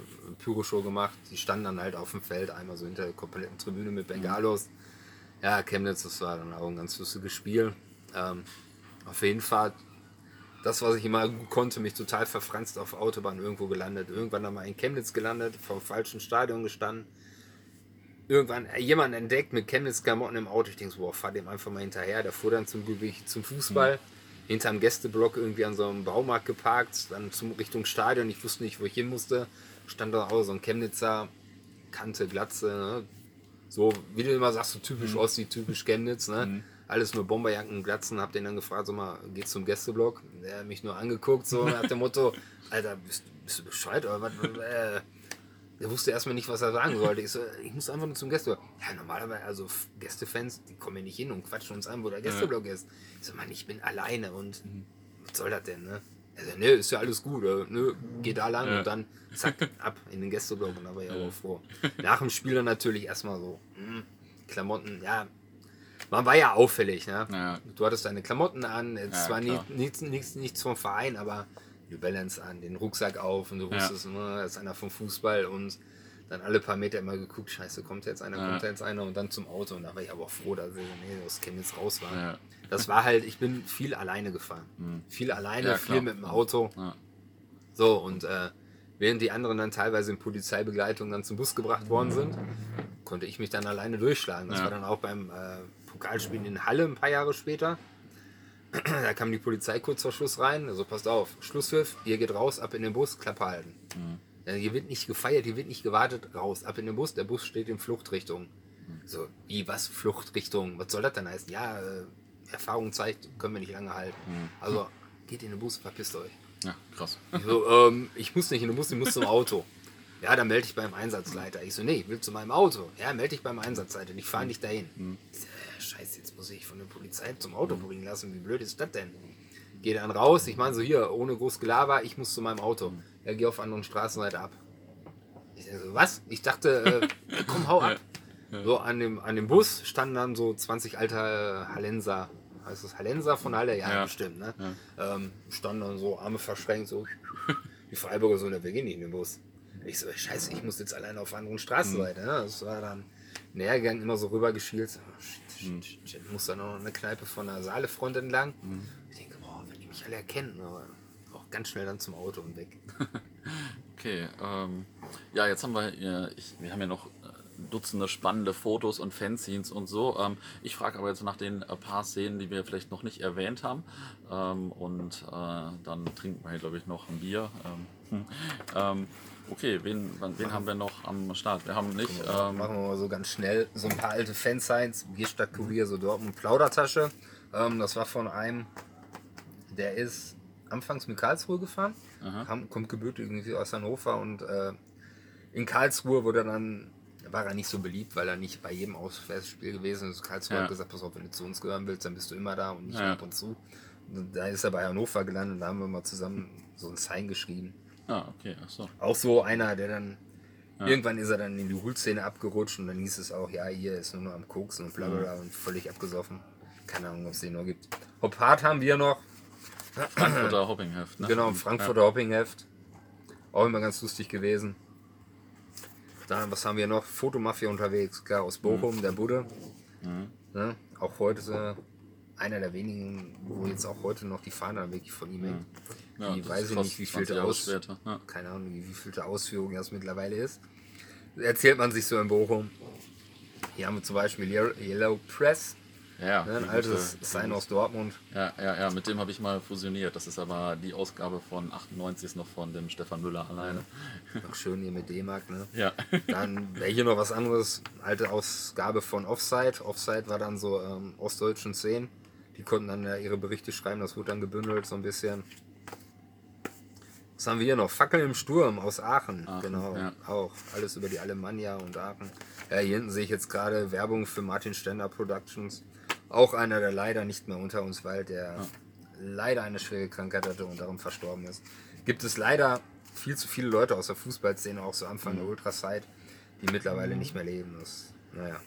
[0.43, 1.17] Pyroshow gemacht.
[1.31, 4.67] Die standen dann halt auf dem Feld, einmal so hinter der kompletten Tribüne mit Bengalos.
[4.67, 5.43] Mhm.
[5.43, 7.73] Ja, Chemnitz, das war dann auch ein ganz lustiges Spiel.
[8.15, 8.43] Ähm,
[9.05, 9.73] auf jeden Fall
[10.63, 14.09] das, was ich immer gut konnte, mich total verfranst auf Autobahn irgendwo gelandet.
[14.09, 17.05] Irgendwann einmal in Chemnitz gelandet, vom falschen Stadion gestanden.
[18.27, 20.69] Irgendwann jemand entdeckt mit Chemnitz-Klamotten im Auto.
[20.69, 22.23] Ich denke so, boah, fahr dem einfach mal hinterher.
[22.23, 22.83] Der fuhr dann zum,
[23.25, 23.95] zum Fußball.
[23.95, 23.99] Mhm.
[24.47, 28.29] Hinterm Gästeblock irgendwie an so einem Baumarkt geparkt, dann zum Richtung Stadion.
[28.29, 29.47] Ich wusste nicht, wo ich hin musste.
[29.85, 31.27] Stand da auch so ein Chemnitzer,
[31.91, 32.67] Kante, Glatze.
[32.67, 33.03] Ne?
[33.69, 35.19] So, wie du immer sagst, so typisch mhm.
[35.19, 36.27] Ossi, typisch Chemnitz.
[36.27, 36.45] Ne?
[36.45, 40.23] Mhm alles nur Bomberjacken, Glatzen, hab den dann gefragt, so mal, geht's zum Gästeblock?
[40.43, 42.33] Der hat mich nur angeguckt, so nach dem Motto,
[42.71, 44.33] Alter, bist, bist du bescheuert oder was?
[44.33, 45.01] Äh,
[45.79, 47.21] der wusste erstmal nicht, was er sagen sollte.
[47.21, 48.63] Ich so, ich muss einfach nur zum Gästeblock.
[48.81, 49.67] Ja, normalerweise, also
[49.99, 52.87] Gästefans, die kommen ja nicht hin und quatschen uns an, wo der Gästeblock ist.
[53.21, 54.85] Ich so, Mann, ich bin alleine und mhm.
[55.27, 56.01] was soll das denn, ne?
[56.35, 58.79] Er so, ne, ist ja alles gut, äh, ne, geh da lang ja.
[58.79, 61.15] und dann zack, ab in den Gästeblock und da war ich ja.
[61.15, 61.61] auch froh.
[62.01, 64.03] Nach dem Spiel dann natürlich erstmal so, mh, hm,
[64.47, 65.27] Klamotten, ja,
[66.09, 67.07] man war ja auffällig.
[67.07, 67.27] Ne?
[67.31, 67.59] Ja.
[67.75, 71.47] Du hattest deine Klamotten an, es ja, war nie, nichts, nichts, nichts vom Verein, aber
[71.89, 74.11] New Balance an, den Rucksack auf und du wusstest, ja.
[74.11, 75.77] ne, das ist einer vom Fußball und
[76.29, 78.49] dann alle paar Meter immer geguckt, scheiße, kommt jetzt einer, ja.
[78.49, 80.69] kommt jetzt einer und dann zum Auto und da war ich aber auch froh, dass
[80.69, 82.15] ich nee, das Chemnitz raus war.
[82.15, 82.37] Ja.
[82.69, 84.65] Das war halt, ich bin viel alleine gefahren.
[84.77, 85.03] Mhm.
[85.09, 86.69] Viel alleine, viel mit dem Auto.
[87.73, 88.49] So und äh,
[88.99, 92.37] während die anderen dann teilweise in Polizeibegleitung dann zum Bus gebracht worden sind,
[93.03, 94.49] konnte ich mich dann alleine durchschlagen.
[94.49, 95.57] Das war dann auch beim äh,
[95.91, 97.77] Pokalspielen in Halle ein paar Jahre später.
[98.71, 100.67] da kam die Polizei kurz vor Schluss rein.
[100.67, 103.73] Also passt auf, Schlusspfiff, ihr geht raus, ab in den Bus, Klappe halten.
[103.95, 104.19] Mhm.
[104.45, 107.23] Ja, hier wird nicht gefeiert, hier wird nicht gewartet, raus, ab in den Bus, der
[107.23, 108.43] Bus steht in Fluchtrichtung.
[108.43, 109.01] Mhm.
[109.05, 110.77] So, wie, was, Fluchtrichtung?
[110.79, 111.51] Was soll das denn heißen?
[111.51, 112.03] Ja, äh,
[112.51, 114.15] Erfahrung zeigt, können wir nicht lange halten.
[114.27, 114.49] Mhm.
[114.59, 114.87] Also,
[115.27, 116.31] geht in den Bus, verpisst euch.
[116.63, 117.17] Ja, krass.
[117.45, 119.65] So, ähm, ich muss nicht in den Bus, ich muss zum Auto.
[120.21, 121.63] Ja, dann melde ich beim Einsatzleiter.
[121.63, 122.89] Ich so, nee, ich will zu meinem Auto.
[122.97, 124.13] Ja, melde ich beim Einsatzleiter.
[124.17, 124.89] Ich fahre nicht dahin.
[124.97, 125.17] Mhm.
[125.79, 128.33] Scheiße, jetzt muss ich von der Polizei zum Auto bringen lassen.
[128.33, 129.11] Wie blöd ist das denn?
[129.81, 132.93] Geh dann raus, ich meine so hier, ohne groß Gelaber, ich muss zu meinem Auto.
[133.23, 134.51] Er geht auf anderen Straßenseite ab.
[135.55, 136.21] Ich so, was?
[136.27, 137.99] Ich dachte, äh, komm, hau ab.
[138.63, 142.29] So an dem, an dem Bus standen dann so 20 alte Hallenser.
[142.65, 143.77] Heißt das Hallenser von Halle?
[143.77, 144.03] Ja, ja.
[144.03, 144.39] bestimmt.
[144.39, 144.53] Ne?
[144.97, 145.15] Ja.
[145.15, 147.05] Ähm, standen dann so, Arme verschränkt, so.
[147.91, 149.39] Die Freiburger so, wir gehen nicht in den Bus.
[149.85, 152.21] Ich so, scheiße, ich muss jetzt alleine auf anderen Straßenseite.
[152.21, 152.25] Mhm.
[152.25, 152.31] Ne?
[152.43, 153.05] Das war dann
[153.53, 154.89] näher gegangen, immer so rübergeschielt.
[154.89, 154.99] So,
[155.59, 155.81] hm.
[155.81, 158.53] Ich muss da noch eine Kneipe von der Saalefront entlang.
[158.61, 158.87] Mhm.
[159.09, 160.85] Ich denke, boah, wenn die mich alle erkennen, aber
[161.33, 162.77] auch ganz schnell dann zum Auto und weg.
[163.97, 164.85] okay, ähm,
[165.33, 167.09] ja, jetzt haben wir, ja, ich, wir haben ja noch äh,
[167.69, 170.17] Dutzende spannende Fotos und Fanzines und so.
[170.17, 173.21] Ähm, ich frage aber jetzt nach den äh, paar Szenen, die wir vielleicht noch nicht
[173.21, 173.83] erwähnt haben.
[174.31, 175.31] Ähm, und äh,
[175.83, 177.49] dann trinken wir hier, glaube ich, noch ein Bier.
[178.11, 178.25] Ähm,
[178.75, 179.07] ähm
[179.51, 181.65] Okay, wen, wen haben wir noch am Start?
[181.65, 182.11] Wir haben nicht.
[182.27, 185.05] Ähm machen wir mal so ganz schnell so ein paar alte Fansigns.
[185.15, 187.11] Bierstadt Kurier, so Dortmund Plaudertasche.
[187.53, 188.65] Ähm, das war von einem,
[189.77, 190.35] der ist
[190.69, 191.95] anfangs mit Karlsruhe gefahren,
[192.45, 194.73] Kam, kommt gebürtig irgendwie aus Hannover und äh,
[195.51, 196.91] in Karlsruhe wurde dann
[197.31, 200.23] war er nicht so beliebt, weil er nicht bei jedem Auswärtsspiel gewesen ist.
[200.23, 200.63] Karlsruhe ja.
[200.63, 202.71] hat gesagt, pass auf, wenn du zu uns gehören willst, dann bist du immer da
[202.71, 203.13] und nicht ja.
[203.13, 203.55] ab und zu.
[204.11, 206.97] Und da ist er bei Hannover gelandet und da haben wir mal zusammen so ein
[206.97, 207.73] Sign geschrieben.
[208.09, 208.89] Ah, okay, ach so.
[208.99, 210.17] Auch so einer, der dann.
[210.79, 210.87] Ja.
[210.87, 213.99] Irgendwann ist er dann in die Hulszene abgerutscht und dann hieß es auch, ja, hier
[213.99, 215.41] ist nur noch am Koksen und bla bla mhm.
[215.41, 216.39] und völlig abgesoffen.
[216.87, 217.87] Keine Ahnung, ob es den noch gibt.
[218.21, 219.19] Hop Hart haben wir noch.
[219.93, 221.27] Frankfurter Hoppingheft, ne?
[221.27, 222.07] Genau, Frankfurter ja.
[222.07, 222.65] Hoppingheft.
[223.51, 224.75] Auch immer ganz lustig gewesen.
[226.27, 227.03] Dann, was haben wir noch?
[227.03, 229.01] Fotomafia unterwegs, klar, aus Bochum, mhm.
[229.01, 229.45] der Budde.
[230.01, 230.31] Mhm.
[230.53, 230.75] Ne?
[230.99, 231.75] Auch heute
[232.37, 235.65] einer der wenigen, wo jetzt auch heute noch die Fahne wirklich von ihm hängt.
[236.19, 238.19] Ja, die weiß ich nicht, wie viel Aus ja.
[238.27, 240.59] keine Ahnung, wie vielte Ausführung das mittlerweile ist.
[241.37, 242.69] Erzählt man sich so in Bochum.
[243.75, 245.75] Hier haben wir zum Beispiel Yellow Press.
[246.21, 248.13] Ja, ne, ein altes Sein aus Dortmund.
[248.35, 250.13] Ja, ja, ja, mit dem habe ich mal fusioniert.
[250.17, 253.85] Das ist aber die Ausgabe von 98 ist noch von dem Stefan Müller alleine.
[254.43, 255.65] Noch schön hier mit D-Mark, ne?
[255.73, 255.93] Ja.
[256.27, 257.81] Dann wäre hier noch was anderes.
[258.01, 259.85] Alte Ausgabe von Offside.
[259.85, 262.09] Offside war dann so ähm, ostdeutschen Szenen.
[262.57, 264.01] Die konnten dann ja ihre Berichte schreiben.
[264.01, 265.43] Das wurde dann gebündelt so ein bisschen.
[267.39, 267.89] Was haben wir hier noch?
[267.89, 269.47] Fackel im Sturm aus Aachen.
[269.47, 269.95] Aachen, genau.
[269.95, 270.11] ja.
[270.27, 272.29] Auch alles über die Alemannia und Aachen.
[272.69, 275.85] Ja, hier hinten sehe ich jetzt gerade Werbung für Martin Stender Productions.
[276.27, 278.67] Auch einer, der leider nicht mehr unter uns weilt, der
[279.21, 281.63] leider eine schwere Krankheit hatte und darum verstorben ist.
[282.03, 282.81] Gibt es leider
[283.13, 286.03] viel zu viele Leute aus der Fußballszene, auch so Anfang der Ultrazeit,
[286.61, 287.73] die mittlerweile nicht mehr leben.
[287.79, 288.59] Das, naja.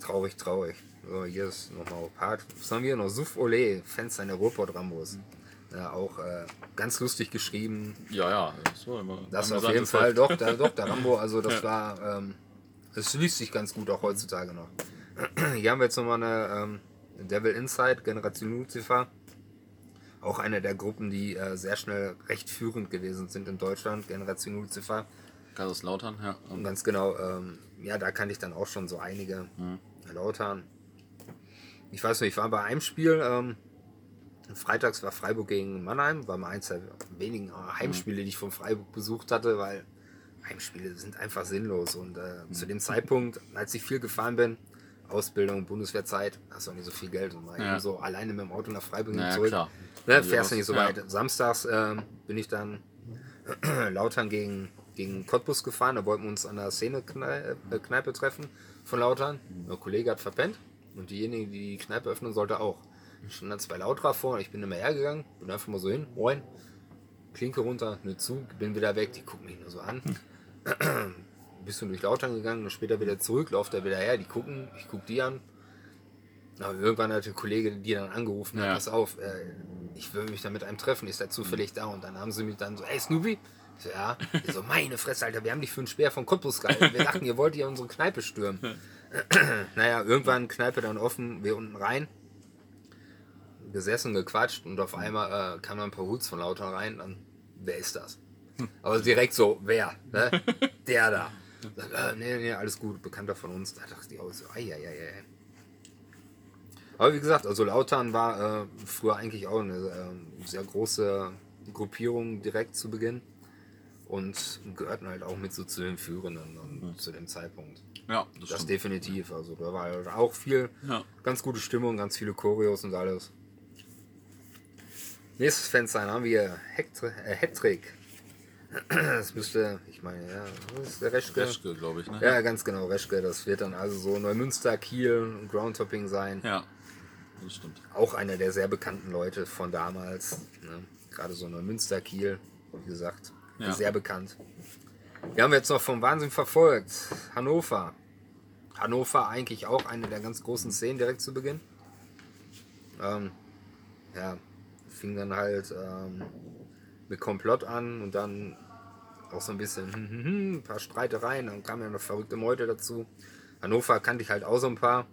[0.00, 0.74] Traurig, traurig.
[1.08, 2.44] So, hier ist nochmal Part.
[2.58, 3.08] Was haben wir hier noch?
[3.08, 5.16] Suf Ole, Fans seiner Ruhrpott Rambos.
[5.72, 6.46] Ja, auch äh,
[6.76, 7.94] ganz lustig geschrieben.
[8.10, 9.18] Ja, ja, das war immer.
[9.30, 12.34] Das auf jeden Fall, doch, der, doch, der Rambo, also das war, ähm,
[12.94, 14.68] es liest sich ganz gut auch heutzutage noch.
[15.56, 16.80] Hier haben wir jetzt nochmal eine ähm,
[17.28, 19.08] Devil Inside, Generation Lucifer.
[20.20, 24.54] Auch eine der Gruppen, die äh, sehr schnell recht führend gewesen sind in Deutschland, Generation
[24.54, 25.06] Lucifer.
[25.54, 26.36] Kaiserslautern, ja.
[26.48, 29.46] Und ganz genau, ähm, ja, da kannte ich dann auch schon so einige
[30.12, 30.64] Lautern.
[31.90, 33.56] Ich weiß nicht, ich war bei einem Spiel, ähm,
[34.54, 36.80] freitags war Freiburg gegen Mannheim, war mal eins der
[37.18, 39.84] wenigen äh, Heimspiele, die ich von Freiburg besucht hatte, weil
[40.48, 41.94] Heimspiele sind einfach sinnlos.
[41.96, 44.56] Und äh, zu dem Zeitpunkt, als ich viel gefahren bin,
[45.08, 47.72] Ausbildung, Bundeswehrzeit, hast du auch nicht so viel Geld und mal Ja.
[47.72, 49.48] eben so alleine mit dem Auto nach Freiburg und Ja, zurück.
[49.48, 49.70] klar.
[50.06, 50.86] Ne, Ja, fährst du nicht so ja.
[50.86, 51.10] weit.
[51.10, 52.80] Samstags ähm, bin ich dann
[53.92, 55.96] Lautern gegen, gegen Cottbus gefahren.
[55.96, 58.46] Da wollten wir uns an der Szene-Kneipe äh, Kneipe treffen
[58.84, 59.40] von Lautern.
[59.68, 60.56] Ein Kollege hat verpennt
[60.96, 62.78] und diejenige, die die Kneipe öffnen sollte, auch.
[63.28, 64.38] Stand dann zwei Lauterer vor.
[64.38, 66.42] Ich bin immer hergegangen, bin einfach mal so hin, moin,
[67.34, 69.12] Klinke runter, nur zu, bin wieder weg.
[69.12, 70.02] Die gucken mich nur so an.
[71.64, 74.16] Bisschen durch Lautern gegangen und später wieder zurück, lauft er wieder her.
[74.18, 75.40] Die gucken, ich guck die an.
[76.60, 78.72] Aber irgendwann hat der Kollege die dann angerufen, Ja.
[78.74, 79.52] pass auf, äh,
[79.94, 81.86] ich will mich da mit einem treffen, ist er zufällig da?
[81.86, 83.38] Und dann haben sie mich dann so, ey Snoopy?
[83.78, 84.16] So, ja.
[84.46, 86.94] Ich so, meine Fresse, Alter, wir haben dich für einen Speer von Cottbus gehalten.
[86.94, 88.60] Wir dachten, ihr wollt ja unsere Kneipe stürmen.
[89.76, 92.08] naja, irgendwann Kneipe dann offen, wir unten rein,
[93.72, 97.16] gesessen, gequatscht und auf einmal äh, kam dann ein paar Hoots von Lauter rein, dann,
[97.62, 98.18] wer ist das?
[98.82, 99.94] Aber direkt so, wer?
[100.12, 100.30] Ne?
[100.86, 101.30] Der da.
[101.76, 103.74] Sag, äh, nee, nee, alles gut, Bekannter von uns.
[103.74, 105.24] Da dachte ich auch so, ei, ei, ei, ei.
[106.98, 111.30] Aber wie gesagt, also Lautern war äh, früher eigentlich auch eine äh, sehr große
[111.74, 113.20] Gruppierung direkt zu Beginn
[114.08, 117.82] und gehörten halt auch mit so zu den Führenden und zu dem Zeitpunkt.
[118.08, 119.32] Ja, das, Das definitiv.
[119.32, 121.04] Also da war halt auch viel, Ja.
[121.22, 123.32] ganz gute Stimmung, ganz viele Choreos und alles.
[125.38, 127.92] Nächstes Fenster haben wir Hectri- äh, Hattrick.
[128.88, 130.44] Das müsste, ich meine, ja,
[130.78, 131.40] das ist der Reschke.
[131.42, 132.18] Reschke, glaube ich, ne?
[132.20, 133.22] Ja, ganz genau, Reschke.
[133.22, 136.40] Das wird dann also so Neumünster, Kiel, Groundtopping sein.
[136.44, 136.64] Ja,
[137.42, 137.80] das stimmt.
[137.94, 140.40] Auch einer der sehr bekannten Leute von damals.
[140.62, 140.82] Ne?
[141.10, 142.38] Gerade so Neumünster, Kiel,
[142.84, 143.72] wie gesagt, Ja.
[143.72, 144.36] sehr bekannt.
[145.34, 146.92] Wir haben jetzt noch vom Wahnsinn verfolgt.
[147.34, 147.94] Hannover.
[148.76, 151.60] Hannover eigentlich auch eine der ganz großen Szenen direkt zu Beginn.
[153.02, 153.30] Ähm,
[154.14, 154.36] ja,
[154.96, 156.22] fing dann halt ähm,
[157.08, 158.56] mit Komplott an und dann
[159.32, 162.36] auch so ein bisschen hm, hm, hm, ein paar Streitereien, dann kamen ja noch verrückte
[162.36, 163.06] Meute dazu.
[163.62, 165.06] Hannover kannte ich halt auch so ein paar.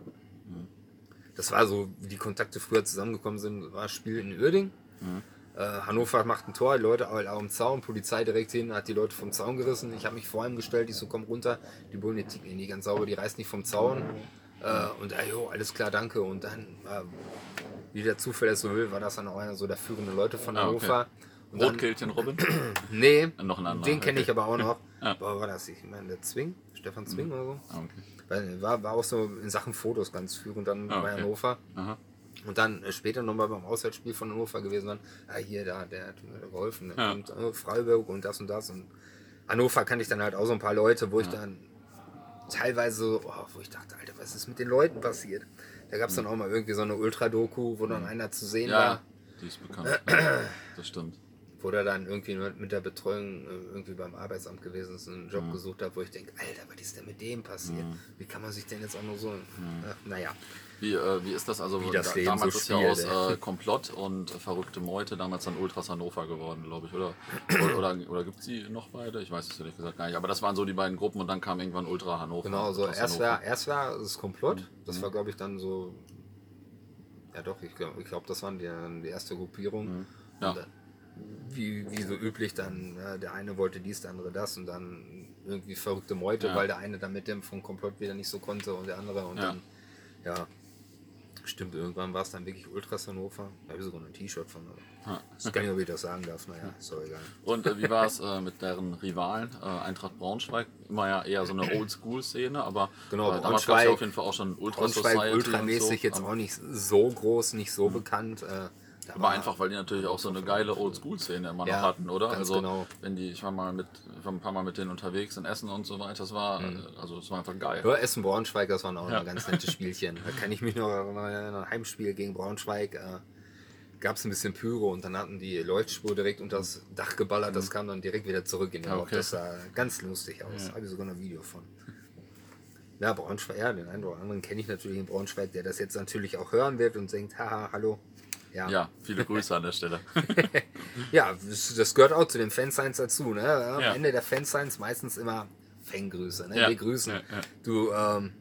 [1.36, 4.72] Das war so, wie die Kontakte früher zusammengekommen sind, war das Spiel in Uerding.
[5.56, 8.94] Äh, Hannover macht ein Tor, die Leute alle am Zaun, Polizei direkt hin, hat die
[8.94, 9.94] Leute vom Zaun gerissen.
[9.94, 11.60] Ich habe mich vor ihm gestellt, ich so, komm runter.
[11.92, 14.04] Die Bullen, die ticken nicht ganz sauber, die reißen nicht vom Zaun.
[14.62, 16.22] Äh, und äh, jo, alles klar, danke.
[16.22, 17.04] Und dann, äh,
[17.94, 20.38] wie der Zufall es so will, war das dann auch einer so der führenden Leute
[20.38, 20.86] von Ah, okay.
[20.88, 21.08] Hannover.
[21.52, 22.36] Und dann, Rotkehlchen Robin?
[22.92, 24.40] nee, Noch ein anderer, den kenne ich okay.
[24.40, 24.80] aber auch noch.
[25.02, 25.14] Ja.
[25.14, 25.68] Boah, war das?
[25.68, 27.60] Ich meine, der Zwing, Stefan Zwing oder so.
[27.70, 28.62] Ah, okay.
[28.62, 31.22] War, war auch so in Sachen Fotos ganz führend dann Ah, bei okay.
[31.22, 31.58] Hannover.
[31.76, 31.98] Aha.
[32.48, 36.08] Und dann äh, später nochmal beim Auswärtsspiel von Hannover gewesen, dann, ah, hier, da, der
[36.08, 36.92] hat mir geholfen.
[36.98, 37.12] Ja.
[37.12, 38.72] Und äh, Freiburg und das und das.
[38.72, 38.88] Und
[39.48, 41.60] Hannover kannte ich dann halt auch so ein paar Leute, wo ich dann
[42.50, 45.46] teilweise, so, oh, wo ich dachte, Alter, was ist mit den Leuten passiert?
[45.94, 48.72] Da gab es dann auch mal irgendwie so eine Ultra-Doku, wo dann einer zu sehen
[48.72, 49.02] Ja, war,
[49.40, 49.88] die ist bekannt.
[50.10, 50.42] Ja,
[50.76, 51.20] das stimmt.
[51.62, 55.30] wo der dann irgendwie mit der Betreuung äh, irgendwie beim Arbeitsamt gewesen ist und einen.
[55.30, 57.86] Job gesucht hat, wo ich denke, Alter, was ist denn mit dem passiert?
[58.18, 59.34] Wie kann man sich denn jetzt auch nur so.
[59.34, 60.36] Äh, naja.
[60.84, 61.62] Wie, äh, wie ist das?
[61.62, 65.16] Also Wie das da, Leben damals so ist ja aus äh, Komplott und verrückte Meute
[65.16, 67.14] damals dann Ultras Hannover geworden, glaube ich, oder?
[67.54, 69.22] Oder, oder, oder gibt es die noch beide?
[69.22, 70.18] Ich weiß es ehrlich gesagt gar nicht.
[70.18, 72.44] Aber das waren so die beiden Gruppen und dann kam irgendwann Ultra Hannover.
[72.44, 75.96] Genau, so Ultras erst war, erst war das Komplott, das war glaube ich dann so,
[77.34, 78.70] ja doch, ich glaube, ich glaub, das waren die,
[79.04, 80.06] die erste Gruppierung.
[80.42, 80.50] Ja.
[80.50, 80.66] Und dann,
[81.48, 85.30] wie, wie so üblich dann, ja, der eine wollte dies, der andere das und dann
[85.46, 86.56] irgendwie verrückte Meute, Ja.
[86.56, 89.26] weil der eine dann mit dem vom Komplott wieder nicht so konnte und der andere
[89.28, 89.44] und Ja.
[89.44, 89.62] dann
[90.26, 90.48] Ja.
[91.46, 93.50] Stimmt, irgendwann war es dann wirklich Ultras Hannover.
[93.66, 94.62] Da habe ich sogar noch ein T-Shirt von.
[94.66, 96.48] Aber ich weiß gar nicht, ob ich das sagen darf.
[96.48, 97.20] Naja, ist doch egal.
[97.44, 99.50] Und äh, wie war es äh, mit deren Rivalen?
[99.62, 103.84] Äh, Eintracht Braunschweig, immer ja eher so eine Oldschool-Szene, aber Genau, äh, damals gab es
[103.84, 106.08] ja auf jeden Fall auch schon Ultra Braunschweig ultramäßig so.
[106.08, 108.46] jetzt auch nicht so groß, nicht so bekannt.
[109.06, 112.10] Da Aber einfach, weil die natürlich auch so eine geile Oldschool-Szene immer Ja, noch hatten,
[112.10, 112.30] oder?
[112.32, 112.88] also, genau.
[113.02, 113.88] wenn die, ich war mal mit,
[114.20, 116.62] ich war ein paar Mal mit denen unterwegs in Essen und so weiter, das war,
[116.62, 117.82] äh, also, das war einfach geil.
[117.84, 119.24] Ja, Essen Braunschweig, das waren auch Ja.
[119.24, 120.16] ganz nette Spielchen.
[120.24, 122.96] Da kann ich mich noch erinnern, ein Heimspiel gegen Braunschweig.
[122.96, 123.20] Äh,
[124.00, 127.56] Gab es ein bisschen Pyro und dann hatten die Leuchtspur direkt unter das Dach geballert.
[127.56, 129.16] Das kam dann direkt wieder zurück in den Ja, okay.
[129.16, 130.72] Das sah ganz lustig aus.
[130.74, 131.64] Habe ich sogar noch ein Video von.
[133.00, 135.96] Ja, Braunschweig, ja, den einen oder anderen kenne ich natürlich in Braunschweig, der das jetzt
[135.96, 137.98] natürlich auch hören wird und denkt, haha, hallo.
[138.54, 140.00] Ja, Ja, viele Grüße an der Stelle.
[141.12, 141.36] ja
[141.78, 143.34] das, gehört auch zu den Fansigns dazu.
[143.34, 143.42] Ne?
[143.44, 143.94] Am Ja.
[143.94, 145.48] Ende der Fansigns meistens immer
[145.84, 146.48] Fangrüße.
[146.48, 146.60] Ne?
[146.60, 146.70] Ja.
[146.70, 147.20] Wir grüßen.
[147.64, 148.34] Du ähm,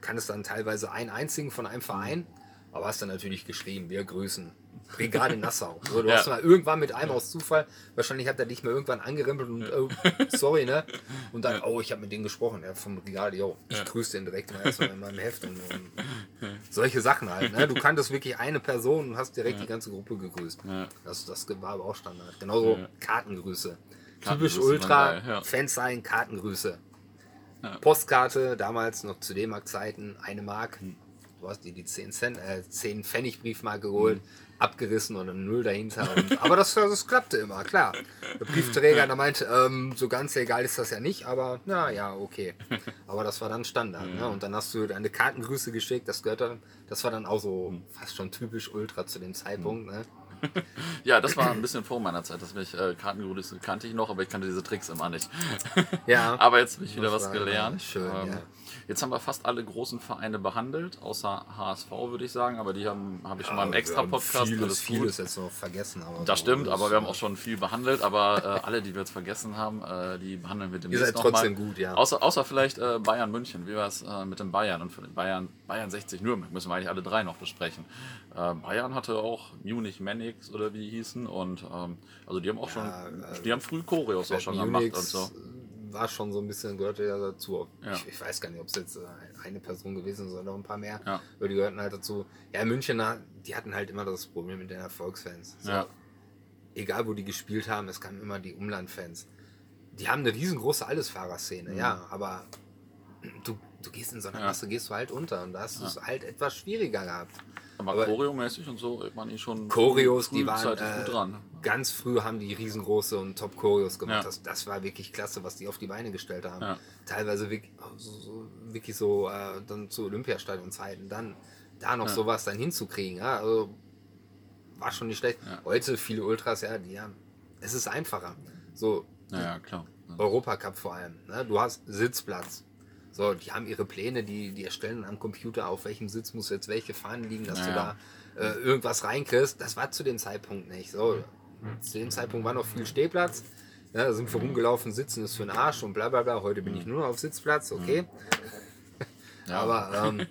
[0.00, 2.26] kannst dann teilweise einen einzigen von einem Verein,
[2.72, 4.52] aber hast dann natürlich geschrieben, wir grüßen.
[4.96, 5.80] Brigade Nassau.
[5.88, 6.16] So, du Ja.
[6.16, 9.70] hast mal irgendwann mit einem aus Zufall, wahrscheinlich hat er dich mal irgendwann angerempelt und
[9.72, 9.88] oh,
[10.28, 10.84] sorry, ne?
[11.32, 14.24] Und dann, oh, ich habe mit denen gesprochen, ja, vom Brigade, yo, ich grüße den
[14.24, 15.90] direkt mal erstmal in meinem Heft und, und
[16.70, 17.52] solche Sachen halt.
[17.52, 17.66] Ne?
[17.68, 20.60] Du kanntest wirklich eine Person und hast direkt die ganze Gruppe gegrüßt.
[20.66, 20.88] Ja.
[21.04, 22.38] Das, das war aber auch Standard.
[22.40, 23.76] Genauso Kartengrüße.
[24.20, 25.40] Kartengrüße Typisch Ultra, ja.
[25.42, 26.78] Fans sein, Kartengrüße.
[27.80, 30.80] Postkarte, damals noch zu D-Mark-Zeiten, eine Mark.
[30.80, 30.96] Hm.
[31.40, 34.28] Du hast dir die 10, Cent, äh, 10 Pfennig Briefmarke geholt, Hm.
[34.60, 36.08] Abgerissen und ein Null dahinter.
[36.16, 37.92] Und, aber das, das klappte immer, klar.
[38.38, 42.14] Der Briefträger, der meinte, ähm, so ganz egal ist das ja nicht, aber na ja,
[42.14, 42.54] okay.
[43.06, 44.06] Aber das war dann Standard.
[44.14, 44.28] Ne?
[44.28, 47.70] Und dann hast du deine Kartengrüße geschickt, das gehört dann, das war dann auch so
[47.70, 47.82] Hm.
[47.90, 49.90] fast schon typisch Ultra zu dem Zeitpunkt.
[49.90, 50.02] Ne?
[51.04, 54.10] Ja, das war ein bisschen vor meiner Zeit, dass mich äh, Kartengrüße kannte ich noch,
[54.10, 55.28] aber ich kannte diese Tricks immer nicht.
[56.06, 56.36] Ja.
[56.38, 57.80] aber jetzt habe ich wieder was gelernt.
[57.82, 58.42] schön, ja.
[58.90, 62.88] Jetzt haben wir fast alle großen Vereine behandelt, außer HSV würde ich sagen, aber die
[62.88, 64.48] haben habe ich schon mal im extra Podcast.
[64.48, 66.02] Vieles, vieles jetzt noch vergessen.
[66.02, 68.02] Aber Das stimmt, aber wir haben auch schon viel behandelt.
[68.02, 71.22] Aber äh, alle, die wir jetzt vergessen haben, äh, die behandeln wir demnächst seid noch
[71.22, 71.66] trotzdem mal.
[71.66, 71.94] gut, ja.
[71.94, 73.68] Außer, außer vielleicht äh, Bayern München.
[73.68, 74.82] Wie war es äh, mit dem Bayern?
[74.82, 77.84] Und für den Bayern, Bayern 60 Nürnberg müssen wir eigentlich alle drei noch besprechen.
[78.34, 81.28] Äh, Bayern hatte auch Munich Manics oder wie die hießen.
[81.28, 81.96] Und ähm,
[82.26, 82.90] also die haben auch schon,
[83.44, 85.30] die haben früh Choreos auch schon gemacht Unix und so.
[85.92, 87.68] war schon so ein bisschen, gehörte ja dazu.
[87.84, 87.92] Ja.
[87.92, 89.00] Ich, ich weiß gar nicht, ob es jetzt äh,
[89.44, 91.00] eine Person gewesen ist oder noch ein paar mehr.
[91.06, 91.20] Ja.
[91.38, 92.26] Aber die gehörten halt dazu.
[92.52, 95.56] Ja, Münchener, die hatten halt immer das Problem mit den Erfolgsfans.
[95.60, 95.86] So, Ja.
[96.74, 99.28] Egal, wo die gespielt haben, es kamen immer die Umlandfans.
[99.92, 102.44] Die haben eine riesengroße Allesfahrerszene, ja, aber
[103.44, 104.42] du, du gehst in so einer Mhm.
[104.42, 104.46] Ja.
[104.48, 107.34] Masse, gehst du halt unter und da hast du es halt etwas schwieriger gehabt.
[107.78, 111.38] Aber, aber- choreomäßig und so waren die schon Choreos, die waren äh, gut dran.
[111.62, 114.16] ganz früh haben die riesengroße und Top Choreos gemacht.
[114.18, 114.22] Ja.
[114.22, 116.60] Das, das war wirklich klasse, was die auf die Beine gestellt haben.
[116.60, 116.78] Ja.
[117.06, 121.36] Teilweise wirklich so, so, wirklich so äh, dann zu Olympiastadion-Zeiten, dann
[121.78, 123.16] da noch sowas dann hinzukriegen.
[123.18, 123.38] Ja?
[123.38, 123.74] Also,
[124.78, 125.38] war schon nicht schlecht.
[125.64, 127.14] Heute viele Ultras, ja, die haben,
[127.60, 128.36] es ist einfacher.
[128.74, 129.86] So Naja, klar.
[130.18, 131.14] Europacup vor allem.
[131.28, 131.44] Ne?
[131.46, 132.64] Du hast Sitzplatz.
[133.20, 136.68] So, die haben ihre Pläne, die, die erstellen am Computer, auf welchem Sitz muss jetzt
[136.68, 137.94] welche Fahnen liegen, dass du Ja.
[138.34, 139.60] da äh, irgendwas reinkriegst.
[139.60, 140.90] Das war zu dem Zeitpunkt nicht.
[140.90, 141.22] So,
[141.82, 143.42] zu dem Zeitpunkt war noch viel Stehplatz.
[143.92, 146.40] Ja, da sind wir rumgelaufen, sitzen ist für den Arsch und bla bla bla.
[146.40, 148.06] Heute bin ich nur noch auf Sitzplatz, okay.
[149.46, 149.60] Ja.
[149.62, 150.26] Aber ähm,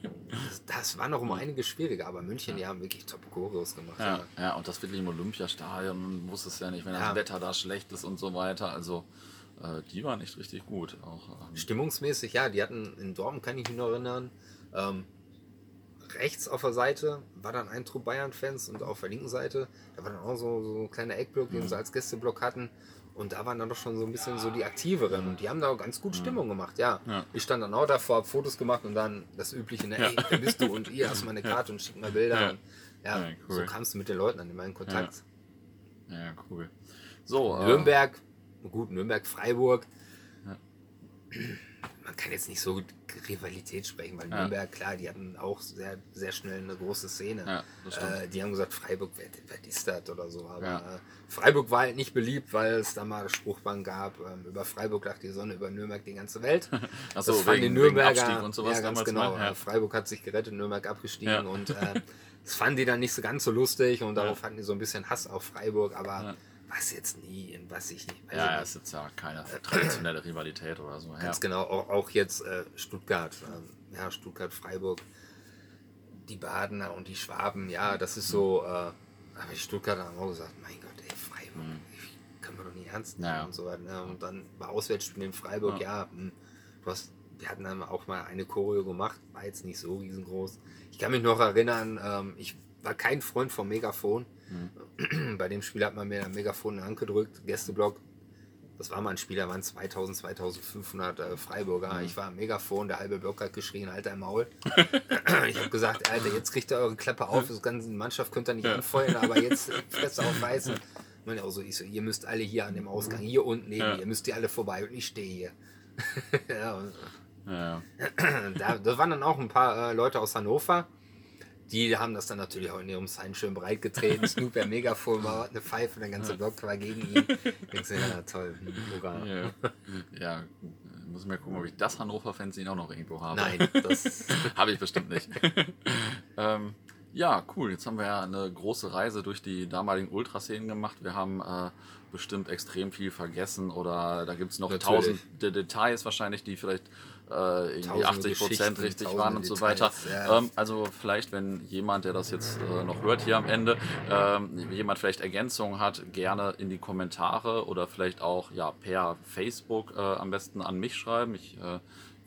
[0.65, 2.07] das, war noch um einiges schwieriger.
[2.07, 3.99] Aber München, die haben wirklich top Choreos gemacht.
[3.99, 7.09] Ja, ja, und das wirklich im Olympiastadion, wusste es ja nicht, wenn Ja.
[7.09, 8.71] das Wetter da schlecht ist und so weiter.
[8.71, 9.03] Also,
[9.91, 10.97] die waren echt richtig gut.
[11.01, 14.31] Auch, ähm, Stimmungsmäßig, ja, die hatten in Dortmund, kann ich mich noch erinnern,
[14.73, 15.05] ähm,
[16.17, 20.03] rechts auf der Seite war dann ein Trupp Bayern-Fans und auf der linken Seite, da
[20.03, 22.69] war dann auch so, so ein kleiner Eckblock, den sie als Gästeblock hatten.
[23.13, 25.59] Und da waren dann doch schon so ein bisschen so die Aktiveren und die haben
[25.59, 27.01] da auch ganz gut Stimmung gemacht, ja.
[27.05, 27.25] Ja.
[27.33, 30.37] Ich stand dann auch davor, hab Fotos gemacht und dann das übliche, ne, ey, wer
[30.37, 30.73] bist du?
[30.73, 32.39] Und ihr hast mal eine Karte und schickt mal Bilder.
[32.39, 32.49] Ja.
[32.51, 32.59] Und,
[33.03, 33.55] ja, Ja, cool.
[33.55, 35.23] so kamst du mit den Leuten dann immer in Kontakt.
[36.07, 36.69] ja, cool.
[37.25, 38.17] So, äh, Nürnberg,
[38.71, 39.85] gut, Nürnberg, Freiburg.
[42.03, 42.85] Man kann jetzt nicht so gut
[43.29, 44.37] Rivalität sprechen, weil Ja.
[44.39, 47.45] Nürnberg, klar, die hatten auch sehr, sehr schnell eine große Szene.
[47.45, 50.47] Ja, äh, die haben gesagt, Freiburg, wer, wer ist das oder so.
[50.49, 50.95] Aber Ja.
[50.95, 54.65] äh, Freiburg war halt nicht beliebt, weil es da mal eine Spruchband gab, ähm, über
[54.65, 56.67] Freiburg lag die Sonne, über Nürnberg die ganze Welt.
[57.15, 59.31] Ach so, das fanden die wegen- wegen Nürnberger, Abstieg und sowas ja, ganz genau.
[59.37, 59.53] mal, ja.
[59.53, 61.41] Freiburg hat sich gerettet, Nürnberg abgestiegen Ja.
[61.41, 62.01] und äh,
[62.43, 64.79] das fanden die dann nicht so ganz so lustig und darauf hatten die so ein
[64.79, 66.35] bisschen Hass auf Freiburg, aber Ja.
[66.69, 68.37] Was jetzt nie, was ich nicht weiß.
[68.37, 71.13] ja, ja, ist jetzt ja keine traditionelle Rivalität oder so.
[71.13, 71.19] Ja.
[71.19, 74.99] Ganz genau, auch, auch jetzt äh, Stuttgart, ähm, ja, Stuttgart, Freiburg,
[76.27, 78.93] die Badener und die Schwaben, ja, das ist so, äh, aber
[79.51, 81.65] die Stuttgarter haben auch gesagt, mein Gott, ey, Freiburg,
[82.41, 83.37] können wir doch nicht ernst nehmen Mhm.
[83.37, 83.45] Ja.
[83.45, 83.81] und so weiter.
[83.81, 84.03] Ne?
[84.03, 86.31] Und dann bei Auswärtsspielen in Freiburg, ja, hm,
[86.83, 90.59] du hast wir hatten dann auch mal eine Choreo gemacht, war jetzt nicht so riesengroß.
[90.91, 94.25] Ich kann mich noch erinnern, ähm, ich war kein Freund vom Megafon.
[94.49, 95.37] Mhm.
[95.37, 97.99] Bei dem Spiel hat man mir ein Megafon in die Hand gedrückt, Gästeblock.
[98.77, 101.95] Das war mal ein Spiel, da waren 2000, 2500 äh, Freiburger.
[101.95, 102.05] Mhm.
[102.05, 104.47] Ich war am Megafon, der halbe Block hat geschrien, Alter im Maul.
[105.47, 108.53] ich habe gesagt, Alter, jetzt kriegt ihr eure Klappe auf, das ganze Mannschaft könnt ihr
[108.53, 108.75] nicht ja.
[108.75, 110.75] anfeuern, aber jetzt Fresse aufreißen.
[111.25, 113.81] Man auch so, ich so, ihr müsst alle hier an dem Ausgang, hier unten neben,
[113.81, 113.95] ja.
[113.97, 115.51] ihr müsst ihr alle vorbei und ich stehe hier.
[116.47, 116.93] ja, und,
[117.47, 117.81] ja.
[118.57, 120.87] da, da waren dann auch ein paar äh, Leute aus Hannover
[121.71, 124.27] die haben das dann natürlich auch in ihrem Sign schön breit getreten.
[124.27, 127.25] Snoop der Megafon war eine Pfeife, der ganze Block war gegen ihn.
[127.71, 128.55] Ich so, ja, toll,
[128.93, 129.25] sogar.
[129.25, 129.51] Ja.
[130.19, 130.43] ja,
[131.11, 133.39] muss mir gucken, ob ich das Hannover-Fanzine auch noch irgendwo habe.
[133.39, 135.29] Nein, das habe ich bestimmt nicht.
[136.37, 136.73] ähm,
[137.13, 137.71] ja, cool.
[137.71, 140.97] Jetzt haben wir ja eine große Reise durch die damaligen Ultraszenen gemacht.
[141.01, 141.69] Wir haben äh,
[142.11, 146.83] bestimmt extrem viel vergessen oder da gibt es noch tausende Details wahrscheinlich, die vielleicht
[147.31, 149.91] äh, irgendwie 80 Prozent richtig waren und so weiter.
[150.09, 150.37] Ja.
[150.37, 153.77] Ähm, also vielleicht, wenn jemand, der das jetzt äh, noch hört hier am Ende,
[154.09, 159.93] ähm, jemand vielleicht Ergänzungen hat, gerne in die Kommentare oder vielleicht auch ja per Facebook
[159.95, 161.35] äh, am besten an mich schreiben.
[161.35, 161.79] Ich äh,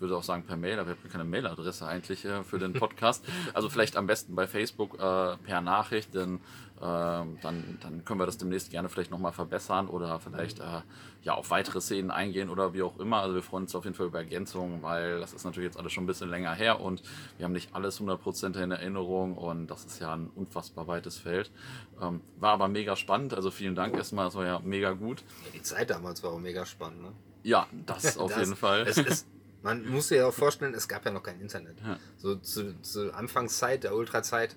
[0.02, 3.24] würde auch sagen per Mail, aber ich habe keine Mailadresse eigentlich äh, für den Podcast.
[3.54, 6.40] also vielleicht am besten bei Facebook äh, per Nachricht, denn
[6.82, 10.80] ähm, dann, dann können wir das demnächst gerne vielleicht nochmal verbessern oder vielleicht äh,
[11.22, 13.18] ja auf weitere Szenen eingehen oder wie auch immer.
[13.18, 15.92] Also wir freuen uns auf jeden Fall über Ergänzungen, weil das ist natürlich jetzt alles
[15.92, 17.02] schon ein bisschen länger her und
[17.38, 21.52] wir haben nicht alles 100% in Erinnerung und das ist ja ein unfassbar weites Feld.
[22.00, 25.22] Ähm, war aber mega spannend, also vielen Dank erstmal, das war ja mega gut.
[25.54, 27.12] Die Zeit damals war auch mega spannend, ne?
[27.44, 28.82] Ja, das auf das, jeden Fall.
[28.88, 29.28] Es ist,
[29.62, 31.80] man muss sich ja auch vorstellen, es gab ja noch kein Internet.
[31.80, 31.98] Ja.
[32.16, 34.56] So zur zu Anfangszeit der Ultrazeit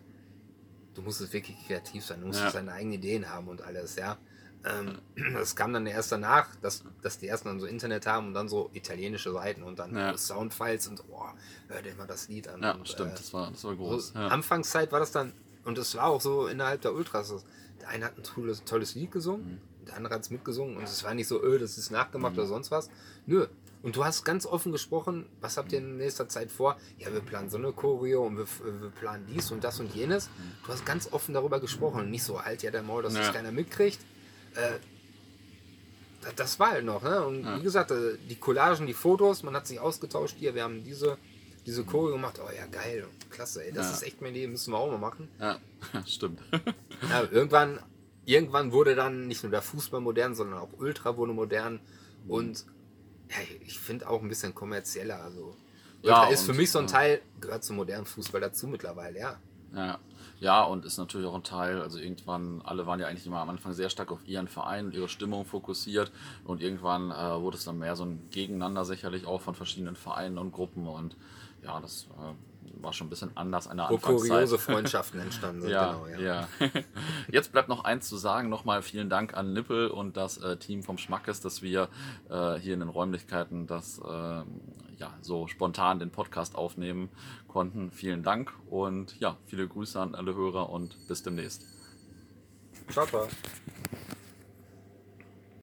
[0.96, 2.60] du musstest wirklich kreativ sein, du musstest ja.
[2.60, 4.18] deine eigenen Ideen haben und alles, ja.
[4.64, 4.98] Ähm,
[5.34, 8.50] das kam dann erst danach, dass, dass die ersten dann so Internet haben und dann
[8.50, 10.18] so italienische Seiten und dann ja.
[10.18, 11.28] Soundfiles und oh,
[11.68, 12.64] hör dir mal das Lied an.
[12.64, 14.10] Ja, und, stimmt, äh, das, war, das war groß.
[14.10, 14.20] So.
[14.20, 15.34] Anfangszeit war das dann,
[15.66, 17.46] und das war auch so innerhalb der Ultras.
[17.82, 19.86] Der eine hat ein tolles, tolles Lied gesungen, mhm.
[19.86, 22.40] der andere hat es mitgesungen und es war nicht so, öh, das ist nachgemacht mhm.
[22.40, 22.90] oder sonst was.
[23.26, 23.48] Nö,
[23.86, 26.76] und du hast ganz offen gesprochen, was habt ihr in nächster Zeit vor?
[26.98, 28.48] Ja, wir planen so eine Choreo und wir,
[28.82, 30.28] wir planen dies und das und jenes.
[30.66, 33.20] Du hast ganz offen darüber gesprochen und nicht so, halt ja der Maul, dass ja.
[33.20, 34.00] das keiner mitkriegt.
[34.56, 34.80] Äh,
[36.36, 37.28] das war halt noch, ne?
[37.28, 37.60] Und ja.
[37.60, 41.20] wie gesagt, äh, die Collagen, die Fotos, man hat sich ausgetauscht hier, wir haben diese,
[41.68, 42.42] diese Choreo gemacht.
[42.44, 43.94] Oh ja, geil, klasse, ey, das ja.
[43.94, 45.30] ist echt mein Leben, müssen wir auch mal machen.
[45.40, 45.60] Ja,
[46.08, 46.40] stimmt.
[47.08, 47.78] ja, irgendwann,
[48.26, 51.80] irgendwann wurde dann nicht nur der Fußball modern, sondern auch Ultra wurde modern
[52.28, 52.66] und
[53.38, 55.22] ja, ich finde auch ein bisschen kommerzieller.
[55.24, 55.56] Also,
[56.02, 59.40] ja, ist für mich so ein Teil, gehört zum modernen Fußball dazu mittlerweile, ja.
[59.74, 60.00] Ja,
[60.40, 63.50] ja, und ist natürlich auch ein Teil, also irgendwann, alle waren ja eigentlich immer am
[63.50, 66.12] Anfang sehr stark auf ihren Verein und ihre Stimmung fokussiert
[66.44, 70.38] und irgendwann äh, wurde es dann mehr so ein Gegeneinander sicherlich auch von verschiedenen Vereinen
[70.38, 71.16] und Gruppen und
[71.64, 75.72] ja, das äh, war schon ein bisschen anders eine Wo kuriose Freundschaften entstanden sind.
[75.72, 76.48] ja, genau, ja.
[76.60, 76.70] ja.
[77.32, 78.50] Jetzt bleibt noch eins zu sagen.
[78.50, 81.90] Nochmal vielen Dank an Nippel und das äh, Team vom Schmackes, dass wir
[82.30, 84.44] äh, hier in den Räumlichkeiten das äh,
[84.98, 87.10] ja, so spontan den Podcast aufnehmen
[87.48, 87.92] konnten.
[87.92, 91.66] Vielen Dank und ja, viele Grüße an alle Hörer und bis demnächst.
[92.90, 93.28] Ciao, ciao.